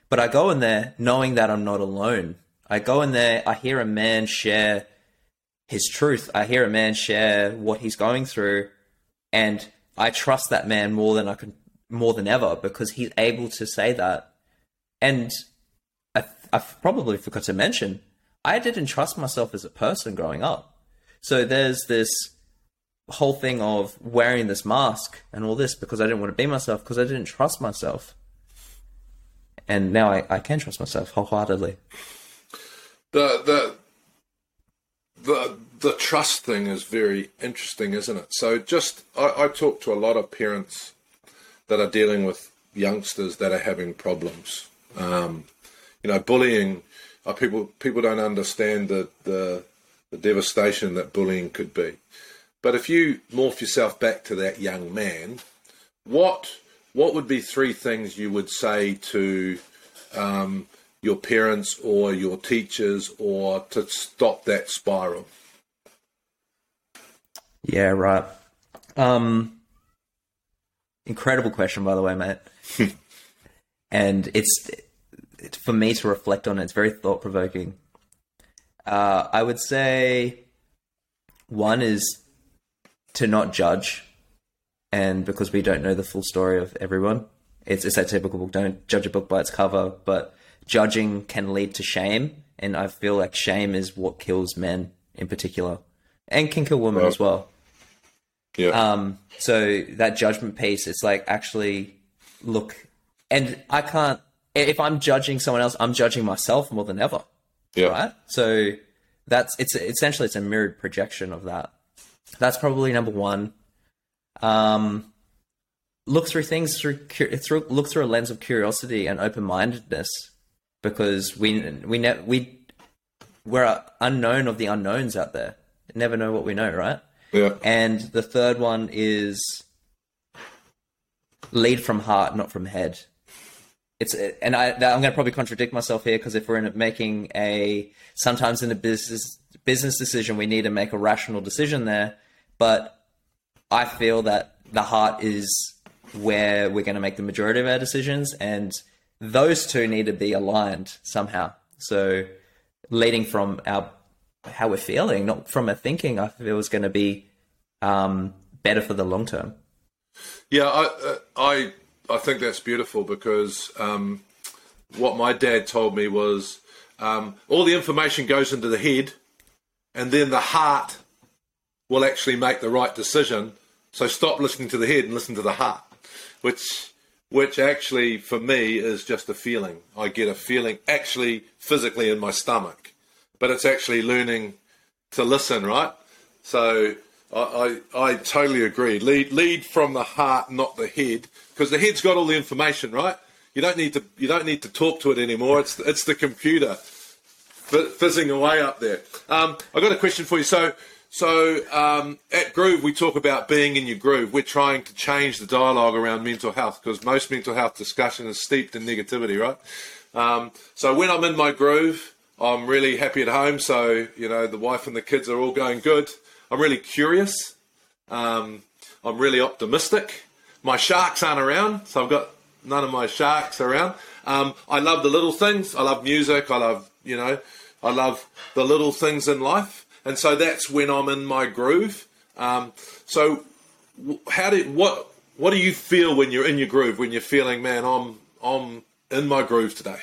But 0.10 0.20
I 0.20 0.28
go 0.28 0.50
in 0.50 0.60
there 0.60 0.94
knowing 0.98 1.36
that 1.36 1.50
I'm 1.50 1.64
not 1.64 1.80
alone. 1.80 2.36
I 2.70 2.80
go 2.80 3.02
in 3.02 3.12
there, 3.12 3.44
I 3.48 3.54
hear 3.54 3.80
a 3.80 3.86
man 3.86 4.26
share 4.26 4.88
his 5.68 5.88
truth. 5.88 6.30
I 6.36 6.46
hear 6.46 6.66
a 6.66 6.70
man 6.70 6.96
share 6.96 7.52
what 7.52 7.80
he's 7.80 7.96
going 7.96 8.26
through. 8.26 8.70
And 9.32 9.66
I 9.98 10.10
trust 10.10 10.50
that 10.50 10.68
man 10.68 10.94
more 10.94 11.16
than 11.16 11.28
I 11.28 11.36
can, 11.36 11.54
more 11.90 12.14
than 12.14 12.28
ever 12.28 12.56
because 12.56 12.92
he's 12.92 13.12
able 13.18 13.50
to 13.50 13.66
say 13.66 13.94
that. 13.94 14.34
And 15.02 15.32
I, 16.16 16.24
I 16.54 16.60
probably 16.60 17.18
forgot 17.18 17.44
to 17.44 17.54
mention, 17.54 18.02
I 18.46 18.60
didn't 18.60 18.86
trust 18.86 19.18
myself 19.18 19.54
as 19.54 19.66
a 19.66 19.70
person 19.70 20.16
growing 20.16 20.44
up. 20.44 20.78
So 21.22 21.46
there's 21.46 21.86
this 21.88 22.10
whole 23.10 23.34
thing 23.34 23.62
of 23.62 24.00
wearing 24.02 24.48
this 24.48 24.66
mask 24.66 25.22
and 25.34 25.44
all 25.44 25.56
this 25.56 25.76
because 25.76 26.00
I 26.00 26.06
didn't 26.06 26.20
want 26.22 26.32
to 26.32 26.42
be 26.42 26.46
myself 26.46 26.84
because 26.84 27.00
I 27.00 27.04
didn't 27.04 27.26
trust 27.26 27.60
myself. 27.60 28.16
And 29.68 29.92
now 29.92 30.12
I, 30.12 30.26
I 30.30 30.40
can 30.40 30.60
trust 30.60 30.80
myself 30.80 31.12
wholeheartedly. 31.12 31.78
The 33.12 33.42
the 33.46 33.76
the 35.22 35.58
the 35.80 35.94
trust 35.94 36.44
thing 36.44 36.68
is 36.68 36.84
very 36.84 37.30
interesting, 37.42 37.94
isn't 37.94 38.18
it? 38.18 38.28
So 38.32 38.58
just 38.58 39.04
I, 39.18 39.34
I 39.38 39.48
talk 39.48 39.82
to 39.82 39.94
a 39.94 39.96
lot 39.96 40.18
of 40.18 40.32
parents 40.32 40.94
that 41.70 41.80
are 41.80 41.90
dealing 41.90 42.26
with 42.26 42.52
youngsters 42.74 43.38
that 43.38 43.52
are 43.52 43.60
having 43.60 43.94
problems. 43.94 44.68
Um, 44.98 45.46
you 46.04 46.12
know, 46.12 46.20
bullying. 46.20 46.84
Uh, 47.26 47.34
people 47.34 47.72
people 47.80 48.02
don't 48.02 48.20
understand 48.20 48.90
the, 48.90 49.08
the 49.24 49.64
the 50.12 50.18
devastation 50.18 50.96
that 50.96 51.14
bullying 51.14 51.50
could 51.50 51.74
be. 51.74 51.94
But 52.62 52.76
if 52.76 52.90
you 52.90 53.22
morph 53.32 53.62
yourself 53.62 54.00
back 54.00 54.24
to 54.26 54.36
that 54.36 54.60
young 54.60 54.94
man, 54.94 55.40
what 56.04 56.58
what 56.94 57.14
would 57.14 57.28
be 57.28 57.42
three 57.42 57.74
things 57.74 58.18
you 58.18 58.32
would 58.32 58.50
say 58.50 58.96
to 58.96 59.60
um, 60.16 60.68
your 61.02 61.16
parents 61.16 61.80
or 61.84 62.14
your 62.14 62.38
teachers 62.38 63.12
or 63.20 63.62
to 63.70 63.88
stop 63.88 64.46
that 64.46 64.70
spiral? 64.70 65.28
Yeah, 67.64 67.90
right. 67.90 68.26
Um, 68.98 69.59
incredible 71.10 71.52
question, 71.52 71.84
by 71.84 71.96
the 71.96 72.02
way, 72.02 72.16
mate. 72.16 72.38
and 73.92 74.30
it's, 74.34 74.72
it's 75.40 75.58
for 75.58 75.74
me 75.74 75.94
to 75.96 76.08
reflect 76.08 76.48
on. 76.48 76.60
It. 76.60 76.64
It's 76.64 76.74
very 76.74 76.92
thought 76.92 77.22
provoking. 77.22 77.74
Uh, 78.86 79.28
I 79.34 79.44
would 79.44 79.60
say 79.60 80.46
one 81.48 81.82
is 81.82 82.22
to 83.14 83.28
not 83.28 83.52
judge, 83.52 84.06
and 84.92 85.26
because 85.26 85.52
we 85.52 85.62
don't 85.62 85.84
know 85.84 85.94
the 85.94 86.04
full 86.04 86.24
story 86.24 86.62
of 86.62 86.78
everyone, 86.80 87.26
it's, 87.66 87.84
it's 87.84 87.96
that 87.96 88.08
typical 88.08 88.40
book. 88.40 88.52
Don't 88.52 88.88
judge 88.88 89.06
a 89.06 89.10
book 89.10 89.28
by 89.28 89.42
its 89.42 89.52
cover, 89.52 89.94
but 90.06 90.36
judging 90.66 91.26
can 91.26 91.54
lead 91.54 91.74
to 91.76 91.84
shame, 91.84 92.44
and 92.58 92.78
I 92.78 92.88
feel 92.88 93.16
like 93.16 93.36
shame 93.36 93.76
is 93.76 93.98
what 93.98 94.20
kills 94.20 94.56
men 94.56 94.92
in 95.16 95.28
particular, 95.28 95.80
and 96.28 96.50
can 96.50 96.66
kill 96.66 96.80
women 96.80 97.06
as 97.06 97.20
well. 97.20 97.50
Yeah. 98.60 98.70
Um. 98.70 99.20
So 99.38 99.82
that 99.92 100.18
judgment 100.18 100.58
piece, 100.58 100.86
it's 100.86 101.02
like 101.02 101.24
actually 101.28 101.96
look, 102.44 102.76
and 103.32 103.58
I 103.70 103.82
can't. 103.82 104.20
If 104.54 104.80
I'm 104.80 105.00
judging 105.00 105.40
someone 105.40 105.62
else, 105.62 105.76
I'm 105.80 105.94
judging 105.94 106.26
myself 106.26 106.72
more 106.72 106.84
than 106.84 107.00
ever. 107.00 107.24
Yeah. 107.76 107.88
Right. 107.88 108.12
So 108.28 108.72
that's 109.28 109.58
it's 109.60 109.76
essentially 109.76 110.26
it's 110.26 110.36
a 110.36 110.42
mirrored 110.42 110.80
projection 110.80 111.32
of 111.32 111.44
that. 111.44 111.72
That's 112.38 112.58
probably 112.58 112.92
number 112.92 113.12
one. 113.12 113.54
Um, 114.42 115.14
look 116.06 116.28
through 116.28 116.44
things 116.44 116.80
through, 116.80 117.08
through 117.08 117.66
look 117.70 117.90
through 117.90 118.06
a 118.06 118.08
lens 118.08 118.30
of 118.30 118.40
curiosity 118.40 119.08
and 119.08 119.20
open 119.20 119.44
mindedness, 119.44 120.10
because 120.82 121.38
we 121.38 121.62
we 121.62 121.98
ne- 121.98 122.20
we 122.26 122.60
we're 123.46 123.82
unknown 124.02 124.48
of 124.48 124.58
the 124.58 124.66
unknowns 124.66 125.16
out 125.16 125.34
there. 125.34 125.56
Never 125.96 126.18
know 126.18 126.32
what 126.32 126.44
we 126.44 126.54
know, 126.54 126.72
right? 126.72 127.00
Yeah. 127.32 127.56
And 127.64 128.00
the 128.00 128.22
third 128.22 128.60
one 128.60 128.90
is 128.92 129.42
lead 131.52 131.82
from 131.82 132.00
heart, 132.00 132.36
not 132.36 132.52
from 132.52 132.66
head 132.66 133.00
it's 134.00 134.14
and 134.14 134.56
I 134.56 134.72
I'm 134.72 134.80
going 134.80 135.04
to 135.04 135.12
probably 135.12 135.34
contradict 135.34 135.74
myself 135.74 136.06
here 136.06 136.18
because 136.18 136.36
if 136.36 136.48
we're 136.48 136.58
in 136.58 136.72
making 136.76 137.30
a 137.36 137.92
sometimes 138.16 138.64
in 138.64 138.72
a 138.72 138.76
business 138.76 139.38
business 139.66 139.98
decision 139.98 140.38
we 140.38 140.46
need 140.46 140.64
to 140.64 140.70
make 140.70 140.94
a 140.94 140.98
rational 140.98 141.42
decision 141.42 141.86
there, 141.86 142.18
but 142.58 143.06
I 143.70 143.86
feel 143.86 144.24
that 144.24 144.56
the 144.72 144.84
heart 144.84 145.24
is 145.24 145.74
where 146.14 146.70
we're 146.70 146.86
going 146.86 146.96
to 146.96 147.02
make 147.02 147.18
the 147.18 147.24
majority 147.24 147.60
of 147.60 147.68
our 147.68 147.78
decisions, 147.78 148.34
and 148.36 148.72
those 149.20 149.68
two 149.68 149.88
need 149.88 150.08
to 150.08 150.14
be 150.14 150.34
aligned 150.34 150.98
somehow. 151.04 151.54
So 151.78 152.26
leading 152.90 153.26
from 153.26 153.62
our 153.68 153.92
how 154.52 154.68
we're 154.68 154.78
feeling, 154.78 155.26
not 155.26 155.50
from 155.50 155.70
a 155.70 155.76
thinking, 155.76 156.20
I 156.20 156.30
feel 156.30 156.56
was 156.56 156.70
going 156.70 156.84
to 156.84 156.90
be 156.90 157.26
um, 157.82 158.34
better 158.64 158.82
for 158.82 158.94
the 158.94 159.04
long 159.04 159.26
term. 159.26 159.56
Yeah, 160.50 160.66
I 160.66 160.86
uh, 160.86 161.18
I 161.36 161.74
I 162.10 162.18
think 162.18 162.40
that's 162.40 162.60
beautiful 162.60 163.04
because 163.04 163.72
um, 163.80 164.22
what 164.98 165.18
my 165.18 165.34
dad 165.34 165.68
told 165.68 165.96
me 165.96 166.08
was 166.08 166.60
um, 166.98 167.36
all 167.48 167.64
the 167.64 167.76
information 167.76 168.26
goes 168.26 168.52
into 168.52 168.68
the 168.68 168.78
head, 168.78 169.14
and 169.94 170.12
then 170.12 170.30
the 170.30 170.40
heart 170.40 170.98
will 171.88 172.06
actually 172.06 172.36
make 172.36 172.62
the 172.62 172.70
right 172.70 172.94
decision. 172.94 173.54
So 173.92 174.08
stop 174.08 174.40
listening 174.40 174.70
to 174.70 174.78
the 174.78 174.88
head 174.88 175.06
and 175.06 175.14
listen 175.14 175.36
to 175.36 175.42
the 175.42 175.54
heart, 175.54 175.82
which 176.42 176.92
which 177.30 177.60
actually 177.60 178.18
for 178.18 178.40
me 178.40 178.78
is 178.78 179.04
just 179.04 179.30
a 179.30 179.34
feeling. 179.34 179.78
I 179.98 180.08
get 180.10 180.28
a 180.28 180.34
feeling 180.34 180.80
actually 180.88 181.44
physically 181.60 182.10
in 182.10 182.20
my 182.20 182.32
stomach, 182.32 182.79
but 183.40 183.50
it's 183.50 183.66
actually 183.66 184.02
learning 184.02 184.54
to 185.12 185.24
listen, 185.24 185.66
right? 185.66 185.92
So 186.44 186.96
I, 187.34 187.80
I, 187.96 188.12
I 188.12 188.16
totally 188.16 188.64
agree. 188.64 189.00
Lead 189.00 189.32
lead 189.32 189.66
from 189.66 189.94
the 189.94 190.04
heart, 190.04 190.52
not 190.52 190.76
the 190.76 190.88
head, 190.88 191.28
because 191.54 191.70
the 191.70 191.80
head's 191.80 192.02
got 192.02 192.18
all 192.18 192.26
the 192.26 192.38
information, 192.38 192.92
right? 192.92 193.16
You 193.54 193.62
don't 193.62 193.78
need 193.78 193.94
to 193.94 194.04
you 194.18 194.28
don't 194.28 194.46
need 194.46 194.62
to 194.64 194.70
talk 194.70 195.00
to 195.02 195.12
it 195.12 195.18
anymore. 195.18 195.60
It's 195.60 195.80
it's 195.80 196.04
the 196.04 196.16
computer 196.16 196.76
fizzing 196.76 198.32
away 198.32 198.62
up 198.62 198.80
there. 198.80 199.02
Um, 199.28 199.58
I 199.76 199.80
got 199.80 199.92
a 199.92 199.98
question 199.98 200.26
for 200.26 200.38
you. 200.38 200.44
So 200.44 200.74
so 201.10 201.60
um, 201.72 202.20
at 202.32 202.54
Groove 202.54 202.84
we 202.84 202.94
talk 202.94 203.16
about 203.16 203.48
being 203.48 203.76
in 203.76 203.88
your 203.88 203.98
groove. 203.98 204.34
We're 204.34 204.44
trying 204.44 204.84
to 204.84 204.94
change 204.94 205.40
the 205.40 205.48
dialogue 205.48 205.96
around 205.96 206.24
mental 206.24 206.52
health 206.52 206.82
because 206.84 207.04
most 207.04 207.32
mental 207.32 207.56
health 207.56 207.76
discussion 207.76 208.28
is 208.28 208.42
steeped 208.42 208.76
in 208.76 208.84
negativity, 208.84 209.40
right? 209.40 209.58
Um, 210.14 210.52
so 210.74 210.96
when 210.96 211.10
I'm 211.10 211.24
in 211.24 211.36
my 211.36 211.52
groove, 211.52 212.16
I'm 212.40 212.68
really 212.68 212.98
happy 212.98 213.22
at 213.22 213.28
home. 213.28 213.60
So 213.60 214.08
you 214.18 214.30
know 214.30 214.48
the 214.48 214.58
wife 214.58 214.88
and 214.88 214.96
the 214.96 215.02
kids 215.02 215.30
are 215.30 215.38
all 215.38 215.52
going 215.52 215.80
good. 215.80 216.10
I'm 216.52 216.60
really 216.60 216.78
curious. 216.78 217.56
Um, 218.10 218.64
I'm 219.04 219.18
really 219.18 219.40
optimistic. 219.40 220.24
My 220.64 220.78
sharks 220.78 221.24
aren't 221.24 221.40
around, 221.40 221.86
so 221.86 222.04
I've 222.04 222.10
got 222.10 222.30
none 222.64 222.84
of 222.84 222.92
my 222.92 223.08
sharks 223.08 223.62
around. 223.62 223.96
Um, 224.26 224.54
I 224.68 224.80
love 224.80 225.04
the 225.04 225.10
little 225.10 225.32
things. 225.32 225.76
I 225.76 225.82
love 225.82 226.04
music. 226.04 226.52
I 226.52 226.58
love, 226.58 226.90
you 227.04 227.16
know, 227.16 227.40
I 227.82 227.92
love 227.92 228.28
the 228.56 228.66
little 228.66 228.92
things 228.92 229.28
in 229.28 229.40
life. 229.40 229.86
And 230.04 230.18
so 230.18 230.36
that's 230.36 230.70
when 230.70 230.90
I'm 230.90 231.10
in 231.10 231.26
my 231.26 231.46
groove. 231.46 232.08
Um, 232.38 232.74
so 233.06 233.44
how 234.30 234.50
do 234.50 234.64
what 234.72 235.08
what 235.38 235.52
do 235.52 235.58
you 235.58 235.74
feel 235.74 236.16
when 236.16 236.32
you're 236.32 236.48
in 236.48 236.58
your 236.58 236.68
groove? 236.68 237.00
When 237.00 237.12
you're 237.12 237.22
feeling, 237.22 237.62
man, 237.62 237.86
I'm 237.86 238.20
I'm 238.44 238.84
in 239.12 239.28
my 239.28 239.44
groove 239.44 239.76
today. 239.76 240.00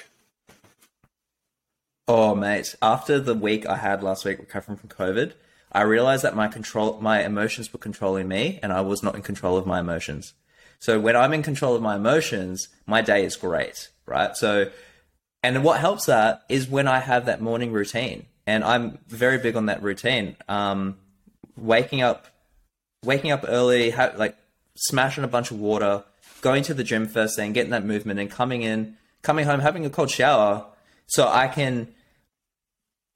Oh, 2.09 2.35
mate! 2.35 2.77
After 2.81 3.19
the 3.19 3.35
week 3.35 3.67
I 3.67 3.77
had 3.77 4.03
last 4.03 4.25
week 4.25 4.39
recovering 4.39 4.79
from 4.79 4.89
COVID, 4.89 5.33
I 5.73 5.83
realized 5.83 6.23
that 6.23 6.37
my 6.37 6.47
control, 6.47 7.01
my 7.01 7.25
emotions 7.25 7.73
were 7.73 7.81
controlling 7.81 8.29
me, 8.29 8.61
and 8.63 8.73
I 8.73 8.81
was 8.83 9.03
not 9.03 9.17
in 9.17 9.23
control 9.23 9.57
of 9.57 9.67
my 9.67 9.81
emotions. 9.81 10.35
So 10.79 11.01
when 11.01 11.17
I'm 11.17 11.33
in 11.33 11.43
control 11.43 11.75
of 11.75 11.83
my 11.83 11.97
emotions, 11.97 12.69
my 12.87 13.03
day 13.03 13.25
is 13.25 13.35
great, 13.37 13.91
right? 14.05 14.37
So, 14.37 14.71
and 15.43 15.65
what 15.65 15.81
helps 15.81 16.07
that 16.07 16.43
is 16.49 16.69
when 16.69 16.87
I 16.87 17.01
have 17.01 17.27
that 17.27 17.41
morning 17.41 17.73
routine. 17.73 18.27
and 18.47 18.63
I'm 18.63 18.99
very 19.09 19.39
big 19.39 19.57
on 19.57 19.67
that 19.67 19.83
routine. 19.83 20.37
Um, 20.49 20.99
waking 21.57 22.03
up, 22.03 22.29
waking 23.05 23.33
up 23.33 23.45
early, 23.49 23.91
ha- 23.91 24.13
like 24.17 24.37
smashing 24.77 25.25
a 25.25 25.29
bunch 25.29 25.51
of 25.51 25.59
water, 25.59 26.05
going 26.43 26.63
to 26.65 26.75
the 26.75 26.85
gym 26.85 27.09
first 27.09 27.35
thing, 27.35 27.53
getting 27.53 27.73
that 27.73 27.85
movement, 27.85 28.21
and 28.21 28.31
coming 28.31 28.63
in, 28.63 28.97
coming 29.23 29.47
home, 29.47 29.61
having 29.61 29.85
a 29.85 29.91
cold 29.91 30.11
shower, 30.11 30.67
so 31.07 31.29
I 31.29 31.49
can, 31.49 31.89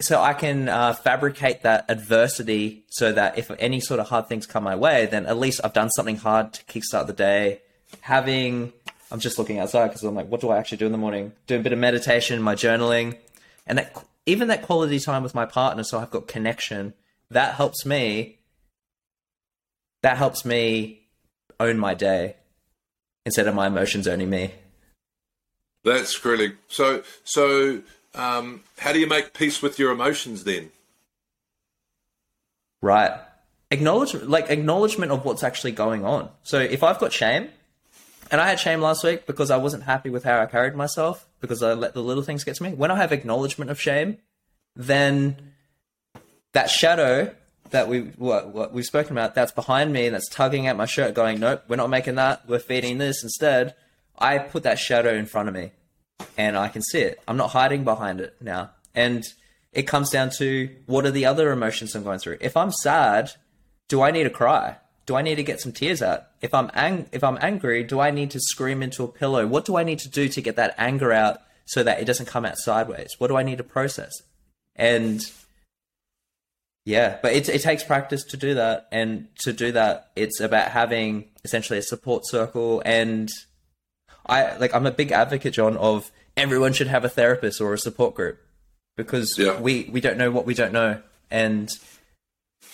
so 0.01 0.21
I 0.21 0.35
can 0.35 0.69
uh, 0.69 0.95
fabricate 0.95 1.63
that 1.63 1.87
adversity, 1.89 2.85
so 2.89 3.13
that 3.13 3.39
if 3.39 3.51
any 3.59 3.81
sort 3.81 4.01
of 4.01 4.09
hard 4.09 4.29
things 4.29 4.47
come 4.47 4.65
my 4.65 4.77
way, 4.77 5.07
then 5.07 5.27
at 5.27 5.39
least 5.39 5.61
I've 5.63 5.73
done 5.73 5.91
something 5.91 6.17
hard 6.17 6.53
to 6.55 6.65
kickstart 6.65 7.07
the 7.07 7.13
day. 7.13 7.61
Having, 8.03 8.73
I'm 9.11 9.21
just 9.21 9.39
looking 9.39 9.59
outside 9.59 9.89
because 9.89 10.05
I'm 10.05 10.15
like, 10.15 10.29
what 10.29 10.41
do 10.41 10.51
I 10.51 10.59
actually 10.59 10.79
do 10.79 10.87
in 10.87 10.93
the 10.93 10.99
morning? 10.99 11.33
Doing 11.47 11.61
a 11.61 11.65
bit 11.65 11.73
of 11.73 11.79
meditation, 11.79 12.41
my 12.41 12.55
journaling, 12.55 13.19
and 13.67 13.79
that 13.79 14.05
even 14.27 14.49
that 14.49 14.63
quality 14.63 15.01
time 15.01 15.23
with 15.23 15.35
my 15.35 15.45
partner, 15.45 15.83
so 15.83 15.99
I've 15.99 16.11
got 16.11 16.29
connection. 16.29 16.95
That 17.31 17.55
helps 17.55 17.85
me. 17.85 18.39
That 20.03 20.17
helps 20.17 20.45
me 20.45 21.09
own 21.59 21.79
my 21.79 21.95
day 21.95 22.37
instead 23.27 23.47
of 23.47 23.55
my 23.55 23.67
emotions 23.67 24.09
owning 24.09 24.31
me. 24.31 24.53
That's 25.85 26.25
really 26.25 26.55
so. 26.69 27.03
So, 27.25 27.83
um, 28.15 28.63
how 28.79 28.93
do 28.93 29.01
you 29.01 29.07
make 29.07 29.33
peace 29.33 29.63
with 29.63 29.79
your 29.79 29.93
emotions 29.93 30.45
then? 30.45 30.71
Right. 32.83 33.13
Acknowledgement, 33.71 34.29
like 34.29 34.51
acknowledgement 34.51 35.13
of 35.13 35.25
what's 35.25 35.45
actually 35.45 35.73
going 35.73 36.05
on. 36.05 36.29
So 36.43 36.59
if 36.59 36.83
I've 36.83 36.99
got 36.99 37.13
shame, 37.13 37.49
and 38.31 38.41
I 38.41 38.49
had 38.49 38.59
shame 38.59 38.81
last 38.81 39.05
week 39.05 39.27
because 39.27 39.51
I 39.51 39.57
wasn't 39.57 39.85
happy 39.85 40.11
with 40.11 40.25
how 40.25 40.41
I 40.41 40.47
carried 40.47 40.75
myself 40.75 41.27
because 41.41 41.63
I 41.63 41.75
let 41.75 41.95
the 41.95 42.03
little 42.03 42.23
things 42.23 42.45
get 42.45 42.57
to 42.57 42.63
me. 42.63 42.71
When 42.71 42.91
I 42.91 42.97
have 42.97 43.13
acknowledgement 43.13 43.71
of 43.71 43.81
shame, 43.81 44.19
then 44.77 45.53
that 46.53 46.71
shadow 46.71 47.35
that 47.71 47.89
we 47.89 48.01
what, 48.17 48.49
what 48.49 48.73
we've 48.73 48.85
spoken 48.85 49.13
about 49.13 49.35
that's 49.35 49.53
behind 49.53 49.93
me 49.93 50.07
and 50.07 50.15
that's 50.15 50.29
tugging 50.29 50.67
at 50.67 50.77
my 50.77 50.87
shirt 50.87 51.15
going 51.15 51.39
nope 51.39 51.63
we're 51.69 51.77
not 51.77 51.89
making 51.89 52.17
that 52.17 52.49
we're 52.49 52.59
feeding 52.59 52.99
this 52.99 53.23
instead 53.23 53.75
i 54.21 54.39
put 54.39 54.63
that 54.63 54.79
shadow 54.79 55.13
in 55.15 55.27
front 55.27 55.49
of 55.49 55.55
me 55.55 55.73
and 56.37 56.57
i 56.57 56.69
can 56.69 56.83
see 56.83 57.01
it. 57.01 57.21
I'm 57.27 57.37
not 57.37 57.51
hiding 57.51 57.85
behind 57.85 58.21
it 58.21 58.35
now. 58.41 58.71
And 58.95 59.25
it 59.73 59.85
comes 59.85 60.11
down 60.11 60.31
to 60.39 60.69
what 60.87 61.07
are 61.07 61.11
the 61.11 61.27
other 61.27 61.53
emotions 61.53 61.95
i'm 61.95 62.03
going 62.03 62.19
through? 62.19 62.39
If 62.41 62.57
i'm 62.57 62.73
sad 62.73 63.33
do 63.89 64.03
i 64.03 64.11
need 64.11 64.25
to 64.25 64.31
cry? 64.31 64.77
Do 65.07 65.17
i 65.17 65.23
need 65.23 65.37
to 65.37 65.43
get 65.43 65.61
some 65.61 65.73
tears 65.73 66.03
out? 66.03 66.25
If 66.41 66.55
i'm 66.55 66.71
ang- 66.75 67.09
if 67.13 67.25
i'm 67.25 67.39
angry 67.41 67.83
do 67.85 68.01
i 68.01 68.11
need 68.11 68.31
to 68.33 68.41
scream 68.41 68.83
into 68.83 69.05
a 69.05 69.09
pillow? 69.09 69.47
What 69.47 69.65
do 69.65 69.77
i 69.77 69.85
need 69.85 69.99
to 70.01 70.09
do 70.09 70.29
to 70.29 70.41
get 70.41 70.57
that 70.57 70.75
anger 70.79 71.13
out 71.13 71.39
so 71.67 71.83
that 71.83 72.01
it 72.01 72.05
doesn't 72.05 72.27
come 72.27 72.45
out 72.45 72.59
sideways? 72.59 73.11
What 73.19 73.29
do 73.29 73.37
i 73.37 73.43
need 73.43 73.59
to 73.59 73.65
process? 73.65 74.13
And 74.77 75.23
yeah, 76.85 77.19
but 77.23 77.33
it, 77.35 77.49
it 77.49 77.61
takes 77.61 77.85
practice 77.85 78.25
to 78.25 78.37
do 78.37 78.55
that. 78.55 78.89
And 78.91 79.29
to 79.41 79.53
do 79.53 79.73
that, 79.73 80.11
it's 80.17 80.41
about 80.41 80.71
having 80.71 81.29
essentially 81.45 81.79
a 81.79 81.83
support 81.83 82.27
circle. 82.27 82.83
And 82.85 83.31
I 84.31 84.57
like, 84.57 84.75
I'm 84.75 84.87
a 84.87 84.91
big 84.93 85.11
advocate, 85.13 85.55
John, 85.55 85.77
of 85.77 86.11
everyone 86.37 86.73
should 86.73 86.87
have 86.87 87.05
a 87.05 87.09
therapist 87.09 87.61
or 87.61 87.75
a 87.75 87.79
support 87.79 88.15
group 88.15 88.39
because 88.97 89.37
Yeah. 89.37 89.61
we, 89.61 89.91
we 89.93 90.01
don't 90.01 90.17
know 90.17 90.31
what 90.31 90.47
we 90.47 90.55
don't 90.55 90.73
know. 90.73 91.03
And 91.31 91.69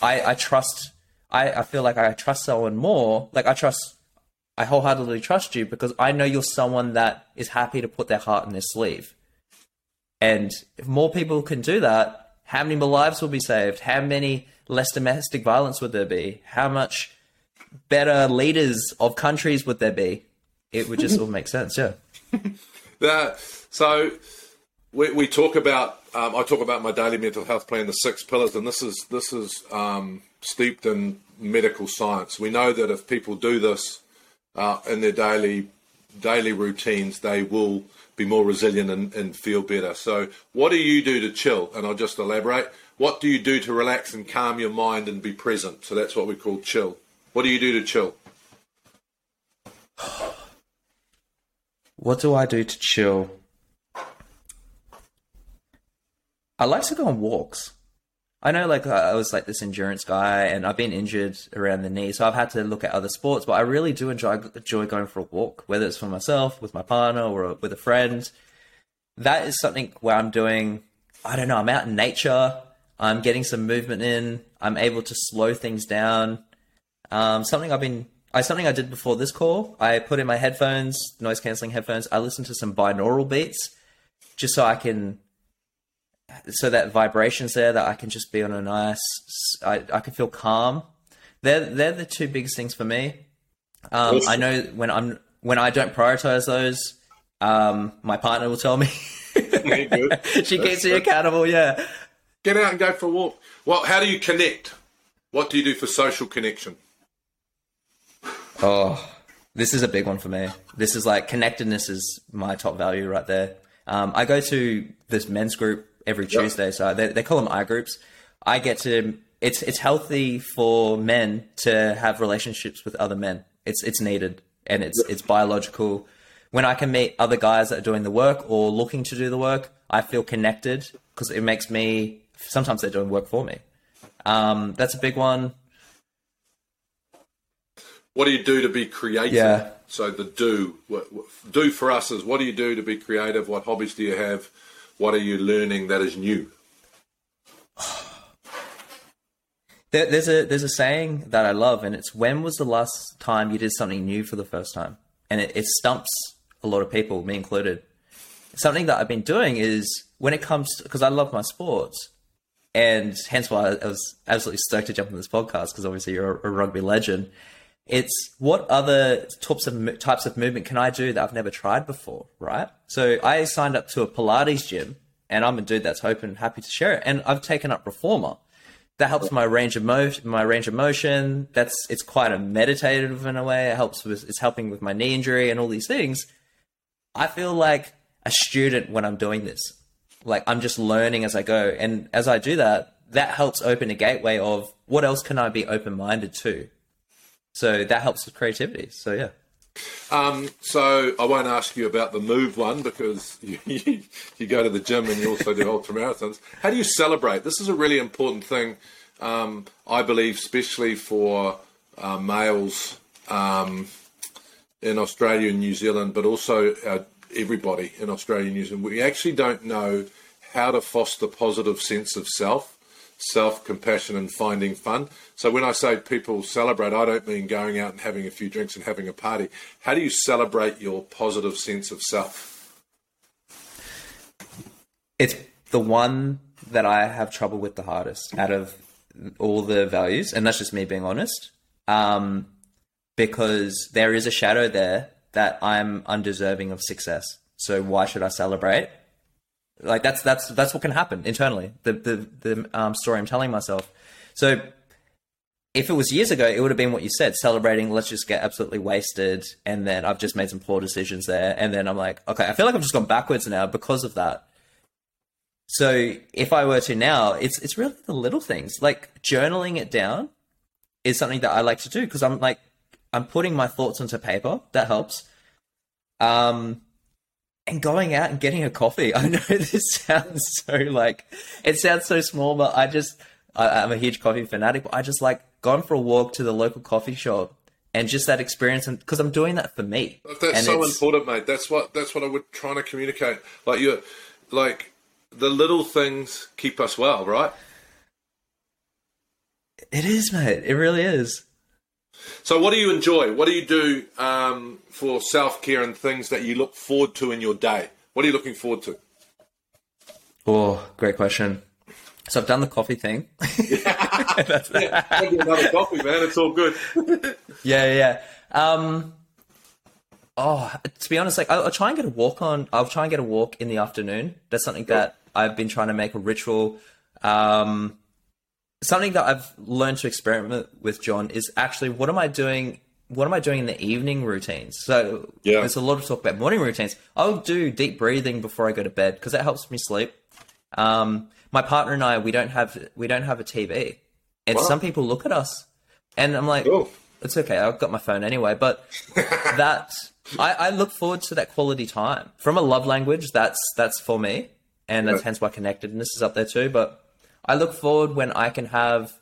I, 0.03 0.21
I 0.33 0.35
trust, 0.35 0.93
I, 1.31 1.51
I 1.53 1.63
feel 1.63 1.83
like 1.83 1.97
I 1.97 2.13
trust 2.13 2.45
someone 2.45 2.77
more. 2.77 3.31
Like, 3.33 3.47
I 3.47 3.55
trust, 3.55 3.95
I 4.59 4.65
wholeheartedly 4.67 5.21
trust 5.21 5.55
you 5.57 5.65
because 5.67 5.93
I 5.99 6.13
know 6.13 6.25
you're 6.25 6.43
someone 6.43 6.93
that 6.93 7.27
is 7.37 7.49
happy 7.49 7.81
to 7.81 7.89
put 7.89 8.09
their 8.09 8.19
heart 8.19 8.47
in 8.47 8.53
their 8.53 8.61
sleeve. 8.63 9.15
And 10.21 10.51
if 10.77 10.87
more 10.87 11.11
people 11.11 11.43
can 11.43 11.61
do 11.61 11.81
that, 11.81 12.35
how 12.45 12.63
many 12.63 12.77
more 12.77 12.89
lives 12.89 13.21
will 13.21 13.29
be 13.29 13.41
saved? 13.41 13.81
How 13.81 14.01
many 14.01 14.47
less 14.69 14.93
domestic 14.93 15.43
violence 15.43 15.81
would 15.81 15.93
there 15.93 16.07
be? 16.07 16.43
How 16.45 16.69
much 16.69 17.13
better 17.89 18.29
leaders 18.33 18.95
of 19.01 19.17
countries 19.17 19.67
would 19.67 19.79
there 19.79 19.93
be? 19.93 20.25
It 20.73 20.89
would 20.89 21.01
just 21.01 21.19
all 21.19 21.27
make 21.27 21.49
sense, 21.49 21.77
yeah. 21.79 21.93
That 22.99 23.39
so 23.71 24.13
we, 24.93 25.13
we 25.13 25.29
talk 25.29 25.55
about 25.55 26.01
um, 26.15 26.35
I 26.35 26.43
talk 26.45 26.63
about 26.63 26.83
my 26.83 26.93
daily 26.93 27.19
mental 27.19 27.45
health 27.45 27.69
plan, 27.69 27.87
the 27.87 27.93
six 27.93 28.25
pillars, 28.25 28.55
and 28.55 28.67
this 28.67 28.83
is 28.83 29.07
this 29.11 29.35
is 29.35 29.63
um, 29.71 30.23
steeped 30.41 30.87
in 30.87 31.21
medical 31.39 31.87
science. 31.87 32.41
We 32.41 32.49
know 32.49 32.73
that 32.73 32.91
if 32.91 33.07
people 33.07 33.35
do 33.35 33.61
this 33.61 34.01
uh, 34.55 34.79
in 34.89 35.03
their 35.03 35.13
daily 35.13 35.69
daily 36.19 36.55
routines, 36.55 37.21
they 37.21 37.43
will 37.43 37.85
be 38.17 38.25
more 38.25 38.45
resilient 38.45 38.91
and, 38.91 39.15
and 39.15 39.37
feel 39.37 39.61
better. 39.61 39.93
So, 39.93 40.29
what 40.55 40.71
do 40.71 40.79
you 40.79 41.05
do 41.05 41.21
to 41.21 41.31
chill? 41.33 41.71
And 41.75 41.87
I'll 41.87 41.95
just 41.95 42.19
elaborate. 42.19 42.73
What 42.97 43.21
do 43.21 43.29
you 43.29 43.39
do 43.39 43.61
to 43.61 43.75
relax 43.75 44.15
and 44.15 44.27
calm 44.27 44.59
your 44.59 44.71
mind 44.71 45.07
and 45.07 45.21
be 45.21 45.33
present? 45.33 45.85
So 45.85 45.95
that's 45.95 46.17
what 46.17 46.27
we 46.27 46.35
call 46.35 46.61
chill. 46.61 46.97
What 47.35 47.43
do 47.43 47.51
you 47.51 47.61
do 47.61 47.79
to 47.79 47.87
chill? 47.87 48.15
What 52.07 52.21
do 52.21 52.37
I 52.37 52.47
do 52.47 52.63
to 52.63 52.79
chill? 52.79 53.33
I 56.57 56.65
like 56.65 56.85
to 56.85 56.95
go 56.95 57.09
on 57.09 57.21
walks. 57.21 57.73
I 58.41 58.53
know, 58.53 58.69
like, 58.69 58.87
I 58.87 59.13
was 59.15 59.33
like 59.33 59.47
this 59.47 59.61
endurance 59.61 60.05
guy, 60.05 60.45
and 60.45 60.65
I've 60.65 60.77
been 60.77 60.93
injured 60.93 61.37
around 61.57 61.83
the 61.83 61.91
knee, 61.91 62.13
so 62.13 62.25
I've 62.25 62.35
had 62.35 62.51
to 62.51 62.63
look 62.63 62.85
at 62.85 62.93
other 62.93 63.09
sports. 63.09 63.45
But 63.45 63.55
I 63.55 63.63
really 63.63 63.93
do 63.93 64.09
enjoy 64.09 64.41
enjoy 64.55 64.87
going 64.87 65.09
for 65.09 65.19
a 65.19 65.27
walk, 65.33 65.65
whether 65.67 65.85
it's 65.85 65.97
for 65.97 66.07
myself, 66.07 66.63
with 66.63 66.75
my 66.75 66.83
partner, 66.83 67.23
or 67.23 67.55
with 67.55 67.73
a 67.73 67.77
friend. 67.77 68.31
That 69.17 69.49
is 69.49 69.59
something 69.59 69.93
where 70.01 70.15
I'm 70.15 70.31
doing. 70.31 70.85
I 71.25 71.35
don't 71.35 71.49
know. 71.49 71.57
I'm 71.57 71.69
out 71.69 71.89
in 71.89 71.97
nature. 71.97 72.63
I'm 73.01 73.21
getting 73.21 73.43
some 73.43 73.67
movement 73.67 74.03
in. 74.03 74.45
I'm 74.61 74.77
able 74.77 75.03
to 75.03 75.15
slow 75.17 75.55
things 75.55 75.87
down. 75.87 76.45
Um, 77.11 77.43
something 77.45 77.73
I've 77.73 77.81
been. 77.81 78.07
I 78.33 78.41
something 78.43 78.67
I 78.67 78.73
did 78.73 78.91
before 78.91 79.17
this 79.17 79.33
call. 79.33 79.77
I 79.81 79.99
put 79.99 80.19
in 80.19 80.27
my 80.27 80.37
headphones, 80.37 80.99
noise 81.21 81.41
canceling 81.41 81.71
headphones. 81.71 82.07
I 82.13 82.19
listen 82.19 82.45
to 82.45 82.55
some 82.55 82.75
binaural 82.75 83.29
beats, 83.29 83.71
just 84.37 84.55
so 84.55 84.65
I 84.65 84.77
can 84.77 85.19
so 86.51 86.69
that 86.71 86.93
vibrations 86.93 87.55
there 87.55 87.73
that 87.73 87.89
I 87.89 87.95
can 87.95 88.11
just 88.11 88.33
be 88.33 88.43
on 88.43 88.53
a 88.53 88.61
nice 88.61 89.01
I, 89.65 89.83
I 89.93 90.01
can 90.01 90.13
feel 90.13 90.29
calm. 90.29 90.83
They're 91.43 91.61
they're 91.61 91.93
the 91.93 92.05
two 92.05 92.29
biggest 92.29 92.57
things 92.57 92.75
for 92.75 92.85
me. 92.85 93.15
Um, 93.93 94.21
I 94.27 94.37
know 94.37 94.63
when 94.75 94.91
I'm 94.91 95.19
when 95.41 95.59
I 95.59 95.71
don't 95.71 95.95
prioritize 95.95 96.47
those, 96.47 96.95
um, 97.41 97.93
my 98.03 98.17
partner 98.17 98.49
will 98.49 98.57
tell 98.57 98.77
me. 98.77 98.89
She 100.45 100.59
keeps 100.59 100.85
me 100.85 100.93
accountable. 100.93 101.47
Yeah. 101.47 101.85
Get 102.43 102.57
out 102.57 102.71
and 102.71 102.79
go 102.79 102.93
for 102.93 103.07
a 103.07 103.09
walk. 103.11 103.39
Well, 103.65 103.85
how 103.85 104.01
do 104.01 104.09
you 104.09 104.21
connect? 104.21 104.73
What 105.33 105.51
do 105.51 105.59
you 105.59 105.65
do 105.65 105.75
for 105.75 105.87
social 105.87 106.27
connection? 106.27 106.77
Oh, 108.63 109.03
this 109.55 109.75
is 109.75 109.83
a 109.83 109.89
big 109.89 110.07
one 110.07 110.19
for 110.19 110.29
me. 110.29 110.49
This 110.77 110.97
is 110.97 111.05
like 111.05 111.29
connectedness 111.29 111.89
is 111.89 112.21
my 112.33 112.55
top 112.55 112.77
value 112.77 113.09
right 113.09 113.27
there. 113.27 113.57
Um, 113.87 114.13
I 114.15 114.25
go 114.25 114.41
to 114.41 114.89
this 115.09 115.29
men's 115.29 115.57
group 115.57 115.89
every 116.07 116.27
Tuesday, 116.27 116.71
so 116.71 116.95
they, 116.95 117.09
they 117.09 117.23
call 117.23 117.39
them 117.39 117.49
I 117.51 117.65
groups. 117.65 117.99
I 118.45 118.59
get 118.59 118.79
to. 118.81 119.19
It's 119.41 119.63
it's 119.63 119.79
healthy 119.79 120.39
for 120.39 120.97
men 120.97 121.49
to 121.57 121.95
have 121.95 122.21
relationships 122.21 122.85
with 122.85 122.95
other 122.97 123.17
men. 123.17 123.45
It's 123.67 123.83
it's 123.83 124.01
needed 124.01 124.43
and 124.67 124.83
it's 124.83 125.03
it's 125.09 125.23
biological. 125.23 126.07
When 126.51 126.65
I 126.65 126.75
can 126.75 126.91
meet 126.91 127.15
other 127.19 127.37
guys 127.37 127.69
that 127.69 127.79
are 127.81 127.83
doing 127.83 128.03
the 128.03 128.11
work 128.11 128.49
or 128.49 128.71
looking 128.71 129.05
to 129.05 129.17
do 129.17 129.29
the 129.29 129.37
work, 129.37 129.71
I 129.91 130.01
feel 130.01 130.23
connected 130.23 130.91
because 131.15 131.31
it 131.31 131.43
makes 131.43 131.71
me. 131.71 132.23
Sometimes 132.39 132.81
they're 132.81 132.91
doing 132.91 133.11
work 133.11 133.27
for 133.27 133.45
me. 133.45 133.59
Um, 134.25 134.73
that's 134.75 134.95
a 134.95 134.99
big 134.99 135.17
one. 135.17 135.55
What 138.17 138.25
do 138.25 138.31
you 138.31 138.43
do 138.43 138.63
to 138.63 138.71
be 138.71 138.87
creative? 138.87 139.35
Yeah. 139.35 139.69
So 139.89 140.11
the 140.11 140.25
do, 140.25 140.79
what, 140.89 141.13
what, 141.13 141.27
do 141.51 141.71
for 141.71 141.91
us 141.91 142.11
is 142.11 142.25
what 142.25 142.39
do 142.39 142.47
you 142.47 142.53
do 142.55 142.75
to 142.75 142.81
be 142.81 142.97
creative? 142.97 143.47
What 143.47 143.65
hobbies 143.65 143.95
do 143.95 144.05
you 144.05 144.17
have? 144.17 144.49
What 144.97 145.13
are 145.13 145.19
you 145.19 145.37
learning 145.37 145.89
that 145.89 146.01
is 146.01 146.17
new? 146.17 146.51
There, 149.93 150.11
there's 150.11 150.29
a 150.29 150.45
there's 150.45 150.65
a 150.65 150.69
saying 150.69 151.27
that 151.29 151.47
I 151.47 151.53
love, 151.53 151.85
and 151.85 151.95
it's 151.95 152.13
when 152.13 152.43
was 152.43 152.57
the 152.57 152.65
last 152.65 153.21
time 153.21 153.53
you 153.53 153.57
did 153.57 153.71
something 153.73 154.05
new 154.05 154.25
for 154.25 154.35
the 154.35 154.45
first 154.45 154.75
time? 154.75 154.99
And 155.31 155.41
it, 155.41 155.57
it 155.57 155.65
stumps 155.65 156.11
a 156.63 156.67
lot 156.67 156.83
of 156.83 156.91
people, 156.91 157.23
me 157.23 157.37
included. 157.37 157.83
Something 158.57 158.87
that 158.87 158.99
I've 158.99 159.07
been 159.07 159.23
doing 159.23 159.59
is 159.59 159.87
when 160.19 160.35
it 160.35 160.43
comes 160.43 160.83
because 160.83 161.03
I 161.03 161.09
love 161.09 161.33
my 161.33 161.43
sports, 161.43 162.11
and 162.75 163.17
hence 163.29 163.49
why 163.49 163.69
I 163.69 163.87
was 163.87 164.17
absolutely 164.27 164.59
stoked 164.67 164.89
to 164.89 164.93
jump 164.93 165.11
on 165.11 165.17
this 165.17 165.29
podcast 165.29 165.69
because 165.69 165.87
obviously 165.87 166.15
you're 166.15 166.41
a, 166.41 166.49
a 166.49 166.51
rugby 166.51 166.81
legend. 166.81 167.31
It's 167.87 168.35
what 168.39 168.69
other 168.69 169.27
types 169.41 169.67
of 169.67 169.99
types 169.99 170.27
of 170.27 170.37
movement 170.37 170.67
can 170.67 170.77
I 170.77 170.91
do 170.91 171.13
that 171.13 171.23
I've 171.23 171.33
never 171.33 171.51
tried 171.51 171.87
before, 171.87 172.27
right? 172.39 172.69
So 172.89 173.19
I 173.23 173.45
signed 173.45 173.77
up 173.77 173.89
to 173.91 174.03
a 174.03 174.09
Pilates 174.09 174.67
gym, 174.67 174.97
and 175.31 175.45
I'm 175.45 175.59
a 175.59 175.63
dude 175.63 175.85
that's 175.85 176.05
open, 176.05 176.31
and 176.31 176.39
happy 176.39 176.63
to 176.63 176.71
share 176.71 176.95
it, 176.95 177.03
and 177.07 177.23
I've 177.25 177.43
taken 177.43 177.71
up 177.71 177.87
reformer 177.87 178.37
that 178.99 179.09
helps 179.09 179.31
my 179.31 179.45
range 179.45 179.77
of 179.77 179.85
motion 179.85 180.27
my 180.27 180.41
range 180.41 180.67
of 180.67 180.73
motion 180.73 181.49
that's 181.53 181.75
it's 181.91 182.03
quite 182.03 182.33
a 182.33 182.39
meditative 182.39 183.27
in 183.27 183.37
a 183.37 183.45
way 183.45 183.71
it 183.71 183.77
helps 183.77 184.07
with 184.07 184.27
it's 184.27 184.41
helping 184.41 184.71
with 184.71 184.81
my 184.81 184.95
knee 184.95 185.15
injury 185.15 185.51
and 185.51 185.61
all 185.61 185.69
these 185.69 185.87
things 185.87 186.27
i 187.15 187.27
feel 187.27 187.53
like 187.53 187.93
a 188.25 188.31
student 188.31 188.89
when 188.89 189.05
i'm 189.05 189.17
doing 189.17 189.45
this 189.45 189.61
like 190.27 190.43
I'm 190.47 190.61
just 190.61 190.79
learning 190.79 191.25
as 191.25 191.35
I 191.35 191.43
go. 191.43 191.75
And 191.79 192.09
as 192.13 192.29
I 192.29 192.39
do 192.39 192.57
that, 192.57 192.97
that 193.11 193.31
helps 193.31 193.63
open 193.63 193.91
a 193.91 193.95
gateway 193.95 194.39
of 194.39 194.67
what 194.87 195.05
else 195.05 195.23
can 195.23 195.39
I 195.39 195.49
be 195.49 195.65
open 195.67 195.97
minded 195.97 196.35
to? 196.43 196.69
So 197.57 197.85
that 197.85 198.03
helps 198.03 198.27
with 198.27 198.35
creativity. 198.35 198.91
So 198.91 199.15
yeah. 199.15 199.29
Um, 200.11 200.51
so 200.61 201.15
I 201.19 201.25
won't 201.25 201.47
ask 201.47 201.75
you 201.75 201.87
about 201.87 202.13
the 202.13 202.21
move 202.21 202.59
one 202.59 202.83
because 202.83 203.39
you, 203.43 204.03
you, 204.37 204.47
go 204.47 204.63
to 204.63 204.69
the 204.69 204.79
gym 204.79 205.07
and 205.07 205.17
you 205.17 205.31
also 205.31 205.55
do 205.55 205.71
ultra 205.71 205.95
marathons. 205.95 206.39
How 206.61 206.69
do 206.69 206.77
you 206.77 206.85
celebrate? 206.85 207.45
This 207.45 207.59
is 207.59 207.71
a 207.71 207.75
really 207.75 207.99
important 207.99 208.45
thing, 208.45 208.77
um, 209.21 209.65
I 209.87 210.03
believe, 210.03 210.35
especially 210.35 210.97
for 210.97 211.59
uh, 211.97 212.19
males 212.19 213.01
um, 213.29 213.89
in 214.83 214.99
Australia 214.99 215.49
and 215.49 215.61
New 215.61 215.75
Zealand, 215.75 216.13
but 216.13 216.27
also 216.27 216.75
uh, 216.87 217.05
everybody 217.35 217.93
in 217.99 218.11
Australia 218.11 218.47
and 218.47 218.55
New 218.55 218.67
Zealand. 218.67 218.85
We 218.85 219.01
actually 219.01 219.33
don't 219.33 219.65
know 219.65 220.05
how 220.53 220.73
to 220.73 220.83
foster 220.83 221.27
positive 221.27 221.81
sense 221.81 222.17
of 222.17 222.29
self 222.29 222.76
self 223.19 223.65
compassion 223.65 224.17
and 224.17 224.31
finding 224.31 224.75
fun. 224.75 225.09
So 225.35 225.51
when 225.51 225.65
I 225.65 225.73
say 225.73 225.97
people 225.97 226.43
celebrate, 226.43 226.93
I 226.93 227.05
don't 227.05 227.27
mean 227.27 227.47
going 227.47 227.79
out 227.79 227.93
and 227.93 228.01
having 228.01 228.27
a 228.27 228.31
few 228.31 228.49
drinks 228.49 228.77
and 228.77 228.85
having 228.85 229.09
a 229.09 229.13
party. 229.13 229.49
How 229.81 229.95
do 229.95 230.01
you 230.01 230.11
celebrate 230.11 230.81
your 230.81 231.03
positive 231.03 231.57
sense 231.57 231.91
of 231.91 232.03
self? 232.03 232.81
It's 235.19 235.35
the 235.71 235.81
one 235.81 236.41
that 236.71 236.85
I 236.85 237.07
have 237.07 237.31
trouble 237.31 237.59
with 237.59 237.77
the 237.77 237.83
hardest 237.83 238.37
out 238.39 238.51
of 238.51 238.75
all 239.39 239.63
the 239.63 239.87
values, 239.87 240.33
and 240.33 240.47
that's 240.47 240.59
just 240.59 240.73
me 240.73 240.85
being 240.85 241.05
honest. 241.05 241.51
Um, 241.89 242.47
because 243.17 243.89
there 243.95 244.13
is 244.13 244.27
a 244.27 244.31
shadow 244.31 244.69
there 244.69 245.11
that 245.33 245.59
I'm 245.63 246.03
undeserving 246.07 246.71
of 246.71 246.83
success. 246.83 247.25
So 247.57 247.83
why 247.83 248.05
should 248.05 248.23
I 248.23 248.29
celebrate? 248.29 248.91
Like 249.83 250.03
that's 250.03 250.23
that's 250.23 250.49
that's 250.49 250.73
what 250.73 250.83
can 250.83 250.91
happen 250.91 251.23
internally. 251.25 251.73
The 251.83 251.93
the 251.93 252.17
the 252.41 252.71
um, 252.73 252.95
story 252.95 253.19
I'm 253.19 253.27
telling 253.27 253.51
myself. 253.51 253.91
So 254.35 254.61
if 255.75 255.91
it 255.91 255.93
was 255.93 256.11
years 256.11 256.31
ago, 256.31 256.47
it 256.47 256.61
would 256.61 256.71
have 256.71 256.79
been 256.79 256.93
what 256.93 257.03
you 257.03 257.11
said, 257.11 257.35
celebrating. 257.37 257.91
Let's 257.91 258.09
just 258.09 258.27
get 258.27 258.43
absolutely 258.43 258.79
wasted, 258.79 259.45
and 259.67 259.87
then 259.87 260.07
I've 260.07 260.19
just 260.19 260.35
made 260.35 260.49
some 260.49 260.61
poor 260.61 260.81
decisions 260.81 261.27
there, 261.27 261.55
and 261.59 261.75
then 261.75 261.87
I'm 261.87 261.97
like, 261.97 262.27
okay, 262.27 262.47
I 262.47 262.55
feel 262.55 262.65
like 262.65 262.75
I've 262.75 262.81
just 262.81 262.95
gone 262.95 263.05
backwards 263.05 263.47
now 263.47 263.67
because 263.67 264.03
of 264.03 264.15
that. 264.15 264.49
So 265.67 266.15
if 266.33 266.53
I 266.53 266.65
were 266.65 266.81
to 266.81 266.95
now, 266.95 267.35
it's 267.35 267.59
it's 267.59 267.77
really 267.77 267.95
the 268.07 268.15
little 268.15 268.41
things 268.41 268.75
like 268.81 269.21
journaling 269.23 269.77
it 269.77 269.91
down 269.91 270.31
is 271.05 271.19
something 271.19 271.41
that 271.41 271.51
I 271.51 271.61
like 271.61 271.79
to 271.81 271.91
do 271.91 272.01
because 272.03 272.23
I'm 272.23 272.39
like 272.39 272.59
I'm 273.13 273.27
putting 273.27 273.55
my 273.55 273.67
thoughts 273.67 274.01
onto 274.01 274.19
paper. 274.19 274.61
That 274.73 274.87
helps. 274.87 275.25
Um, 276.21 276.83
and 277.67 277.83
going 277.83 278.15
out 278.15 278.31
and 278.31 278.41
getting 278.41 278.65
a 278.65 278.71
coffee. 278.71 279.15
I 279.15 279.29
know 279.29 279.39
this 279.49 279.91
sounds 279.91 280.45
so 280.65 280.77
like 280.77 281.25
it 281.65 281.79
sounds 281.79 282.07
so 282.07 282.21
small, 282.21 282.55
but 282.55 282.77
I 282.77 282.87
just 282.87 283.21
I, 283.55 283.83
am 283.83 283.93
a 283.93 283.97
huge 283.97 284.21
coffee 284.21 284.45
fanatic. 284.45 284.85
But 284.85 284.95
I 284.95 285.03
just 285.03 285.23
like 285.23 285.43
gone 285.63 285.83
for 285.83 285.95
a 285.95 286.01
walk 286.01 286.35
to 286.35 286.43
the 286.43 286.53
local 286.53 286.81
coffee 286.81 287.15
shop 287.15 287.55
and 287.95 288.09
just 288.09 288.27
that 288.27 288.41
experience, 288.41 288.87
and 288.87 288.99
because 288.99 289.21
I'm 289.21 289.31
doing 289.31 289.55
that 289.55 289.75
for 289.75 289.83
me. 289.83 290.21
That's 290.41 290.59
and 290.59 290.67
so 290.67 290.85
important, 290.85 291.27
mate. 291.27 291.47
That's 291.47 291.71
what 291.71 291.95
that's 291.95 292.15
what 292.15 292.23
I 292.25 292.29
would 292.29 292.51
trying 292.53 292.77
to 292.77 292.83
communicate. 292.83 293.39
Like 293.65 293.81
you, 293.81 294.03
like 294.51 294.93
the 295.31 295.49
little 295.49 295.85
things 295.85 296.49
keep 296.57 296.79
us 296.81 296.99
well, 296.99 297.25
right? 297.25 297.53
It 299.93 300.05
is, 300.05 300.33
mate. 300.33 300.65
It 300.65 300.75
really 300.75 301.03
is. 301.03 301.45
So, 302.43 302.59
what 302.59 302.73
do 302.73 302.79
you 302.79 302.91
enjoy? 302.91 303.33
What 303.35 303.47
do 303.47 303.53
you 303.53 303.65
do 303.65 304.05
um, 304.19 304.79
for 304.97 305.21
self 305.21 305.61
care 305.61 305.83
and 305.83 305.95
things 305.95 306.31
that 306.31 306.43
you 306.43 306.55
look 306.55 306.75
forward 306.75 307.15
to 307.17 307.31
in 307.31 307.43
your 307.43 307.55
day? 307.55 307.91
What 308.15 308.25
are 308.25 308.29
you 308.29 308.33
looking 308.33 308.55
forward 308.55 308.81
to? 308.83 308.97
Oh, 310.47 310.89
great 310.97 311.17
question. 311.17 311.61
So 312.31 312.41
I've 312.41 312.47
done 312.47 312.61
the 312.61 312.67
coffee 312.67 312.95
thing. 312.95 313.29
That's 313.39 314.71
yeah, 314.71 315.05
another 315.23 315.69
coffee, 315.69 315.97
man. 315.97 316.23
It's 316.23 316.39
all 316.39 316.53
good. 316.53 316.75
yeah, 317.63 317.93
yeah. 317.93 318.23
Um, 318.53 319.13
oh, 320.39 320.73
to 320.99 321.11
be 321.11 321.19
honest, 321.19 321.37
like 321.37 321.51
I'll, 321.51 321.65
I'll, 321.65 321.71
try 321.71 321.89
and 321.89 321.97
get 321.97 322.07
a 322.07 322.11
walk 322.11 322.41
on. 322.41 322.67
I'll 322.73 322.89
try 322.89 323.05
and 323.05 323.11
get 323.11 323.21
a 323.21 323.23
walk 323.23 323.57
in 323.61 323.69
the 323.69 323.77
afternoon. 323.77 324.37
That's 324.49 324.65
something 324.65 324.87
that 324.87 325.17
I've 325.35 325.57
been 325.57 325.69
trying 325.69 325.89
to 325.89 325.95
make 325.95 326.15
a 326.15 326.19
ritual. 326.19 326.79
Um, 327.23 327.99
something 328.83 329.13
that 329.13 329.25
I've 329.25 329.53
learned 329.59 329.99
to 329.99 330.07
experiment 330.07 330.69
with, 330.81 331.03
John, 331.03 331.29
is 331.29 331.53
actually 331.55 331.91
what 331.91 332.09
am 332.09 332.17
I 332.17 332.29
doing? 332.29 332.81
What 333.09 333.27
am 333.27 333.35
I 333.35 333.41
doing 333.41 333.61
in 333.61 333.67
the 333.67 333.81
evening 333.81 334.25
routines? 334.25 334.77
So 334.81 335.33
yeah. 335.43 335.61
there's 335.61 335.77
a 335.77 335.81
lot 335.81 335.99
of 335.99 336.05
talk 336.07 336.21
about 336.21 336.39
morning 336.39 336.61
routines. 336.61 336.97
I'll 337.17 337.37
do 337.37 337.71
deep 337.71 337.99
breathing 337.99 338.41
before 338.41 338.69
I 338.69 338.73
go 338.73 338.83
to 338.83 338.91
bed 338.91 339.15
because 339.15 339.33
that 339.33 339.43
helps 339.43 339.71
me 339.71 339.79
sleep. 339.79 340.13
Um, 340.77 341.29
my 341.53 341.63
partner 341.63 341.93
and 341.93 342.03
I, 342.03 342.19
we 342.19 342.33
don't 342.33 342.51
have 342.51 342.89
we 342.97 343.07
don't 343.07 343.23
have 343.23 343.41
a 343.41 343.45
TV, 343.45 343.97
and 344.47 344.57
wow. 344.57 344.63
some 344.63 344.81
people 344.81 345.05
look 345.05 345.25
at 345.25 345.33
us, 345.33 345.67
and 346.17 346.37
I'm 346.37 346.47
like, 346.47 346.67
oh. 346.67 346.89
it's 347.23 347.37
okay. 347.37 347.59
I've 347.59 347.79
got 347.79 347.91
my 347.91 347.99
phone 347.99 348.25
anyway. 348.25 348.55
But 348.55 348.85
that 349.15 349.91
I, 350.39 350.53
I, 350.55 350.71
look 350.71 350.91
forward 350.91 351.23
to 351.23 351.35
that 351.37 351.55
quality 351.55 351.87
time 351.87 352.31
from 352.37 352.59
a 352.59 352.61
love 352.61 352.87
language. 352.87 353.31
That's 353.33 353.59
that's 353.77 354.01
for 354.01 354.19
me, 354.19 354.49
and 354.89 355.09
that's 355.09 355.23
hence 355.23 355.41
why 355.41 355.49
connectedness 355.49 356.09
is 356.17 356.23
up 356.23 356.35
there 356.35 356.45
too. 356.45 356.69
But 356.69 357.03
I 357.45 357.55
look 357.55 357.73
forward 357.73 358.17
when 358.17 358.33
I 358.33 358.51
can 358.51 358.67
have 358.67 359.13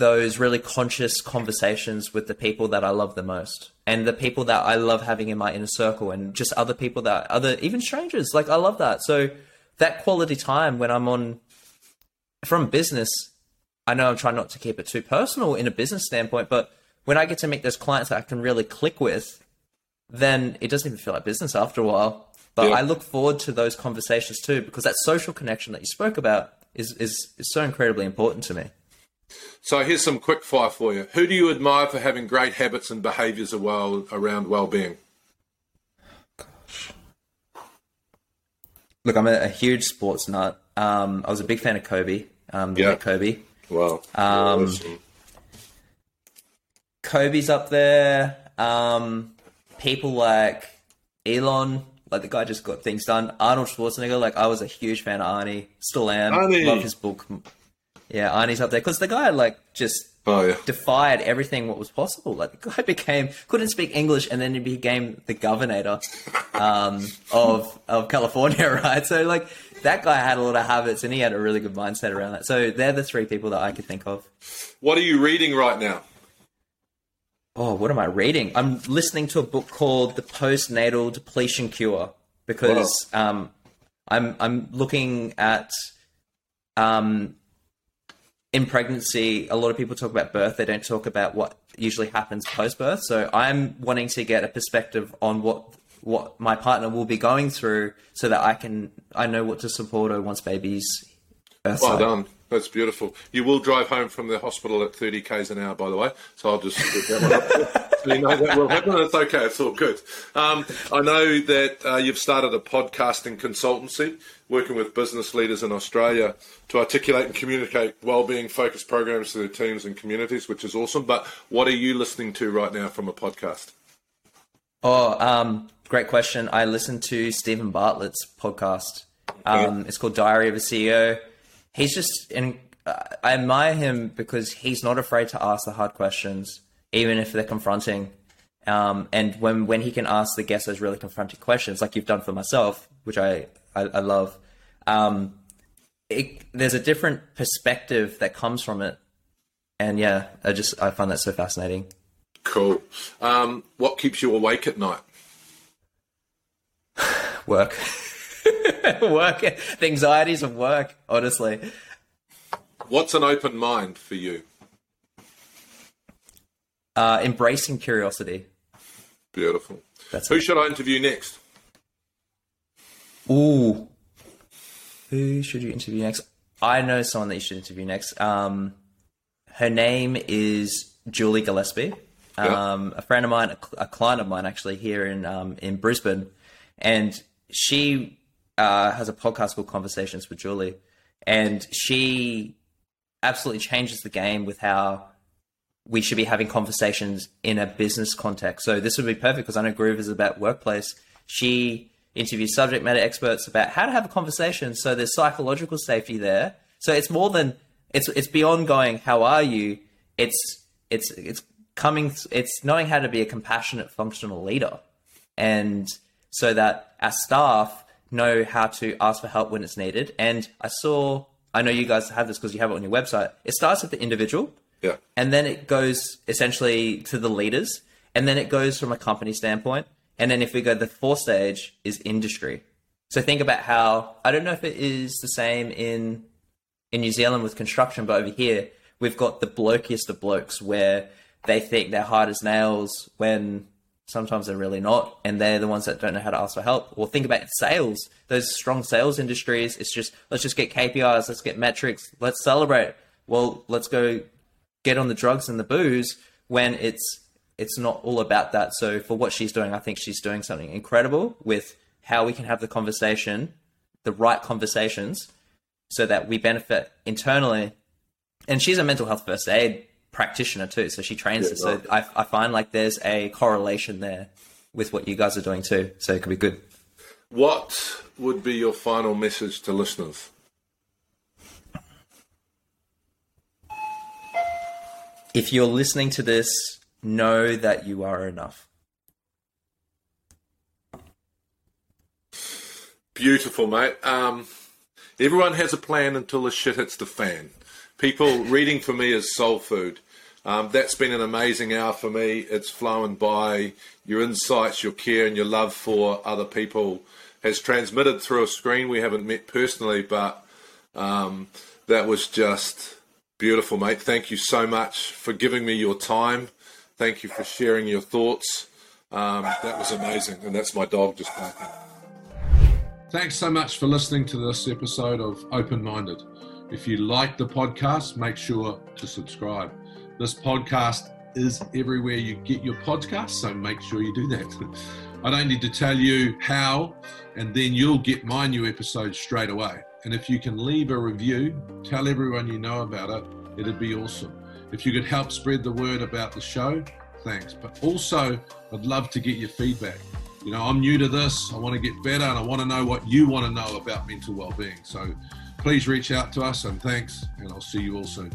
those 0.00 0.38
really 0.38 0.58
conscious 0.58 1.20
conversations 1.20 2.14
with 2.14 2.26
the 2.26 2.34
people 2.34 2.68
that 2.68 2.82
I 2.82 2.88
love 2.88 3.14
the 3.14 3.22
most 3.22 3.70
and 3.86 4.08
the 4.08 4.14
people 4.14 4.44
that 4.44 4.64
I 4.64 4.74
love 4.74 5.02
having 5.02 5.28
in 5.28 5.36
my 5.36 5.52
inner 5.52 5.66
circle 5.66 6.10
and 6.10 6.34
just 6.34 6.54
other 6.54 6.72
people 6.72 7.02
that 7.02 7.30
other 7.30 7.58
even 7.60 7.82
strangers 7.82 8.30
like 8.32 8.48
I 8.48 8.56
love 8.56 8.78
that 8.78 9.02
so 9.02 9.28
that 9.76 10.02
quality 10.02 10.36
time 10.36 10.78
when 10.78 10.90
I'm 10.90 11.06
on 11.06 11.40
from 12.46 12.70
business 12.70 13.10
I 13.86 13.92
know 13.92 14.08
I'm 14.08 14.16
trying 14.16 14.36
not 14.36 14.48
to 14.50 14.58
keep 14.58 14.80
it 14.80 14.86
too 14.86 15.02
personal 15.02 15.54
in 15.54 15.66
a 15.66 15.70
business 15.70 16.06
standpoint 16.06 16.48
but 16.48 16.72
when 17.04 17.18
I 17.18 17.26
get 17.26 17.36
to 17.38 17.46
meet 17.46 17.62
those 17.62 17.76
clients 17.76 18.08
that 18.08 18.16
I 18.16 18.22
can 18.22 18.40
really 18.40 18.64
click 18.64 19.02
with 19.02 19.44
then 20.08 20.56
it 20.62 20.68
doesn't 20.68 20.88
even 20.88 20.98
feel 20.98 21.12
like 21.12 21.24
business 21.24 21.54
after 21.54 21.82
a 21.82 21.84
while 21.84 22.32
but 22.54 22.70
yeah. 22.70 22.76
I 22.76 22.80
look 22.80 23.02
forward 23.02 23.38
to 23.40 23.52
those 23.52 23.76
conversations 23.76 24.40
too 24.40 24.62
because 24.62 24.84
that 24.84 24.96
social 25.04 25.34
connection 25.34 25.74
that 25.74 25.82
you 25.82 25.86
spoke 25.86 26.16
about 26.16 26.54
is, 26.74 26.92
is, 26.94 27.34
is 27.36 27.52
so 27.52 27.62
incredibly 27.62 28.06
important 28.06 28.44
to 28.44 28.54
me. 28.54 28.70
So 29.62 29.84
here's 29.84 30.02
some 30.02 30.18
quick 30.18 30.42
fire 30.42 30.70
for 30.70 30.92
you. 30.94 31.06
Who 31.12 31.26
do 31.26 31.34
you 31.34 31.50
admire 31.50 31.86
for 31.86 31.98
having 31.98 32.26
great 32.26 32.54
habits 32.54 32.90
and 32.90 33.02
behaviours 33.02 33.52
around 33.52 34.48
well-being? 34.48 34.96
Gosh. 36.36 36.92
Look, 39.04 39.16
I'm 39.16 39.26
a, 39.26 39.40
a 39.42 39.48
huge 39.48 39.84
sports 39.84 40.28
nut. 40.28 40.60
Um, 40.76 41.24
I 41.26 41.30
was 41.30 41.40
a 41.40 41.44
big 41.44 41.60
fan 41.60 41.76
of 41.76 41.84
Kobe. 41.84 42.24
Um, 42.52 42.76
yeah. 42.76 42.96
Kobe. 42.96 43.38
Wow. 43.68 44.02
Um, 44.14 44.64
awesome. 44.64 44.98
Kobe's 47.02 47.50
up 47.50 47.70
there. 47.70 48.36
Um, 48.58 49.32
people 49.78 50.12
like 50.12 50.68
Elon, 51.24 51.84
like 52.10 52.22
the 52.22 52.28
guy 52.28 52.44
just 52.44 52.64
got 52.64 52.82
things 52.82 53.04
done. 53.04 53.32
Arnold 53.40 53.68
Schwarzenegger, 53.68 54.18
like 54.20 54.36
I 54.36 54.46
was 54.46 54.62
a 54.62 54.66
huge 54.66 55.02
fan 55.02 55.20
of 55.20 55.26
Arnie, 55.26 55.66
still 55.80 56.10
am. 56.10 56.32
Arnie. 56.32 56.66
Love 56.66 56.82
his 56.82 56.94
book. 56.94 57.26
Yeah, 58.10 58.30
Arnie's 58.30 58.60
up 58.60 58.70
there 58.70 58.80
because 58.80 58.98
the 58.98 59.08
guy 59.08 59.30
like 59.30 59.58
just 59.72 60.08
oh, 60.26 60.42
yeah. 60.42 60.56
defied 60.66 61.20
everything 61.20 61.68
what 61.68 61.78
was 61.78 61.90
possible. 61.90 62.34
Like 62.34 62.60
the 62.60 62.70
guy 62.70 62.82
became 62.86 63.30
couldn't 63.48 63.68
speak 63.68 63.94
English 63.94 64.28
and 64.30 64.40
then 64.40 64.54
he 64.54 64.60
became 64.60 65.20
the 65.26 65.34
governor 65.34 66.00
um, 66.54 67.06
of 67.32 67.78
of 67.88 68.08
California, 68.08 68.70
right? 68.84 69.06
So 69.06 69.22
like 69.22 69.48
that 69.82 70.02
guy 70.02 70.16
had 70.16 70.38
a 70.38 70.42
lot 70.42 70.56
of 70.56 70.66
habits 70.66 71.04
and 71.04 71.12
he 71.12 71.20
had 71.20 71.32
a 71.32 71.38
really 71.38 71.60
good 71.60 71.74
mindset 71.74 72.12
around 72.12 72.32
that. 72.32 72.46
So 72.46 72.70
they're 72.70 72.92
the 72.92 73.04
three 73.04 73.26
people 73.26 73.50
that 73.50 73.62
I 73.62 73.72
could 73.72 73.84
think 73.84 74.06
of. 74.06 74.28
What 74.80 74.98
are 74.98 75.02
you 75.02 75.20
reading 75.20 75.54
right 75.54 75.78
now? 75.78 76.02
oh, 77.56 77.74
what 77.74 77.90
am 77.90 77.98
I 77.98 78.06
reading? 78.06 78.52
I'm 78.54 78.80
listening 78.88 79.26
to 79.28 79.38
a 79.38 79.42
book 79.42 79.68
called 79.68 80.16
The 80.16 80.22
Postnatal 80.22 81.12
Depletion 81.12 81.68
Cure 81.68 82.12
because 82.46 83.06
um, 83.12 83.50
I'm 84.08 84.34
I'm 84.40 84.68
looking 84.72 85.34
at 85.36 85.70
um, 86.76 87.36
in 88.52 88.66
pregnancy. 88.66 89.48
A 89.48 89.56
lot 89.56 89.70
of 89.70 89.76
people 89.76 89.96
talk 89.96 90.10
about 90.10 90.32
birth; 90.32 90.56
they 90.56 90.64
don't 90.64 90.84
talk 90.84 91.06
about 91.06 91.34
what 91.34 91.56
usually 91.76 92.08
happens 92.08 92.44
post 92.46 92.78
birth. 92.78 93.00
So 93.02 93.30
I'm 93.32 93.80
wanting 93.80 94.08
to 94.08 94.24
get 94.24 94.44
a 94.44 94.48
perspective 94.48 95.14
on 95.20 95.42
what 95.42 95.74
what 96.02 96.40
my 96.40 96.56
partner 96.56 96.88
will 96.88 97.04
be 97.04 97.18
going 97.18 97.50
through, 97.50 97.92
so 98.14 98.28
that 98.28 98.40
I 98.40 98.54
can 98.54 98.90
I 99.14 99.26
know 99.26 99.44
what 99.44 99.60
to 99.60 99.68
support 99.68 100.10
her 100.12 100.20
once 100.20 100.40
baby's. 100.40 100.86
Well 101.64 101.98
done. 101.98 102.26
That's 102.50 102.68
beautiful. 102.68 103.14
You 103.32 103.44
will 103.44 103.60
drive 103.60 103.88
home 103.88 104.08
from 104.08 104.26
the 104.28 104.38
hospital 104.40 104.82
at 104.82 104.94
30 104.94 105.22
k's 105.22 105.50
an 105.50 105.58
hour, 105.58 105.74
by 105.74 105.88
the 105.88 105.96
way. 105.96 106.10
So 106.36 106.50
I'll 106.50 106.60
just 106.60 106.78
put 106.78 107.08
that 107.08 107.22
one 107.22 107.32
up. 107.32 107.94
so 108.04 108.14
you 108.14 108.20
know 108.20 108.36
that 108.36 108.58
will 108.58 108.68
happen. 108.68 108.96
It's 108.98 109.14
okay. 109.14 109.44
It's 109.46 109.60
all 109.60 109.72
good. 109.72 110.00
Um, 110.34 110.66
I 110.92 111.00
know 111.00 111.38
that 111.38 111.78
uh, 111.86 111.96
you've 111.96 112.18
started 112.18 112.52
a 112.52 112.58
podcasting 112.58 113.38
consultancy 113.38 114.18
working 114.48 114.74
with 114.74 114.94
business 114.94 115.32
leaders 115.32 115.62
in 115.62 115.70
Australia 115.70 116.34
to 116.68 116.78
articulate 116.78 117.26
and 117.26 117.34
communicate 117.36 117.94
well-being 118.02 118.48
focused 118.48 118.88
programs 118.88 119.30
to 119.32 119.38
their 119.38 119.48
teams 119.48 119.84
and 119.84 119.96
communities, 119.96 120.48
which 120.48 120.64
is 120.64 120.74
awesome. 120.74 121.04
But 121.04 121.24
what 121.50 121.68
are 121.68 121.76
you 121.76 121.94
listening 121.96 122.32
to 122.34 122.50
right 122.50 122.72
now 122.72 122.88
from 122.88 123.08
a 123.08 123.12
podcast? 123.12 123.70
Oh, 124.82 125.16
um, 125.20 125.68
great 125.88 126.08
question. 126.08 126.48
I 126.52 126.64
listen 126.64 126.98
to 127.02 127.30
Steven 127.30 127.70
Bartlett's 127.70 128.26
podcast 128.40 129.04
Um, 129.46 129.84
It's 129.86 129.98
called 129.98 130.16
Diary 130.16 130.48
of 130.48 130.56
a 130.56 130.58
CEO. 130.58 131.18
He's 131.74 131.94
just, 131.94 132.32
and 132.34 132.58
I 132.86 133.34
admire 133.34 133.74
him 133.74 134.08
because 134.08 134.52
he's 134.52 134.82
not 134.82 134.98
afraid 134.98 135.28
to 135.28 135.42
ask 135.42 135.64
the 135.64 135.72
hard 135.72 135.94
questions, 135.94 136.60
even 136.92 137.18
if 137.18 137.32
they're 137.32 137.44
confronting. 137.44 138.10
Um, 138.66 139.08
and 139.12 139.34
when 139.40 139.66
when 139.66 139.80
he 139.80 139.90
can 139.90 140.06
ask 140.06 140.36
the 140.36 140.42
guests 140.42 140.66
those 140.66 140.80
really 140.80 140.98
confronting 140.98 141.40
questions, 141.40 141.80
like 141.80 141.96
you've 141.96 142.06
done 142.06 142.20
for 142.20 142.32
myself, 142.32 142.88
which 143.04 143.16
I 143.16 143.46
I, 143.74 143.82
I 143.82 144.00
love, 144.00 144.36
um, 144.86 145.34
it, 146.08 146.42
there's 146.52 146.74
a 146.74 146.80
different 146.80 147.20
perspective 147.34 148.18
that 148.18 148.34
comes 148.34 148.62
from 148.62 148.82
it. 148.82 148.98
And 149.78 149.98
yeah, 149.98 150.26
I 150.44 150.52
just 150.52 150.80
I 150.82 150.90
find 150.90 151.10
that 151.10 151.20
so 151.20 151.32
fascinating. 151.32 151.86
Cool. 152.44 152.82
Um, 153.20 153.64
what 153.76 153.98
keeps 153.98 154.22
you 154.22 154.34
awake 154.34 154.66
at 154.66 154.78
night? 154.78 155.00
Work, 157.46 157.72
work, 159.02 159.40
the 159.40 159.86
anxieties 159.86 160.42
of 160.42 160.54
work. 160.54 160.96
Honestly, 161.08 161.60
What's 162.88 163.14
an 163.14 163.22
open 163.22 163.56
mind 163.56 163.98
for 163.98 164.14
you? 164.14 164.42
uh, 166.96 167.20
embracing 167.22 167.78
curiosity. 167.78 168.46
Beautiful. 169.32 169.80
That's 170.10 170.28
Who 170.28 170.36
it. 170.36 170.40
should 170.42 170.58
I 170.58 170.66
interview 170.66 171.00
next? 171.00 171.38
Ooh. 173.30 173.86
Who 175.10 175.42
should 175.42 175.62
you 175.62 175.70
interview 175.70 176.02
next? 176.02 176.22
I 176.60 176.82
know 176.82 177.02
someone 177.02 177.28
that 177.28 177.36
you 177.36 177.40
should 177.40 177.56
interview 177.58 177.84
next. 177.84 178.20
Um, 178.20 178.74
her 179.54 179.70
name 179.70 180.16
is 180.28 180.92
Julie 181.08 181.42
Gillespie. 181.42 181.92
Yeah. 182.36 182.72
Um, 182.72 182.92
a 182.96 183.02
friend 183.02 183.24
of 183.24 183.30
mine, 183.30 183.56
a 183.78 183.86
client 183.86 184.20
of 184.20 184.28
mine, 184.28 184.46
actually 184.46 184.76
here 184.76 185.04
in 185.06 185.24
um, 185.26 185.56
in 185.62 185.76
Brisbane, 185.76 186.26
and 186.78 187.20
she 187.50 188.18
uh, 188.60 188.92
has 188.92 189.08
a 189.08 189.12
podcast 189.14 189.54
called 189.54 189.68
Conversations 189.68 190.28
with 190.28 190.38
Julie, 190.38 190.74
and 191.26 191.66
she 191.72 192.56
absolutely 193.22 193.60
changes 193.60 194.00
the 194.00 194.10
game 194.10 194.44
with 194.44 194.58
how 194.58 195.06
we 195.88 196.02
should 196.02 196.16
be 196.16 196.24
having 196.24 196.46
conversations 196.46 197.28
in 197.42 197.58
a 197.58 197.66
business 197.66 198.14
context. 198.14 198.66
So 198.66 198.78
this 198.78 198.98
would 198.98 199.06
be 199.06 199.14
perfect 199.14 199.46
because 199.46 199.56
I 199.56 199.62
know 199.62 199.72
Groov 199.72 199.98
is 199.98 200.08
about 200.08 200.38
workplace. 200.38 200.94
She 201.26 201.90
interviews 202.14 202.54
subject 202.54 202.84
matter 202.84 203.00
experts 203.00 203.48
about 203.48 203.70
how 203.70 203.86
to 203.86 203.92
have 203.92 204.04
a 204.04 204.08
conversation. 204.08 204.74
So 204.74 204.94
there's 204.94 205.14
psychological 205.14 205.78
safety 205.78 206.18
there. 206.18 206.56
So 206.80 206.92
it's 206.92 207.08
more 207.08 207.30
than 207.30 207.56
it's 207.94 208.08
it's 208.10 208.28
beyond 208.28 208.66
going 208.66 208.98
how 208.98 209.22
are 209.22 209.42
you. 209.42 209.78
It's 210.18 210.66
it's 210.90 211.10
it's 211.12 211.42
coming. 211.76 212.12
It's 212.30 212.62
knowing 212.62 212.88
how 212.88 212.98
to 212.98 213.08
be 213.08 213.22
a 213.22 213.26
compassionate, 213.26 213.90
functional 213.90 214.44
leader, 214.44 214.80
and 215.38 215.88
so 216.30 216.52
that 216.52 216.94
our 217.00 217.12
staff 217.12 217.84
know 218.10 218.44
how 218.44 218.66
to 218.68 218.96
ask 219.00 219.20
for 219.20 219.28
help 219.28 219.50
when 219.50 219.62
it's 219.62 219.76
needed. 219.76 220.14
And 220.18 220.48
I 220.60 220.68
saw. 220.68 221.26
I 221.52 221.62
know 221.62 221.70
you 221.72 221.84
guys 221.84 222.10
have 222.10 222.28
this 222.28 222.38
because 222.38 222.54
you 222.54 222.60
have 222.60 222.70
it 222.70 222.74
on 222.74 222.82
your 222.84 222.92
website. 222.92 223.32
It 223.44 223.54
starts 223.54 223.82
with 223.82 223.90
the 223.90 224.00
individual, 224.00 224.52
Yeah. 224.82 224.96
and 225.16 225.32
then 225.32 225.46
it 225.46 225.66
goes 225.66 226.18
essentially 226.28 226.98
to 227.02 227.18
the 227.18 227.28
leaders, 227.28 227.80
and 228.14 228.28
then 228.28 228.38
it 228.38 228.48
goes 228.48 228.78
from 228.78 228.92
a 228.92 228.96
company 228.96 229.32
standpoint, 229.32 229.86
and 230.16 230.30
then 230.30 230.42
if 230.42 230.54
we 230.54 230.62
go 230.62 230.74
the 230.74 230.86
fourth 230.86 231.18
stage 231.20 231.74
is 231.82 232.00
industry. 232.04 232.62
So 233.10 233.20
think 233.20 233.40
about 233.40 233.60
how 233.60 234.14
I 234.24 234.30
don't 234.30 234.44
know 234.44 234.52
if 234.52 234.62
it 234.62 234.76
is 234.76 235.12
the 235.22 235.28
same 235.28 235.72
in 235.72 236.24
in 236.92 237.00
New 237.00 237.10
Zealand 237.12 237.42
with 237.42 237.56
construction, 237.56 238.06
but 238.06 238.20
over 238.22 238.30
here 238.30 238.68
we've 239.00 239.16
got 239.16 239.40
the 239.40 239.46
blokiest 239.48 240.08
of 240.08 240.20
blokes 240.20 240.62
where 240.62 241.08
they 241.46 241.58
think 241.58 241.90
they're 241.90 242.02
hard 242.02 242.28
as 242.28 242.42
nails 242.44 243.10
when 243.16 243.66
sometimes 244.10 244.46
they're 244.46 244.56
really 244.56 244.80
not, 244.80 245.18
and 245.24 245.40
they're 245.40 245.58
the 245.58 245.68
ones 245.68 245.84
that 245.84 246.00
don't 246.00 246.14
know 246.14 246.20
how 246.20 246.30
to 246.30 246.38
ask 246.38 246.54
for 246.54 246.62
help. 246.62 246.92
Or 246.96 247.06
think 247.06 247.24
about 247.24 247.42
sales; 247.58 248.08
those 248.28 248.54
strong 248.54 248.82
sales 248.82 249.18
industries. 249.18 249.76
It's 249.76 249.94
just 249.94 250.12
let's 250.30 250.42
just 250.42 250.56
get 250.56 250.72
KPIs, 250.72 251.28
let's 251.28 251.40
get 251.40 251.58
metrics, 251.58 252.10
let's 252.20 252.42
celebrate. 252.44 252.94
Well, 253.26 253.64
let's 253.68 253.88
go 253.88 254.20
get 254.82 254.98
on 254.98 255.08
the 255.08 255.14
drugs 255.14 255.48
and 255.48 255.58
the 255.58 255.64
booze 255.64 256.16
when 256.48 256.74
it's 256.74 257.20
it's 257.58 257.78
not 257.78 258.00
all 258.02 258.20
about 258.20 258.52
that. 258.52 258.72
So 258.74 259.00
for 259.00 259.16
what 259.16 259.32
she's 259.32 259.52
doing, 259.52 259.74
I 259.74 259.78
think 259.78 259.98
she's 259.98 260.20
doing 260.20 260.42
something 260.42 260.70
incredible 260.70 261.36
with 261.44 261.76
how 262.02 262.24
we 262.24 262.32
can 262.32 262.46
have 262.46 262.60
the 262.60 262.68
conversation, 262.68 263.52
the 264.02 264.12
right 264.12 264.40
conversations, 264.40 265.28
so 265.90 266.06
that 266.06 266.26
we 266.26 266.38
benefit 266.38 266.90
internally. 267.04 267.72
And 268.48 268.62
she's 268.62 268.78
a 268.78 268.84
mental 268.84 269.06
health 269.06 269.26
first 269.26 269.48
aid 269.48 269.86
practitioner 270.12 270.66
too, 270.66 270.90
so 270.90 271.02
she 271.02 271.16
trains 271.16 271.46
Yeah, 271.46 271.52
us. 271.52 271.60
So. 271.60 271.82
I, 271.90 272.04
I 272.16 272.24
find 272.24 272.52
like 272.52 272.72
there's 272.72 272.98
a 273.04 273.28
correlation 273.30 274.00
there 274.00 274.28
with 274.72 274.92
what 274.92 275.08
you 275.08 275.16
guys 275.16 275.36
are 275.36 275.42
doing 275.42 275.62
too. 275.62 275.90
So 275.98 276.14
it 276.14 276.22
could 276.22 276.30
be 276.30 276.36
good. 276.36 276.60
What 277.28 278.02
would 278.18 278.42
be 278.42 278.54
your 278.54 278.72
final 278.72 279.14
message 279.14 279.60
to 279.62 279.72
listeners? 279.72 280.30
If 285.32 285.52
you're 285.52 285.66
listening 285.66 286.10
to 286.10 286.22
this, 286.22 286.48
know 287.02 287.54
that 287.56 287.86
you 287.86 288.02
are 288.02 288.26
enough. 288.26 288.66
Beautiful, 293.14 293.66
mate. 293.66 293.96
Um, 294.02 294.46
everyone 295.18 295.54
has 295.54 295.72
a 295.72 295.76
plan 295.76 296.16
until 296.16 296.42
the 296.42 296.50
shit 296.50 296.76
hits 296.76 296.96
the 296.96 297.06
fan. 297.06 297.50
People 298.00 298.44
reading 298.44 298.80
for 298.80 298.94
me 298.94 299.12
is 299.12 299.36
soul 299.36 299.58
food. 299.58 300.00
Um, 300.46 300.70
that's 300.72 300.94
been 300.94 301.12
an 301.12 301.20
amazing 301.20 301.74
hour 301.74 301.92
for 301.92 302.08
me. 302.08 302.38
It's 302.38 302.70
flown 302.70 303.14
by. 303.14 303.74
Your 304.06 304.22
insights, 304.22 304.82
your 304.82 304.92
care, 304.92 305.26
and 305.26 305.36
your 305.36 305.44
love 305.44 305.74
for 305.74 306.22
other 306.24 306.46
people 306.46 307.02
has 307.42 307.60
transmitted 307.60 308.22
through 308.22 308.44
a 308.44 308.46
screen. 308.46 308.88
We 308.88 309.02
haven't 309.02 309.26
met 309.26 309.46
personally, 309.46 310.00
but 310.00 310.42
um, 310.94 311.48
that 311.88 312.06
was 312.06 312.26
just 312.26 312.96
beautiful, 313.36 313.76
mate. 313.76 314.00
Thank 314.00 314.30
you 314.30 314.38
so 314.38 314.66
much 314.66 315.12
for 315.12 315.34
giving 315.34 315.66
me 315.66 315.74
your 315.74 315.94
time. 315.94 316.48
Thank 316.96 317.22
you 317.22 317.28
for 317.28 317.44
sharing 317.44 317.86
your 317.86 318.00
thoughts. 318.00 318.68
Um, 319.12 319.42
that 319.42 319.76
was 319.76 319.92
amazing, 319.92 320.38
and 320.42 320.54
that's 320.54 320.74
my 320.74 320.86
dog 320.86 321.18
just 321.18 321.36
barking. 321.36 321.66
Thanks 323.10 323.36
so 323.36 323.50
much 323.50 323.78
for 323.78 323.86
listening 323.86 324.24
to 324.26 324.38
this 324.38 324.68
episode 324.68 325.20
of 325.20 325.44
Open 325.52 325.82
Minded. 325.82 326.22
If 326.70 326.86
you 326.86 326.98
like 326.98 327.36
the 327.36 327.48
podcast, 327.48 328.16
make 328.16 328.36
sure 328.36 328.80
to 328.94 329.06
subscribe. 329.06 329.72
This 330.20 330.32
podcast 330.32 331.10
is 331.34 331.60
everywhere 331.74 332.14
you 332.14 332.36
get 332.36 332.62
your 332.62 332.76
podcasts, 332.76 333.30
so 333.30 333.52
make 333.52 333.80
sure 333.80 334.02
you 334.02 334.14
do 334.14 334.28
that. 334.28 334.78
I 335.24 335.30
don't 335.32 335.48
need 335.48 335.62
to 335.62 335.68
tell 335.68 335.96
you 335.96 336.38
how, 336.40 336.94
and 337.34 337.52
then 337.52 337.74
you'll 337.74 337.98
get 337.98 338.24
my 338.24 338.46
new 338.46 338.66
episode 338.68 339.16
straight 339.16 339.50
away. 339.50 339.80
And 340.04 340.14
if 340.14 340.30
you 340.30 340.38
can 340.38 340.64
leave 340.64 340.92
a 340.92 340.96
review, 340.96 341.60
tell 341.84 342.06
everyone 342.06 342.46
you 342.46 342.60
know 342.60 342.82
about 342.82 343.10
it, 343.10 343.24
it'd 343.58 343.80
be 343.80 343.92
awesome. 343.96 344.40
If 344.70 344.86
you 344.86 344.92
could 344.92 345.06
help 345.06 345.32
spread 345.32 345.64
the 345.64 345.72
word 345.72 346.02
about 346.02 346.30
the 346.30 346.40
show, 346.40 346.84
thanks. 347.24 347.52
But 347.52 347.82
also, 347.82 348.38
I'd 348.72 348.86
love 348.86 349.10
to 349.10 349.18
get 349.18 349.38
your 349.38 349.48
feedback. 349.48 349.98
You 350.44 350.52
know, 350.52 350.62
I'm 350.62 350.78
new 350.78 350.98
to 350.98 351.08
this, 351.08 351.52
I 351.52 351.58
want 351.58 351.74
to 351.74 351.80
get 351.80 352.00
better, 352.04 352.24
and 352.24 352.38
I 352.38 352.42
want 352.42 352.60
to 352.60 352.66
know 352.66 352.84
what 352.84 353.06
you 353.08 353.28
want 353.28 353.44
to 353.46 353.50
know 353.50 353.76
about 353.76 354.06
mental 354.06 354.34
well-being. 354.34 354.78
So 354.84 355.12
please 355.60 355.86
reach 355.86 356.10
out 356.10 356.32
to 356.32 356.42
us, 356.42 356.64
and 356.64 356.80
thanks, 356.80 357.26
and 357.38 357.52
I'll 357.52 357.60
see 357.60 357.80
you 357.80 357.96
all 357.96 358.04
soon. 358.04 358.32